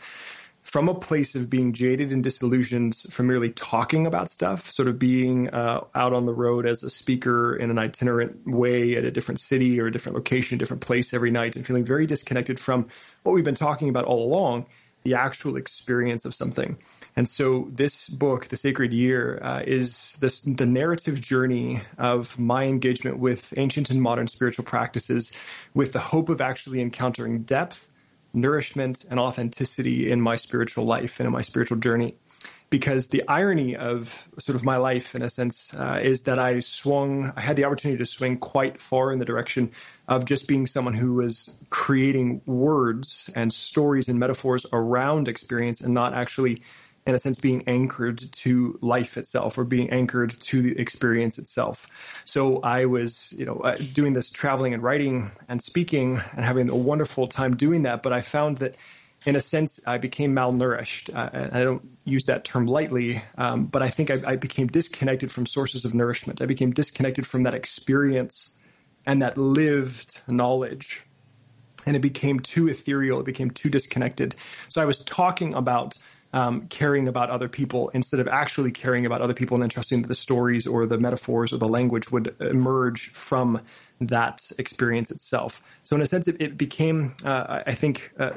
from 0.69 0.87
a 0.87 0.93
place 0.93 1.33
of 1.33 1.49
being 1.49 1.73
jaded 1.73 2.11
and 2.11 2.23
disillusioned 2.23 2.95
from 3.09 3.25
merely 3.25 3.49
talking 3.49 4.05
about 4.05 4.29
stuff, 4.29 4.69
sort 4.69 4.87
of 4.87 4.99
being 4.99 5.49
uh, 5.49 5.83
out 5.95 6.13
on 6.13 6.27
the 6.27 6.31
road 6.31 6.67
as 6.67 6.83
a 6.83 6.91
speaker 6.91 7.55
in 7.55 7.71
an 7.71 7.79
itinerant 7.79 8.47
way 8.47 8.95
at 8.95 9.03
a 9.03 9.09
different 9.09 9.39
city 9.39 9.81
or 9.81 9.87
a 9.87 9.91
different 9.91 10.15
location, 10.15 10.53
a 10.53 10.59
different 10.59 10.83
place 10.83 11.11
every 11.11 11.31
night, 11.31 11.55
and 11.55 11.65
feeling 11.65 11.83
very 11.83 12.05
disconnected 12.05 12.59
from 12.59 12.87
what 13.23 13.33
we've 13.33 13.43
been 13.43 13.55
talking 13.55 13.89
about 13.89 14.05
all 14.05 14.23
along, 14.23 14.67
the 15.01 15.15
actual 15.15 15.57
experience 15.57 16.23
of 16.23 16.35
something. 16.35 16.77
And 17.15 17.27
so 17.27 17.67
this 17.71 18.07
book, 18.07 18.49
The 18.49 18.57
Sacred 18.57 18.93
Year, 18.93 19.39
uh, 19.41 19.63
is 19.65 20.13
this, 20.19 20.41
the 20.41 20.67
narrative 20.67 21.19
journey 21.19 21.81
of 21.97 22.37
my 22.37 22.65
engagement 22.65 23.17
with 23.17 23.57
ancient 23.57 23.89
and 23.89 23.99
modern 23.99 24.27
spiritual 24.27 24.65
practices 24.65 25.31
with 25.73 25.93
the 25.93 25.99
hope 25.99 26.29
of 26.29 26.41
actually 26.41 26.79
encountering 26.79 27.41
depth 27.41 27.87
nourishment 28.33 29.05
and 29.09 29.19
authenticity 29.19 30.09
in 30.11 30.21
my 30.21 30.35
spiritual 30.35 30.85
life 30.85 31.19
and 31.19 31.27
in 31.27 31.33
my 31.33 31.41
spiritual 31.41 31.77
journey. 31.77 32.15
Because 32.69 33.07
the 33.07 33.27
irony 33.27 33.75
of 33.75 34.29
sort 34.37 34.55
of 34.55 34.63
my 34.63 34.77
life, 34.77 35.15
in 35.15 35.23
a 35.23 35.29
sense, 35.29 35.73
uh, 35.73 35.99
is 36.03 36.21
that 36.23 36.37
I 36.37 36.59
swung, 36.59 37.33
I 37.35 37.41
had 37.41 37.55
the 37.55 37.65
opportunity 37.65 37.97
to 37.97 38.05
swing 38.05 38.37
quite 38.37 38.79
far 38.79 39.11
in 39.11 39.17
the 39.17 39.25
direction 39.25 39.71
of 40.07 40.25
just 40.25 40.47
being 40.47 40.67
someone 40.67 40.93
who 40.93 41.15
was 41.15 41.57
creating 41.71 42.41
words 42.45 43.27
and 43.35 43.51
stories 43.51 44.07
and 44.07 44.19
metaphors 44.19 44.67
around 44.71 45.27
experience 45.27 45.81
and 45.81 45.95
not 45.95 46.13
actually 46.13 46.59
in 47.09 47.15
a 47.15 47.19
sense 47.19 47.39
being 47.39 47.63
anchored 47.67 48.19
to 48.31 48.77
life 48.81 49.17
itself 49.17 49.57
or 49.57 49.63
being 49.63 49.89
anchored 49.89 50.31
to 50.39 50.61
the 50.61 50.79
experience 50.79 51.37
itself. 51.37 51.87
So 52.23 52.59
I 52.61 52.85
was, 52.85 53.33
you 53.37 53.45
know, 53.45 53.59
uh, 53.59 53.75
doing 53.93 54.13
this 54.13 54.29
traveling 54.29 54.73
and 54.73 54.81
writing 54.81 55.31
and 55.47 55.61
speaking 55.61 56.21
and 56.35 56.45
having 56.45 56.69
a 56.69 56.75
wonderful 56.75 57.27
time 57.27 57.55
doing 57.55 57.83
that. 57.83 58.03
But 58.03 58.13
I 58.13 58.21
found 58.21 58.57
that 58.57 58.77
in 59.25 59.35
a 59.35 59.41
sense, 59.41 59.79
I 59.85 59.97
became 59.97 60.33
malnourished. 60.33 61.13
Uh, 61.13 61.49
I 61.51 61.63
don't 61.63 61.85
use 62.05 62.25
that 62.25 62.45
term 62.45 62.67
lightly, 62.67 63.21
um, 63.37 63.65
but 63.65 63.81
I 63.81 63.89
think 63.89 64.11
I, 64.11 64.17
I, 64.25 64.35
became 64.37 64.67
disconnected 64.67 65.29
from 65.29 65.45
sources 65.45 65.83
of 65.83 65.93
nourishment. 65.93 66.41
I 66.41 66.45
became 66.45 66.71
disconnected 66.71 67.27
from 67.27 67.43
that 67.43 67.53
experience 67.53 68.55
and 69.05 69.21
that 69.21 69.37
lived 69.37 70.21
knowledge. 70.27 71.03
And 71.85 71.95
it 71.95 71.99
became 71.99 72.39
too 72.39 72.69
ethereal. 72.69 73.19
It 73.19 73.25
became 73.25 73.51
too 73.51 73.69
disconnected. 73.69 74.35
So 74.69 74.81
I 74.81 74.85
was 74.85 74.99
talking 74.99 75.53
about 75.53 75.97
um, 76.33 76.67
caring 76.67 77.07
about 77.07 77.29
other 77.29 77.49
people 77.49 77.89
instead 77.89 78.19
of 78.19 78.27
actually 78.27 78.71
caring 78.71 79.05
about 79.05 79.21
other 79.21 79.33
people 79.33 79.55
and 79.55 79.63
then 79.63 79.69
trusting 79.69 80.01
that 80.01 80.07
the 80.07 80.15
stories 80.15 80.67
or 80.67 80.85
the 80.85 80.97
metaphors 80.97 81.51
or 81.51 81.57
the 81.57 81.67
language 81.67 82.11
would 82.11 82.35
emerge 82.39 83.09
from 83.09 83.61
that 84.01 84.49
experience 84.57 85.11
itself. 85.11 85.61
So, 85.83 85.95
in 85.95 86.01
a 86.01 86.05
sense, 86.05 86.27
it, 86.27 86.39
it 86.39 86.57
became, 86.57 87.15
uh, 87.23 87.63
I 87.65 87.73
think, 87.73 88.11
uh, 88.19 88.31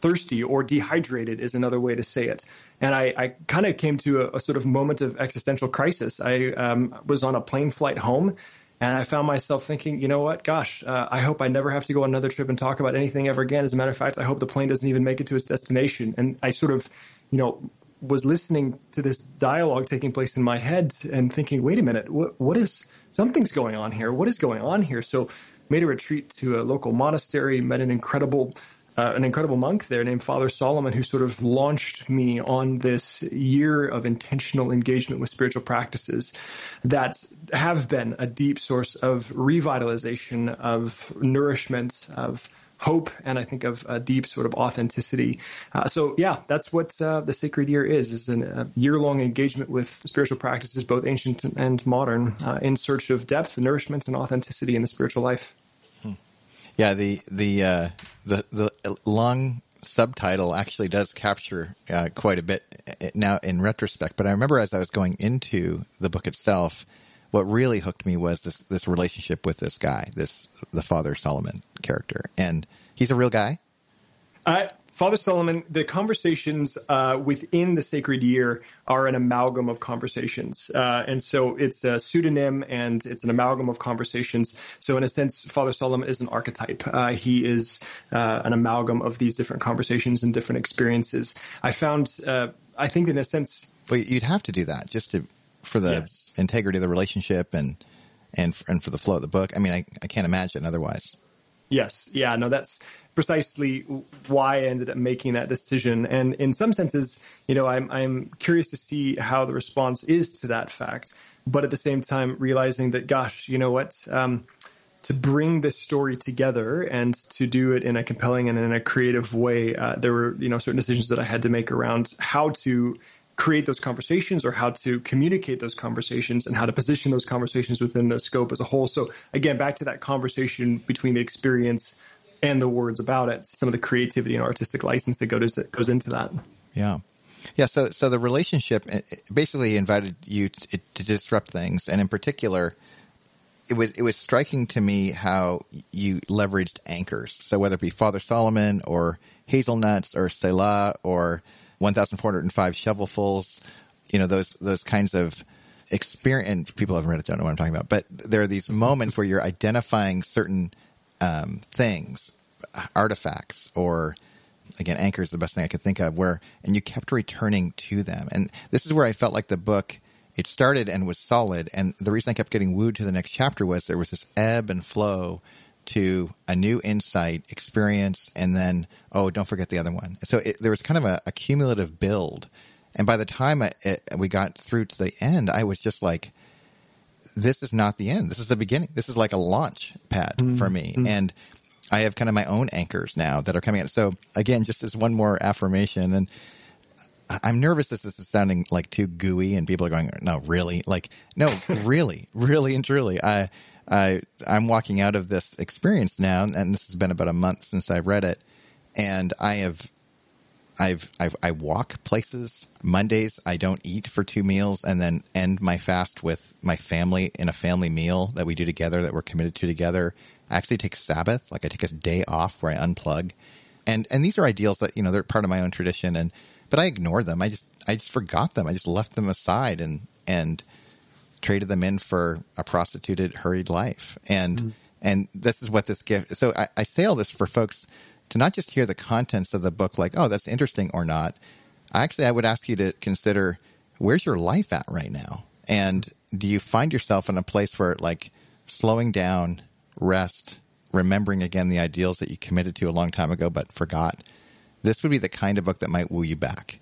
thirsty 0.00 0.42
or 0.42 0.62
dehydrated 0.62 1.40
is 1.40 1.54
another 1.54 1.80
way 1.80 1.94
to 1.94 2.02
say 2.02 2.26
it. 2.26 2.44
And 2.80 2.94
I, 2.94 3.14
I 3.16 3.28
kind 3.46 3.64
of 3.66 3.76
came 3.76 3.96
to 3.98 4.22
a, 4.22 4.36
a, 4.36 4.40
sort 4.40 4.56
of 4.56 4.66
moment 4.66 5.00
of 5.00 5.16
existential 5.18 5.68
crisis. 5.68 6.18
I 6.18 6.48
um, 6.48 6.94
was 7.06 7.22
on 7.22 7.36
a 7.36 7.40
plane 7.40 7.70
flight 7.70 7.98
home 7.98 8.36
and 8.82 8.96
I 8.96 9.04
found 9.04 9.26
myself 9.26 9.64
thinking, 9.64 10.00
you 10.02 10.08
know 10.08 10.20
what? 10.20 10.44
Gosh, 10.44 10.84
uh, 10.84 11.08
I 11.10 11.20
hope 11.20 11.40
I 11.40 11.48
never 11.48 11.70
have 11.70 11.86
to 11.86 11.94
go 11.94 12.02
on 12.02 12.10
another 12.10 12.28
trip 12.28 12.50
and 12.50 12.58
talk 12.58 12.80
about 12.80 12.96
anything 12.96 13.28
ever 13.28 13.42
again. 13.42 13.64
As 13.64 13.72
a 13.72 13.76
matter 13.76 13.92
of 13.92 13.96
fact, 13.96 14.18
I 14.18 14.24
hope 14.24 14.40
the 14.40 14.46
plane 14.46 14.68
doesn't 14.68 14.88
even 14.88 15.04
make 15.04 15.20
it 15.20 15.28
to 15.28 15.36
its 15.36 15.46
destination. 15.46 16.14
And 16.18 16.38
I 16.42 16.50
sort 16.50 16.72
of 16.72 16.88
you 17.32 17.38
know, 17.38 17.70
was 18.00 18.24
listening 18.24 18.78
to 18.92 19.02
this 19.02 19.18
dialogue 19.18 19.86
taking 19.86 20.12
place 20.12 20.36
in 20.36 20.42
my 20.42 20.58
head 20.58 20.94
and 21.10 21.32
thinking, 21.32 21.62
wait 21.62 21.78
a 21.78 21.82
minute, 21.82 22.10
what, 22.10 22.40
what 22.40 22.56
is 22.56 22.86
something's 23.10 23.52
going 23.52 23.74
on 23.74 23.92
here? 23.92 24.12
What 24.12 24.28
is 24.28 24.38
going 24.38 24.60
on 24.62 24.82
here? 24.82 25.02
So 25.02 25.28
made 25.70 25.82
a 25.82 25.86
retreat 25.86 26.30
to 26.36 26.60
a 26.60 26.62
local 26.62 26.92
monastery, 26.92 27.60
met 27.60 27.80
an 27.80 27.90
incredible 27.90 28.54
uh, 28.96 29.12
an 29.14 29.24
incredible 29.24 29.56
monk 29.56 29.88
there 29.88 30.04
named 30.04 30.22
Father 30.22 30.48
Solomon, 30.48 30.92
who 30.92 31.02
sort 31.02 31.22
of 31.22 31.42
launched 31.42 32.08
me 32.10 32.40
on 32.40 32.78
this 32.78 33.22
year 33.22 33.86
of 33.86 34.06
intentional 34.06 34.70
engagement 34.70 35.20
with 35.20 35.30
spiritual 35.30 35.62
practices 35.62 36.32
that 36.84 37.22
have 37.52 37.88
been 37.88 38.14
a 38.18 38.26
deep 38.26 38.58
source 38.58 38.94
of 38.96 39.28
revitalization, 39.32 40.54
of 40.58 41.12
nourishment, 41.22 42.08
of 42.14 42.48
hope 42.82 43.10
and 43.24 43.38
I 43.38 43.44
think 43.44 43.64
of 43.64 43.86
a 43.88 44.00
deep 44.00 44.26
sort 44.26 44.44
of 44.44 44.54
authenticity. 44.54 45.38
Uh, 45.72 45.86
so 45.86 46.14
yeah, 46.18 46.40
that's 46.48 46.72
what 46.72 47.00
uh, 47.00 47.20
the 47.20 47.32
Sacred 47.32 47.68
Year 47.68 47.84
is: 47.84 48.12
is 48.12 48.28
a 48.28 48.68
year-long 48.74 49.20
engagement 49.20 49.70
with 49.70 49.88
spiritual 50.04 50.36
practices, 50.36 50.82
both 50.84 51.08
ancient 51.08 51.44
and 51.44 51.86
modern, 51.86 52.34
uh, 52.44 52.58
in 52.60 52.76
search 52.76 53.08
of 53.10 53.26
depth, 53.26 53.56
nourishment, 53.56 54.08
and 54.08 54.16
authenticity 54.16 54.74
in 54.74 54.82
the 54.82 54.88
spiritual 54.88 55.22
life. 55.22 55.54
Yeah, 56.76 56.94
the 56.94 57.20
the 57.30 57.64
uh, 57.64 57.88
the 58.24 58.44
the 58.52 58.96
long 59.04 59.62
subtitle 59.82 60.54
actually 60.54 60.88
does 60.88 61.12
capture 61.12 61.74
uh, 61.90 62.08
quite 62.14 62.38
a 62.38 62.42
bit 62.42 62.62
uh, 62.86 63.08
now 63.14 63.38
in 63.42 63.60
retrospect. 63.60 64.16
But 64.16 64.26
I 64.26 64.30
remember 64.30 64.58
as 64.58 64.72
I 64.72 64.78
was 64.78 64.90
going 64.90 65.16
into 65.18 65.84
the 66.00 66.08
book 66.08 66.26
itself 66.26 66.86
what 67.32 67.50
really 67.50 67.80
hooked 67.80 68.06
me 68.06 68.16
was 68.16 68.42
this 68.42 68.58
this 68.58 68.86
relationship 68.86 69.44
with 69.44 69.56
this 69.56 69.78
guy, 69.78 70.08
this 70.14 70.48
the 70.70 70.82
Father 70.82 71.14
Solomon 71.14 71.62
character, 71.82 72.22
and 72.38 72.66
he's 72.94 73.10
a 73.10 73.14
real 73.14 73.30
guy. 73.30 73.58
Uh, 74.46 74.68
Father 74.92 75.16
Solomon, 75.16 75.64
the 75.70 75.84
conversations 75.84 76.76
uh, 76.90 77.18
within 77.22 77.74
the 77.74 77.82
sacred 77.82 78.22
year 78.22 78.62
are 78.86 79.06
an 79.06 79.14
amalgam 79.14 79.70
of 79.70 79.80
conversations. 79.80 80.70
Uh, 80.74 81.02
and 81.08 81.22
so 81.22 81.56
it's 81.56 81.82
a 81.82 81.98
pseudonym 81.98 82.62
and 82.68 83.04
it's 83.06 83.24
an 83.24 83.30
amalgam 83.30 83.70
of 83.70 83.78
conversations. 83.78 84.58
So, 84.80 84.98
in 84.98 85.02
a 85.02 85.08
sense, 85.08 85.44
Father 85.44 85.72
Solomon 85.72 86.08
is 86.08 86.20
an 86.20 86.28
archetype. 86.28 86.82
Uh, 86.86 87.14
he 87.14 87.44
is 87.44 87.80
uh, 88.12 88.42
an 88.44 88.52
amalgam 88.52 89.00
of 89.00 89.16
these 89.16 89.34
different 89.34 89.62
conversations 89.62 90.22
and 90.22 90.34
different 90.34 90.58
experiences. 90.58 91.34
I 91.62 91.72
found, 91.72 92.18
uh, 92.26 92.48
I 92.76 92.88
think, 92.88 93.08
in 93.08 93.16
a 93.16 93.24
sense. 93.24 93.66
Well, 93.90 93.98
you'd 93.98 94.22
have 94.22 94.42
to 94.44 94.52
do 94.52 94.66
that 94.66 94.90
just 94.90 95.10
to 95.12 95.26
for 95.62 95.80
the 95.80 95.92
yes. 95.92 96.34
integrity 96.36 96.76
of 96.78 96.82
the 96.82 96.88
relationship 96.88 97.54
and 97.54 97.82
and 98.34 98.54
and 98.68 98.84
for 98.84 98.90
the 98.90 98.98
flow 98.98 99.16
of 99.16 99.22
the 99.22 99.28
book. 99.28 99.52
I 99.56 99.58
mean, 99.58 99.72
I, 99.72 99.86
I 100.02 100.06
can't 100.06 100.26
imagine 100.26 100.66
otherwise. 100.66 101.16
Yes, 101.72 102.06
yeah, 102.12 102.36
no, 102.36 102.50
that's 102.50 102.80
precisely 103.14 103.80
why 104.28 104.58
I 104.58 104.64
ended 104.64 104.90
up 104.90 104.96
making 104.98 105.32
that 105.32 105.48
decision. 105.48 106.04
And 106.04 106.34
in 106.34 106.52
some 106.52 106.74
senses, 106.74 107.22
you 107.48 107.54
know, 107.54 107.66
I'm 107.66 107.90
I'm 107.90 108.30
curious 108.38 108.68
to 108.70 108.76
see 108.76 109.16
how 109.16 109.46
the 109.46 109.54
response 109.54 110.04
is 110.04 110.38
to 110.40 110.46
that 110.48 110.70
fact. 110.70 111.14
But 111.46 111.64
at 111.64 111.70
the 111.70 111.78
same 111.78 112.02
time, 112.02 112.36
realizing 112.38 112.90
that, 112.90 113.06
gosh, 113.06 113.48
you 113.48 113.56
know 113.56 113.70
what, 113.70 113.98
um, 114.10 114.44
to 115.02 115.14
bring 115.14 115.62
this 115.62 115.76
story 115.78 116.14
together 116.14 116.82
and 116.82 117.14
to 117.30 117.46
do 117.46 117.72
it 117.72 117.84
in 117.84 117.96
a 117.96 118.04
compelling 118.04 118.50
and 118.50 118.58
in 118.58 118.72
a 118.72 118.78
creative 118.78 119.34
way, 119.34 119.74
uh, 119.74 119.96
there 119.96 120.12
were 120.12 120.36
you 120.38 120.50
know 120.50 120.58
certain 120.58 120.76
decisions 120.76 121.08
that 121.08 121.18
I 121.18 121.24
had 121.24 121.40
to 121.42 121.48
make 121.48 121.72
around 121.72 122.12
how 122.18 122.50
to 122.50 122.94
create 123.36 123.64
those 123.66 123.80
conversations 123.80 124.44
or 124.44 124.52
how 124.52 124.70
to 124.70 125.00
communicate 125.00 125.60
those 125.60 125.74
conversations 125.74 126.46
and 126.46 126.54
how 126.54 126.66
to 126.66 126.72
position 126.72 127.10
those 127.10 127.24
conversations 127.24 127.80
within 127.80 128.08
the 128.08 128.20
scope 128.20 128.52
as 128.52 128.60
a 128.60 128.64
whole. 128.64 128.86
So 128.86 129.08
again, 129.32 129.56
back 129.56 129.76
to 129.76 129.84
that 129.84 130.00
conversation 130.00 130.78
between 130.78 131.14
the 131.14 131.20
experience 131.20 132.00
and 132.42 132.60
the 132.60 132.68
words 132.68 133.00
about 133.00 133.28
it, 133.28 133.46
some 133.46 133.68
of 133.68 133.72
the 133.72 133.78
creativity 133.78 134.34
and 134.34 134.42
artistic 134.42 134.82
license 134.82 135.18
that 135.18 135.26
goes 135.26 135.52
goes 135.52 135.88
into 135.88 136.10
that. 136.10 136.30
Yeah. 136.74 136.98
Yeah, 137.56 137.66
so 137.66 137.90
so 137.90 138.08
the 138.08 138.20
relationship 138.20 138.86
basically 139.32 139.76
invited 139.76 140.14
you 140.24 140.48
to, 140.48 140.78
to 140.94 141.02
disrupt 141.02 141.50
things, 141.50 141.88
and 141.88 142.00
in 142.00 142.06
particular, 142.06 142.76
it 143.68 143.74
was 143.74 143.90
it 143.92 144.02
was 144.02 144.16
striking 144.16 144.66
to 144.68 144.80
me 144.80 145.10
how 145.10 145.66
you 145.90 146.20
leveraged 146.22 146.78
anchors. 146.86 147.38
So 147.42 147.58
whether 147.58 147.74
it 147.74 147.80
be 147.80 147.90
Father 147.90 148.20
Solomon 148.20 148.82
or 148.86 149.18
hazelnuts 149.46 150.14
or 150.14 150.28
Selah 150.28 150.94
or 151.02 151.42
1,405 151.82 152.74
shovelfuls, 152.74 153.58
you 154.10 154.18
know, 154.18 154.26
those, 154.26 154.50
those 154.60 154.82
kinds 154.82 155.14
of 155.14 155.44
experience. 155.90 156.48
And 156.48 156.76
People 156.76 156.96
haven't 156.96 157.10
read 157.10 157.20
it, 157.20 157.26
don't 157.26 157.38
know 157.38 157.44
what 157.44 157.50
I'm 157.50 157.56
talking 157.56 157.74
about, 157.74 157.88
but 157.88 158.06
there 158.08 158.42
are 158.42 158.46
these 158.46 158.68
moments 158.68 159.16
where 159.16 159.26
you're 159.26 159.42
identifying 159.42 160.22
certain, 160.22 160.72
um, 161.20 161.60
things, 161.72 162.30
artifacts 162.94 163.70
or, 163.74 164.14
again, 164.78 164.96
anchor 164.96 165.22
is 165.22 165.30
the 165.30 165.38
best 165.38 165.54
thing 165.54 165.64
I 165.64 165.68
could 165.68 165.82
think 165.82 166.00
of 166.00 166.16
where, 166.16 166.40
and 166.64 166.74
you 166.74 166.80
kept 166.80 167.12
returning 167.12 167.72
to 167.88 168.02
them. 168.02 168.28
And 168.32 168.50
this 168.70 168.86
is 168.86 168.92
where 168.92 169.04
I 169.04 169.12
felt 169.12 169.34
like 169.34 169.48
the 169.48 169.56
book, 169.56 169.98
it 170.36 170.46
started 170.46 170.88
and 170.88 171.06
was 171.06 171.18
solid. 171.18 171.68
And 171.74 171.94
the 172.00 172.12
reason 172.12 172.30
I 172.30 172.34
kept 172.34 172.50
getting 172.50 172.74
wooed 172.74 172.96
to 172.96 173.04
the 173.04 173.12
next 173.12 173.30
chapter 173.30 173.66
was 173.66 173.84
there 173.84 173.98
was 173.98 174.10
this 174.10 174.26
ebb 174.36 174.70
and 174.70 174.84
flow 174.84 175.42
to 175.86 176.32
a 176.48 176.54
new 176.54 176.80
insight, 176.82 177.44
experience, 177.48 178.30
and 178.36 178.54
then, 178.54 178.86
oh, 179.10 179.30
don't 179.30 179.48
forget 179.48 179.68
the 179.68 179.78
other 179.78 179.92
one. 179.92 180.18
So 180.24 180.38
it, 180.38 180.56
there 180.60 180.70
was 180.70 180.82
kind 180.82 180.98
of 180.98 181.04
a, 181.04 181.20
a, 181.26 181.32
cumulative 181.32 181.98
build. 181.98 182.48
And 182.94 183.06
by 183.06 183.16
the 183.16 183.24
time 183.24 183.62
I, 183.62 183.72
it, 183.82 184.02
we 184.16 184.28
got 184.28 184.58
through 184.58 184.86
to 184.86 184.98
the 184.98 185.12
end, 185.20 185.50
I 185.50 185.64
was 185.64 185.80
just 185.80 186.02
like, 186.02 186.32
this 187.34 187.62
is 187.62 187.72
not 187.72 187.98
the 187.98 188.10
end. 188.10 188.30
This 188.30 188.38
is 188.38 188.48
the 188.48 188.56
beginning. 188.56 188.90
This 188.94 189.08
is 189.08 189.16
like 189.16 189.32
a 189.32 189.38
launch 189.38 189.94
pad 190.08 190.34
mm-hmm. 190.36 190.56
for 190.56 190.68
me. 190.68 190.94
Mm-hmm. 190.96 191.06
And 191.06 191.32
I 191.90 192.00
have 192.00 192.14
kind 192.14 192.28
of 192.28 192.34
my 192.34 192.44
own 192.44 192.68
anchors 192.70 193.16
now 193.16 193.40
that 193.40 193.56
are 193.56 193.60
coming 193.60 193.80
out. 193.80 193.90
So 193.90 194.12
again, 194.34 194.64
just 194.64 194.82
as 194.82 194.94
one 194.94 195.14
more 195.14 195.42
affirmation 195.42 196.12
and 196.12 196.30
I'm 197.42 197.60
nervous 197.60 197.88
that 197.88 198.02
this 198.02 198.18
is 198.18 198.28
sounding 198.28 198.66
like 198.70 198.90
too 198.90 199.06
gooey 199.06 199.56
and 199.56 199.66
people 199.66 199.86
are 199.86 199.90
going, 199.90 200.10
no, 200.20 200.38
really? 200.40 200.82
Like, 200.86 201.10
no, 201.36 201.54
really, 201.68 202.28
really 202.34 202.74
and 202.74 202.84
truly. 202.84 203.22
I, 203.22 203.50
I, 203.88 204.22
I'm 204.46 204.68
walking 204.68 205.00
out 205.00 205.16
of 205.16 205.28
this 205.28 205.54
experience 205.58 206.18
now 206.18 206.44
and 206.44 206.74
this 206.74 206.86
has 206.86 206.96
been 206.96 207.10
about 207.10 207.28
a 207.28 207.32
month 207.32 207.64
since 207.64 207.90
I've 207.90 208.06
read 208.06 208.24
it 208.24 208.40
and 208.94 209.32
I 209.38 209.56
have 209.56 209.90
I've, 210.78 211.08
I've 211.20 211.36
I 211.42 211.50
walk 211.50 212.02
places. 212.02 212.66
Mondays 212.82 213.38
I 213.44 213.56
don't 213.56 213.80
eat 213.84 214.08
for 214.08 214.24
two 214.24 214.42
meals 214.42 214.82
and 214.84 215.00
then 215.00 215.22
end 215.34 215.60
my 215.60 215.78
fast 215.78 216.22
with 216.22 216.54
my 216.62 216.76
family 216.76 217.30
in 217.38 217.48
a 217.48 217.52
family 217.52 217.90
meal 217.90 218.28
that 218.34 218.46
we 218.46 218.54
do 218.54 218.64
together 218.64 219.02
that 219.02 219.12
we're 219.12 219.22
committed 219.22 219.54
to 219.56 219.66
together. 219.66 220.14
I 220.50 220.56
actually 220.56 220.78
take 220.78 220.96
Sabbath, 220.96 221.52
like 221.52 221.64
I 221.64 221.68
take 221.68 221.82
a 221.82 221.88
day 221.88 222.24
off 222.26 222.62
where 222.62 222.72
I 222.72 222.76
unplug. 222.76 223.32
And 223.86 224.06
and 224.10 224.24
these 224.24 224.38
are 224.38 224.44
ideals 224.44 224.78
that, 224.78 224.96
you 224.96 225.02
know, 225.02 225.10
they're 225.10 225.22
part 225.22 225.44
of 225.44 225.50
my 225.50 225.60
own 225.60 225.70
tradition 225.70 226.16
and 226.16 226.32
but 226.70 226.78
I 226.78 226.86
ignored 226.86 227.26
them. 227.26 227.42
I 227.42 227.48
just 227.48 227.64
I 227.86 227.96
just 227.96 228.10
forgot 228.10 228.54
them. 228.54 228.66
I 228.66 228.72
just 228.72 228.86
left 228.86 229.14
them 229.14 229.28
aside 229.28 229.80
and 229.80 230.08
and 230.26 230.62
traded 231.42 231.68
them 231.68 231.82
in 231.82 231.98
for 231.98 232.40
a 232.56 232.64
prostituted, 232.64 233.34
hurried 233.36 233.68
life. 233.68 234.16
And 234.28 234.58
mm-hmm. 234.58 234.68
and 235.02 235.28
this 235.34 235.62
is 235.62 235.70
what 235.70 235.86
this 235.86 236.02
gift 236.02 236.36
so 236.36 236.52
I, 236.56 236.68
I 236.76 236.82
say 236.84 237.04
all 237.04 237.14
this 237.14 237.30
for 237.30 237.46
folks 237.46 237.86
to 238.30 238.38
not 238.38 238.54
just 238.54 238.70
hear 238.70 238.86
the 238.86 238.94
contents 238.94 239.52
of 239.52 239.60
the 239.60 239.70
book 239.70 239.98
like, 239.98 240.14
oh, 240.16 240.28
that's 240.28 240.48
interesting 240.48 240.90
or 240.94 241.04
not. 241.04 241.36
Actually, 241.92 242.24
I 242.24 242.30
would 242.30 242.46
ask 242.46 242.66
you 242.68 242.76
to 242.76 242.92
consider 242.94 243.58
where's 243.98 244.24
your 244.24 244.38
life 244.38 244.72
at 244.72 244.86
right 244.88 245.12
now? 245.12 245.44
And 245.68 246.08
do 246.36 246.46
you 246.46 246.58
find 246.58 246.92
yourself 246.92 247.28
in 247.28 247.36
a 247.36 247.42
place 247.42 247.78
where 247.78 247.94
like 248.00 248.30
slowing 248.66 249.12
down, 249.12 249.60
rest, 250.00 250.60
remembering 250.92 251.42
again 251.42 251.68
the 251.68 251.78
ideals 251.78 252.18
that 252.18 252.30
you 252.30 252.38
committed 252.38 252.74
to 252.76 252.88
a 252.88 252.90
long 252.90 253.10
time 253.10 253.30
ago 253.30 253.50
but 253.50 253.70
forgot? 253.70 254.22
This 254.82 255.02
would 255.02 255.10
be 255.10 255.18
the 255.18 255.28
kind 255.28 255.58
of 255.58 255.64
book 255.64 255.78
that 255.80 255.90
might 255.90 256.10
woo 256.10 256.22
you 256.22 256.36
back. 256.36 256.80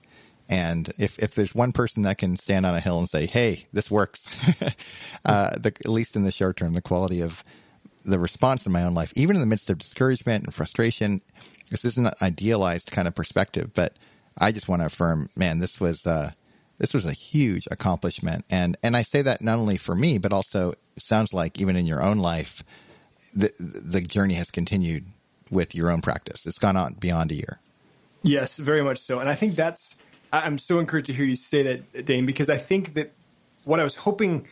And 0.50 0.92
if, 0.98 1.16
if 1.20 1.36
there's 1.36 1.54
one 1.54 1.70
person 1.70 2.02
that 2.02 2.18
can 2.18 2.36
stand 2.36 2.66
on 2.66 2.74
a 2.74 2.80
hill 2.80 2.98
and 2.98 3.08
say, 3.08 3.26
"Hey, 3.26 3.68
this 3.72 3.88
works," 3.88 4.26
uh, 5.24 5.56
the, 5.56 5.68
at 5.68 5.88
least 5.88 6.16
in 6.16 6.24
the 6.24 6.32
short 6.32 6.56
term, 6.56 6.72
the 6.72 6.82
quality 6.82 7.20
of 7.20 7.44
the 8.04 8.18
response 8.18 8.66
in 8.66 8.72
my 8.72 8.82
own 8.82 8.92
life, 8.92 9.12
even 9.14 9.36
in 9.36 9.40
the 9.40 9.46
midst 9.46 9.70
of 9.70 9.78
discouragement 9.78 10.44
and 10.44 10.52
frustration. 10.52 11.22
This 11.70 11.84
isn't 11.84 12.04
an 12.04 12.14
idealized 12.20 12.90
kind 12.90 13.06
of 13.06 13.14
perspective, 13.14 13.70
but 13.74 13.94
I 14.36 14.50
just 14.50 14.68
want 14.68 14.82
to 14.82 14.86
affirm, 14.86 15.30
man, 15.36 15.60
this 15.60 15.78
was 15.78 16.04
uh, 16.04 16.32
this 16.78 16.94
was 16.94 17.04
a 17.04 17.12
huge 17.12 17.68
accomplishment, 17.70 18.44
and 18.50 18.76
and 18.82 18.96
I 18.96 19.04
say 19.04 19.22
that 19.22 19.42
not 19.42 19.60
only 19.60 19.76
for 19.76 19.94
me, 19.94 20.18
but 20.18 20.32
also 20.32 20.74
sounds 20.98 21.32
like 21.32 21.60
even 21.60 21.76
in 21.76 21.86
your 21.86 22.02
own 22.02 22.18
life, 22.18 22.64
the 23.32 23.52
the 23.60 24.00
journey 24.00 24.34
has 24.34 24.50
continued 24.50 25.06
with 25.48 25.76
your 25.76 25.92
own 25.92 26.00
practice. 26.00 26.44
It's 26.44 26.58
gone 26.58 26.76
on 26.76 26.94
beyond 26.94 27.30
a 27.30 27.36
year. 27.36 27.60
Yes, 28.24 28.56
very 28.56 28.82
much 28.82 28.98
so, 28.98 29.20
and 29.20 29.28
I 29.28 29.36
think 29.36 29.54
that's. 29.54 29.94
I'm 30.32 30.58
so 30.58 30.78
encouraged 30.78 31.06
to 31.06 31.12
hear 31.12 31.24
you 31.24 31.36
say 31.36 31.62
that, 31.62 32.04
Dane, 32.04 32.26
because 32.26 32.48
I 32.48 32.56
think 32.58 32.94
that 32.94 33.12
what 33.64 33.80
I 33.80 33.84
was 33.84 33.94
hoping 33.94 34.46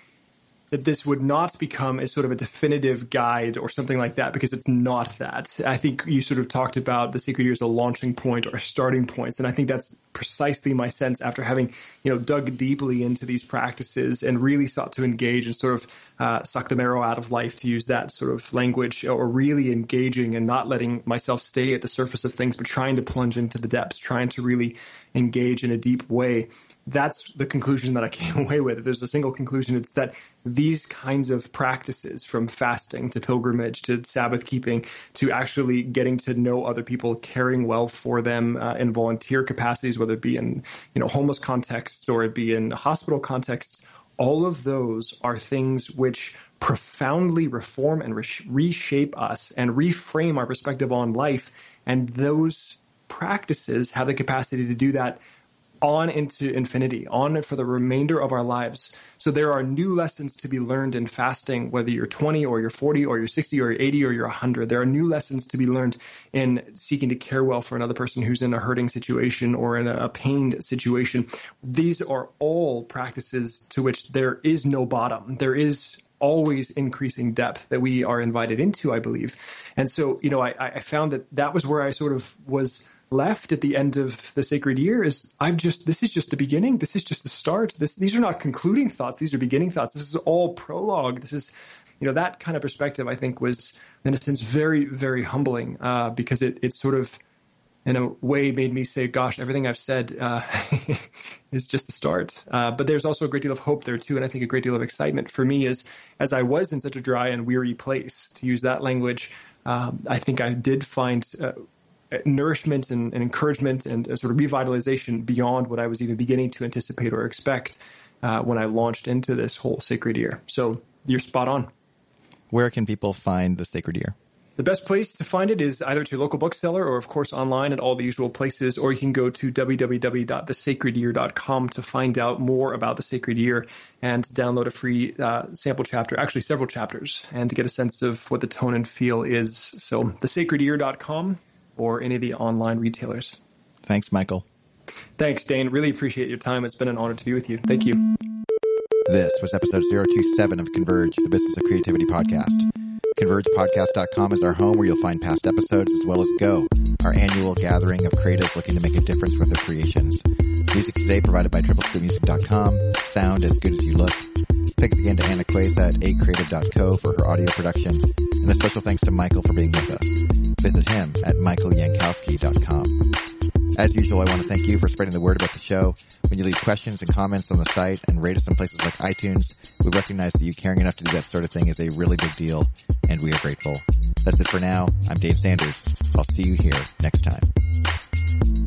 that 0.70 0.84
this 0.84 1.06
would 1.06 1.22
not 1.22 1.58
become 1.58 1.98
a 1.98 2.06
sort 2.06 2.26
of 2.26 2.32
a 2.32 2.34
definitive 2.34 3.10
guide 3.10 3.56
or 3.56 3.68
something 3.68 3.98
like 3.98 4.16
that 4.16 4.32
because 4.32 4.52
it's 4.52 4.68
not 4.68 5.16
that. 5.18 5.58
I 5.64 5.76
think 5.76 6.04
you 6.06 6.20
sort 6.20 6.38
of 6.38 6.48
talked 6.48 6.76
about 6.76 7.12
the 7.12 7.18
Sacred 7.18 7.44
Year 7.44 7.52
as 7.52 7.60
a 7.60 7.66
launching 7.66 8.14
point 8.14 8.46
or 8.46 8.58
starting 8.58 9.06
points, 9.06 9.38
and 9.38 9.46
I 9.46 9.50
think 9.50 9.68
that's 9.68 9.96
precisely 10.12 10.74
my 10.74 10.88
sense 10.88 11.20
after 11.20 11.42
having 11.42 11.72
you 12.02 12.12
know 12.12 12.18
dug 12.18 12.56
deeply 12.56 13.02
into 13.02 13.24
these 13.24 13.42
practices 13.42 14.22
and 14.22 14.40
really 14.40 14.66
sought 14.66 14.92
to 14.92 15.04
engage 15.04 15.46
and 15.46 15.54
sort 15.54 15.74
of 15.74 15.86
uh, 16.18 16.42
suck 16.42 16.68
the 16.68 16.76
marrow 16.76 17.02
out 17.02 17.18
of 17.18 17.30
life 17.30 17.54
to 17.60 17.68
use 17.68 17.86
that 17.86 18.10
sort 18.10 18.32
of 18.32 18.52
language 18.52 19.06
or 19.06 19.28
really 19.28 19.70
engaging 19.70 20.34
and 20.34 20.46
not 20.46 20.66
letting 20.66 21.02
myself 21.06 21.42
stay 21.42 21.72
at 21.72 21.82
the 21.82 21.88
surface 21.88 22.24
of 22.24 22.34
things 22.34 22.56
but 22.56 22.66
trying 22.66 22.96
to 22.96 23.02
plunge 23.02 23.36
into 23.36 23.58
the 23.58 23.68
depths 23.68 23.98
trying 23.98 24.28
to 24.28 24.42
really 24.42 24.76
engage 25.14 25.62
in 25.62 25.70
a 25.70 25.76
deep 25.76 26.08
way 26.10 26.48
that's 26.90 27.32
the 27.32 27.46
conclusion 27.46 27.94
that 27.94 28.04
I 28.04 28.08
came 28.08 28.36
away 28.44 28.60
with. 28.60 28.78
If 28.78 28.84
there's 28.84 29.02
a 29.02 29.08
single 29.08 29.32
conclusion, 29.32 29.76
it's 29.76 29.92
that 29.92 30.14
these 30.44 30.86
kinds 30.86 31.30
of 31.30 31.52
practices, 31.52 32.24
from 32.24 32.48
fasting 32.48 33.10
to 33.10 33.20
pilgrimage 33.20 33.82
to 33.82 34.02
Sabbath 34.04 34.46
keeping 34.46 34.84
to 35.14 35.30
actually 35.30 35.82
getting 35.82 36.16
to 36.18 36.34
know 36.34 36.64
other 36.64 36.82
people, 36.82 37.16
caring 37.16 37.66
well 37.66 37.88
for 37.88 38.22
them 38.22 38.56
uh, 38.56 38.74
in 38.74 38.92
volunteer 38.92 39.42
capacities, 39.42 39.98
whether 39.98 40.14
it 40.14 40.22
be 40.22 40.36
in 40.36 40.62
you 40.94 41.00
know 41.00 41.08
homeless 41.08 41.38
contexts 41.38 42.08
or 42.08 42.24
it 42.24 42.34
be 42.34 42.52
in 42.52 42.70
hospital 42.70 43.20
contexts, 43.20 43.84
all 44.16 44.46
of 44.46 44.64
those 44.64 45.18
are 45.22 45.36
things 45.36 45.90
which 45.90 46.34
profoundly 46.60 47.46
reform 47.46 48.02
and 48.02 48.16
reshape 48.16 49.16
us 49.16 49.52
and 49.56 49.70
reframe 49.72 50.38
our 50.38 50.46
perspective 50.46 50.92
on 50.92 51.12
life. 51.12 51.52
And 51.86 52.08
those 52.10 52.78
practices 53.06 53.92
have 53.92 54.08
the 54.08 54.14
capacity 54.14 54.66
to 54.66 54.74
do 54.74 54.92
that 54.92 55.20
on 55.82 56.10
into 56.10 56.50
infinity, 56.56 57.06
on 57.08 57.42
for 57.42 57.56
the 57.56 57.64
remainder 57.64 58.20
of 58.20 58.32
our 58.32 58.42
lives. 58.42 58.94
So 59.18 59.30
there 59.30 59.52
are 59.52 59.62
new 59.62 59.94
lessons 59.94 60.34
to 60.36 60.48
be 60.48 60.60
learned 60.60 60.94
in 60.94 61.06
fasting, 61.06 61.70
whether 61.70 61.90
you're 61.90 62.06
20 62.06 62.44
or 62.44 62.60
you're 62.60 62.70
40 62.70 63.04
or 63.06 63.18
you're 63.18 63.28
60 63.28 63.60
or 63.60 63.72
you're 63.72 63.80
80 63.80 64.04
or 64.04 64.12
you're 64.12 64.26
100. 64.26 64.68
There 64.68 64.80
are 64.80 64.86
new 64.86 65.06
lessons 65.08 65.46
to 65.46 65.56
be 65.56 65.66
learned 65.66 65.96
in 66.32 66.62
seeking 66.74 67.08
to 67.08 67.16
care 67.16 67.44
well 67.44 67.60
for 67.60 67.76
another 67.76 67.94
person 67.94 68.22
who's 68.22 68.42
in 68.42 68.54
a 68.54 68.60
hurting 68.60 68.88
situation 68.88 69.54
or 69.54 69.76
in 69.76 69.88
a 69.88 70.08
pained 70.08 70.62
situation. 70.62 71.26
These 71.62 72.00
are 72.02 72.28
all 72.38 72.84
practices 72.84 73.60
to 73.70 73.82
which 73.82 74.12
there 74.12 74.40
is 74.44 74.64
no 74.64 74.86
bottom. 74.86 75.36
There 75.36 75.54
is 75.54 75.96
always 76.20 76.70
increasing 76.70 77.32
depth 77.32 77.68
that 77.68 77.80
we 77.80 78.04
are 78.04 78.20
invited 78.20 78.60
into, 78.60 78.92
I 78.92 78.98
believe. 78.98 79.36
And 79.76 79.88
so, 79.88 80.18
you 80.22 80.30
know, 80.30 80.40
I, 80.40 80.54
I 80.58 80.80
found 80.80 81.12
that 81.12 81.26
that 81.32 81.54
was 81.54 81.66
where 81.66 81.82
I 81.82 81.90
sort 81.90 82.12
of 82.12 82.36
was 82.46 82.88
left 83.10 83.52
at 83.52 83.60
the 83.60 83.76
end 83.76 83.96
of 83.96 84.34
the 84.34 84.42
sacred 84.42 84.78
year 84.78 85.02
is 85.02 85.34
I've 85.40 85.56
just 85.56 85.86
this 85.86 86.02
is 86.02 86.10
just 86.10 86.30
the 86.30 86.36
beginning. 86.36 86.78
This 86.78 86.94
is 86.94 87.04
just 87.04 87.22
the 87.22 87.28
start. 87.28 87.74
This 87.78 87.96
these 87.96 88.14
are 88.14 88.20
not 88.20 88.40
concluding 88.40 88.90
thoughts. 88.90 89.18
These 89.18 89.32
are 89.34 89.38
beginning 89.38 89.70
thoughts. 89.70 89.94
This 89.94 90.08
is 90.08 90.16
all 90.16 90.54
prologue. 90.54 91.20
This 91.20 91.32
is 91.32 91.52
you 92.00 92.06
know 92.06 92.12
that 92.12 92.40
kind 92.40 92.56
of 92.56 92.62
perspective 92.62 93.08
I 93.08 93.16
think 93.16 93.40
was 93.40 93.78
in 94.04 94.14
a 94.14 94.16
sense 94.16 94.40
very 94.40 94.84
very 94.84 95.22
humbling 95.22 95.78
uh, 95.80 96.10
because 96.10 96.42
it 96.42 96.58
it 96.62 96.74
sort 96.74 96.94
of 96.94 97.18
in 97.86 97.96
a 97.96 98.08
way 98.20 98.52
made 98.52 98.74
me 98.74 98.84
say, 98.84 99.08
"Gosh, 99.08 99.38
everything 99.38 99.66
I've 99.66 99.78
said 99.78 100.16
uh, 100.20 100.42
is 101.52 101.66
just 101.66 101.86
the 101.86 101.92
start." 101.92 102.44
Uh, 102.50 102.70
but 102.70 102.86
there's 102.86 103.06
also 103.06 103.24
a 103.24 103.28
great 103.28 103.42
deal 103.42 103.52
of 103.52 103.60
hope 103.60 103.84
there 103.84 103.96
too, 103.96 104.16
and 104.16 104.24
I 104.24 104.28
think 104.28 104.44
a 104.44 104.46
great 104.46 104.64
deal 104.64 104.74
of 104.74 104.82
excitement 104.82 105.30
for 105.30 105.44
me 105.44 105.64
is 105.66 105.84
as 106.20 106.32
I 106.32 106.42
was 106.42 106.72
in 106.72 106.80
such 106.80 106.96
a 106.96 107.00
dry 107.00 107.28
and 107.28 107.46
weary 107.46 107.74
place, 107.74 108.30
to 108.34 108.46
use 108.46 108.60
that 108.62 108.82
language. 108.82 109.30
Um, 109.64 110.04
I 110.06 110.18
think 110.18 110.40
I 110.40 110.52
did 110.52 110.84
find 110.84 111.26
uh, 111.42 111.52
nourishment 112.24 112.90
and, 112.90 113.12
and, 113.12 113.22
encouragement 113.22 113.86
and 113.86 114.06
sort 114.18 114.32
of 114.32 114.38
revitalization 114.38 115.24
beyond 115.24 115.66
what 115.66 115.78
I 115.78 115.86
was 115.86 116.00
even 116.00 116.16
beginning 116.16 116.50
to 116.52 116.64
anticipate 116.64 117.12
or 117.12 117.24
expect 117.24 117.78
uh, 118.22 118.40
when 118.40 118.58
I 118.58 118.64
launched 118.64 119.08
into 119.08 119.34
this 119.34 119.56
whole 119.56 119.80
sacred 119.80 120.16
year. 120.16 120.40
So 120.46 120.80
you're 121.06 121.18
spot 121.18 121.48
on. 121.48 121.68
Where 122.50 122.70
can 122.70 122.86
people 122.86 123.12
find 123.12 123.58
the 123.58 123.66
sacred 123.66 123.96
year? 123.96 124.14
The 124.56 124.62
best 124.64 124.86
place 124.86 125.12
to 125.12 125.22
find 125.22 125.52
it 125.52 125.60
is 125.60 125.82
either 125.82 126.02
to 126.02 126.10
your 126.10 126.20
local 126.20 126.40
bookseller 126.40 126.84
or, 126.84 126.96
of 126.96 127.06
course, 127.06 127.32
online 127.32 127.72
at 127.72 127.78
all 127.78 127.94
the 127.94 128.02
usual 128.02 128.28
places, 128.28 128.76
or 128.76 128.92
you 128.92 128.98
can 128.98 129.12
go 129.12 129.30
to 129.30 129.52
www.thesacredyear.com 129.52 131.68
to 131.68 131.80
find 131.80 132.18
out 132.18 132.40
more 132.40 132.74
about 132.74 132.96
the 132.96 133.04
Sacred 133.04 133.38
Year 133.38 133.64
and 134.02 134.24
download 134.24 134.66
a 134.66 134.70
free 134.70 135.14
uh, 135.20 135.44
sample 135.52 135.84
chapter, 135.84 136.18
actually 136.18 136.40
several 136.40 136.66
chapters, 136.66 137.24
and 137.30 137.48
to 137.50 137.54
get 137.54 137.66
a 137.66 137.68
sense 137.68 138.02
of 138.02 138.28
what 138.32 138.40
the 138.40 138.48
tone 138.48 138.74
and 138.74 138.88
feel 138.88 139.22
is. 139.22 139.56
So, 139.56 140.02
thesacredyear.com 140.02 141.38
or 141.78 142.02
any 142.02 142.16
of 142.16 142.20
the 142.20 142.34
online 142.34 142.78
retailers. 142.78 143.36
Thanks, 143.82 144.12
Michael. 144.12 144.44
Thanks, 145.16 145.44
Dane. 145.44 145.68
Really 145.70 145.90
appreciate 145.90 146.28
your 146.28 146.38
time. 146.38 146.64
It's 146.64 146.74
been 146.74 146.88
an 146.88 146.98
honor 146.98 147.14
to 147.14 147.24
be 147.24 147.34
with 147.34 147.48
you. 147.48 147.58
Thank 147.58 147.84
you. 147.84 148.16
This 149.08 149.32
was 149.40 149.52
episode 149.54 149.82
027 149.90 150.60
of 150.60 150.70
Converge, 150.72 151.16
the 151.16 151.28
Business 151.30 151.56
of 151.56 151.62
Creativity 151.64 152.04
podcast. 152.06 152.52
ConvergePodcast.com 153.18 154.32
is 154.32 154.42
our 154.42 154.52
home 154.52 154.76
where 154.76 154.86
you'll 154.86 155.02
find 155.02 155.20
past 155.20 155.46
episodes 155.46 155.92
as 155.92 156.06
well 156.06 156.20
as 156.20 156.28
Go, 156.38 156.68
our 157.04 157.14
annual 157.14 157.54
gathering 157.54 158.04
of 158.06 158.12
creatives 158.12 158.54
looking 158.54 158.74
to 158.74 158.80
make 158.80 158.96
a 158.96 159.00
difference 159.00 159.36
with 159.38 159.48
their 159.48 159.64
creations. 159.64 160.22
Music 160.74 160.94
today 160.94 161.20
provided 161.20 161.50
by 161.50 161.62
TripleScoopMusic.com. 161.62 162.92
Sound 163.08 163.44
as 163.44 163.58
good 163.58 163.72
as 163.72 163.82
you 163.82 163.94
look. 163.94 164.12
Thanks 164.78 164.98
again 164.98 165.16
to 165.16 165.24
Anna 165.24 165.44
Queza 165.44 165.88
at 165.88 165.94
8creative.co 165.94 166.96
for 166.98 167.14
her 167.18 167.26
audio 167.26 167.46
production. 167.46 167.98
And 168.18 168.50
a 168.50 168.54
special 168.54 168.82
thanks 168.82 169.02
to 169.02 169.10
Michael 169.10 169.42
for 169.42 169.52
being 169.52 169.72
with 169.72 169.90
us 169.90 170.37
visit 170.60 170.88
him 170.88 171.12
at 171.24 171.36
michaelyankoski.com. 171.36 173.12
As 173.78 173.94
usual, 173.94 174.20
I 174.20 174.24
want 174.24 174.42
to 174.42 174.48
thank 174.48 174.66
you 174.66 174.78
for 174.78 174.88
spreading 174.88 175.12
the 175.12 175.20
word 175.20 175.36
about 175.36 175.52
the 175.52 175.60
show. 175.60 175.94
When 176.28 176.38
you 176.38 176.44
leave 176.44 176.60
questions 176.60 177.00
and 177.00 177.14
comments 177.14 177.50
on 177.50 177.58
the 177.58 177.64
site 177.66 178.00
and 178.08 178.22
rate 178.22 178.36
us 178.36 178.48
on 178.48 178.56
places 178.56 178.80
like 178.84 178.94
iTunes, 178.94 179.54
we 179.84 179.90
recognize 179.94 180.32
that 180.32 180.42
you 180.42 180.52
caring 180.52 180.80
enough 180.80 180.96
to 180.96 181.04
do 181.04 181.12
that 181.12 181.24
sort 181.24 181.44
of 181.44 181.50
thing 181.50 181.68
is 181.68 181.78
a 181.78 181.90
really 181.90 182.16
big 182.16 182.34
deal, 182.34 182.66
and 183.08 183.22
we 183.22 183.32
are 183.32 183.38
grateful. 183.38 183.76
That's 184.24 184.40
it 184.40 184.48
for 184.48 184.58
now. 184.58 184.88
I'm 185.08 185.18
Dane 185.18 185.36
Sanders. 185.36 185.94
I'll 186.16 186.24
see 186.24 186.42
you 186.42 186.54
here 186.54 186.72
next 187.00 187.22
time. 187.22 188.66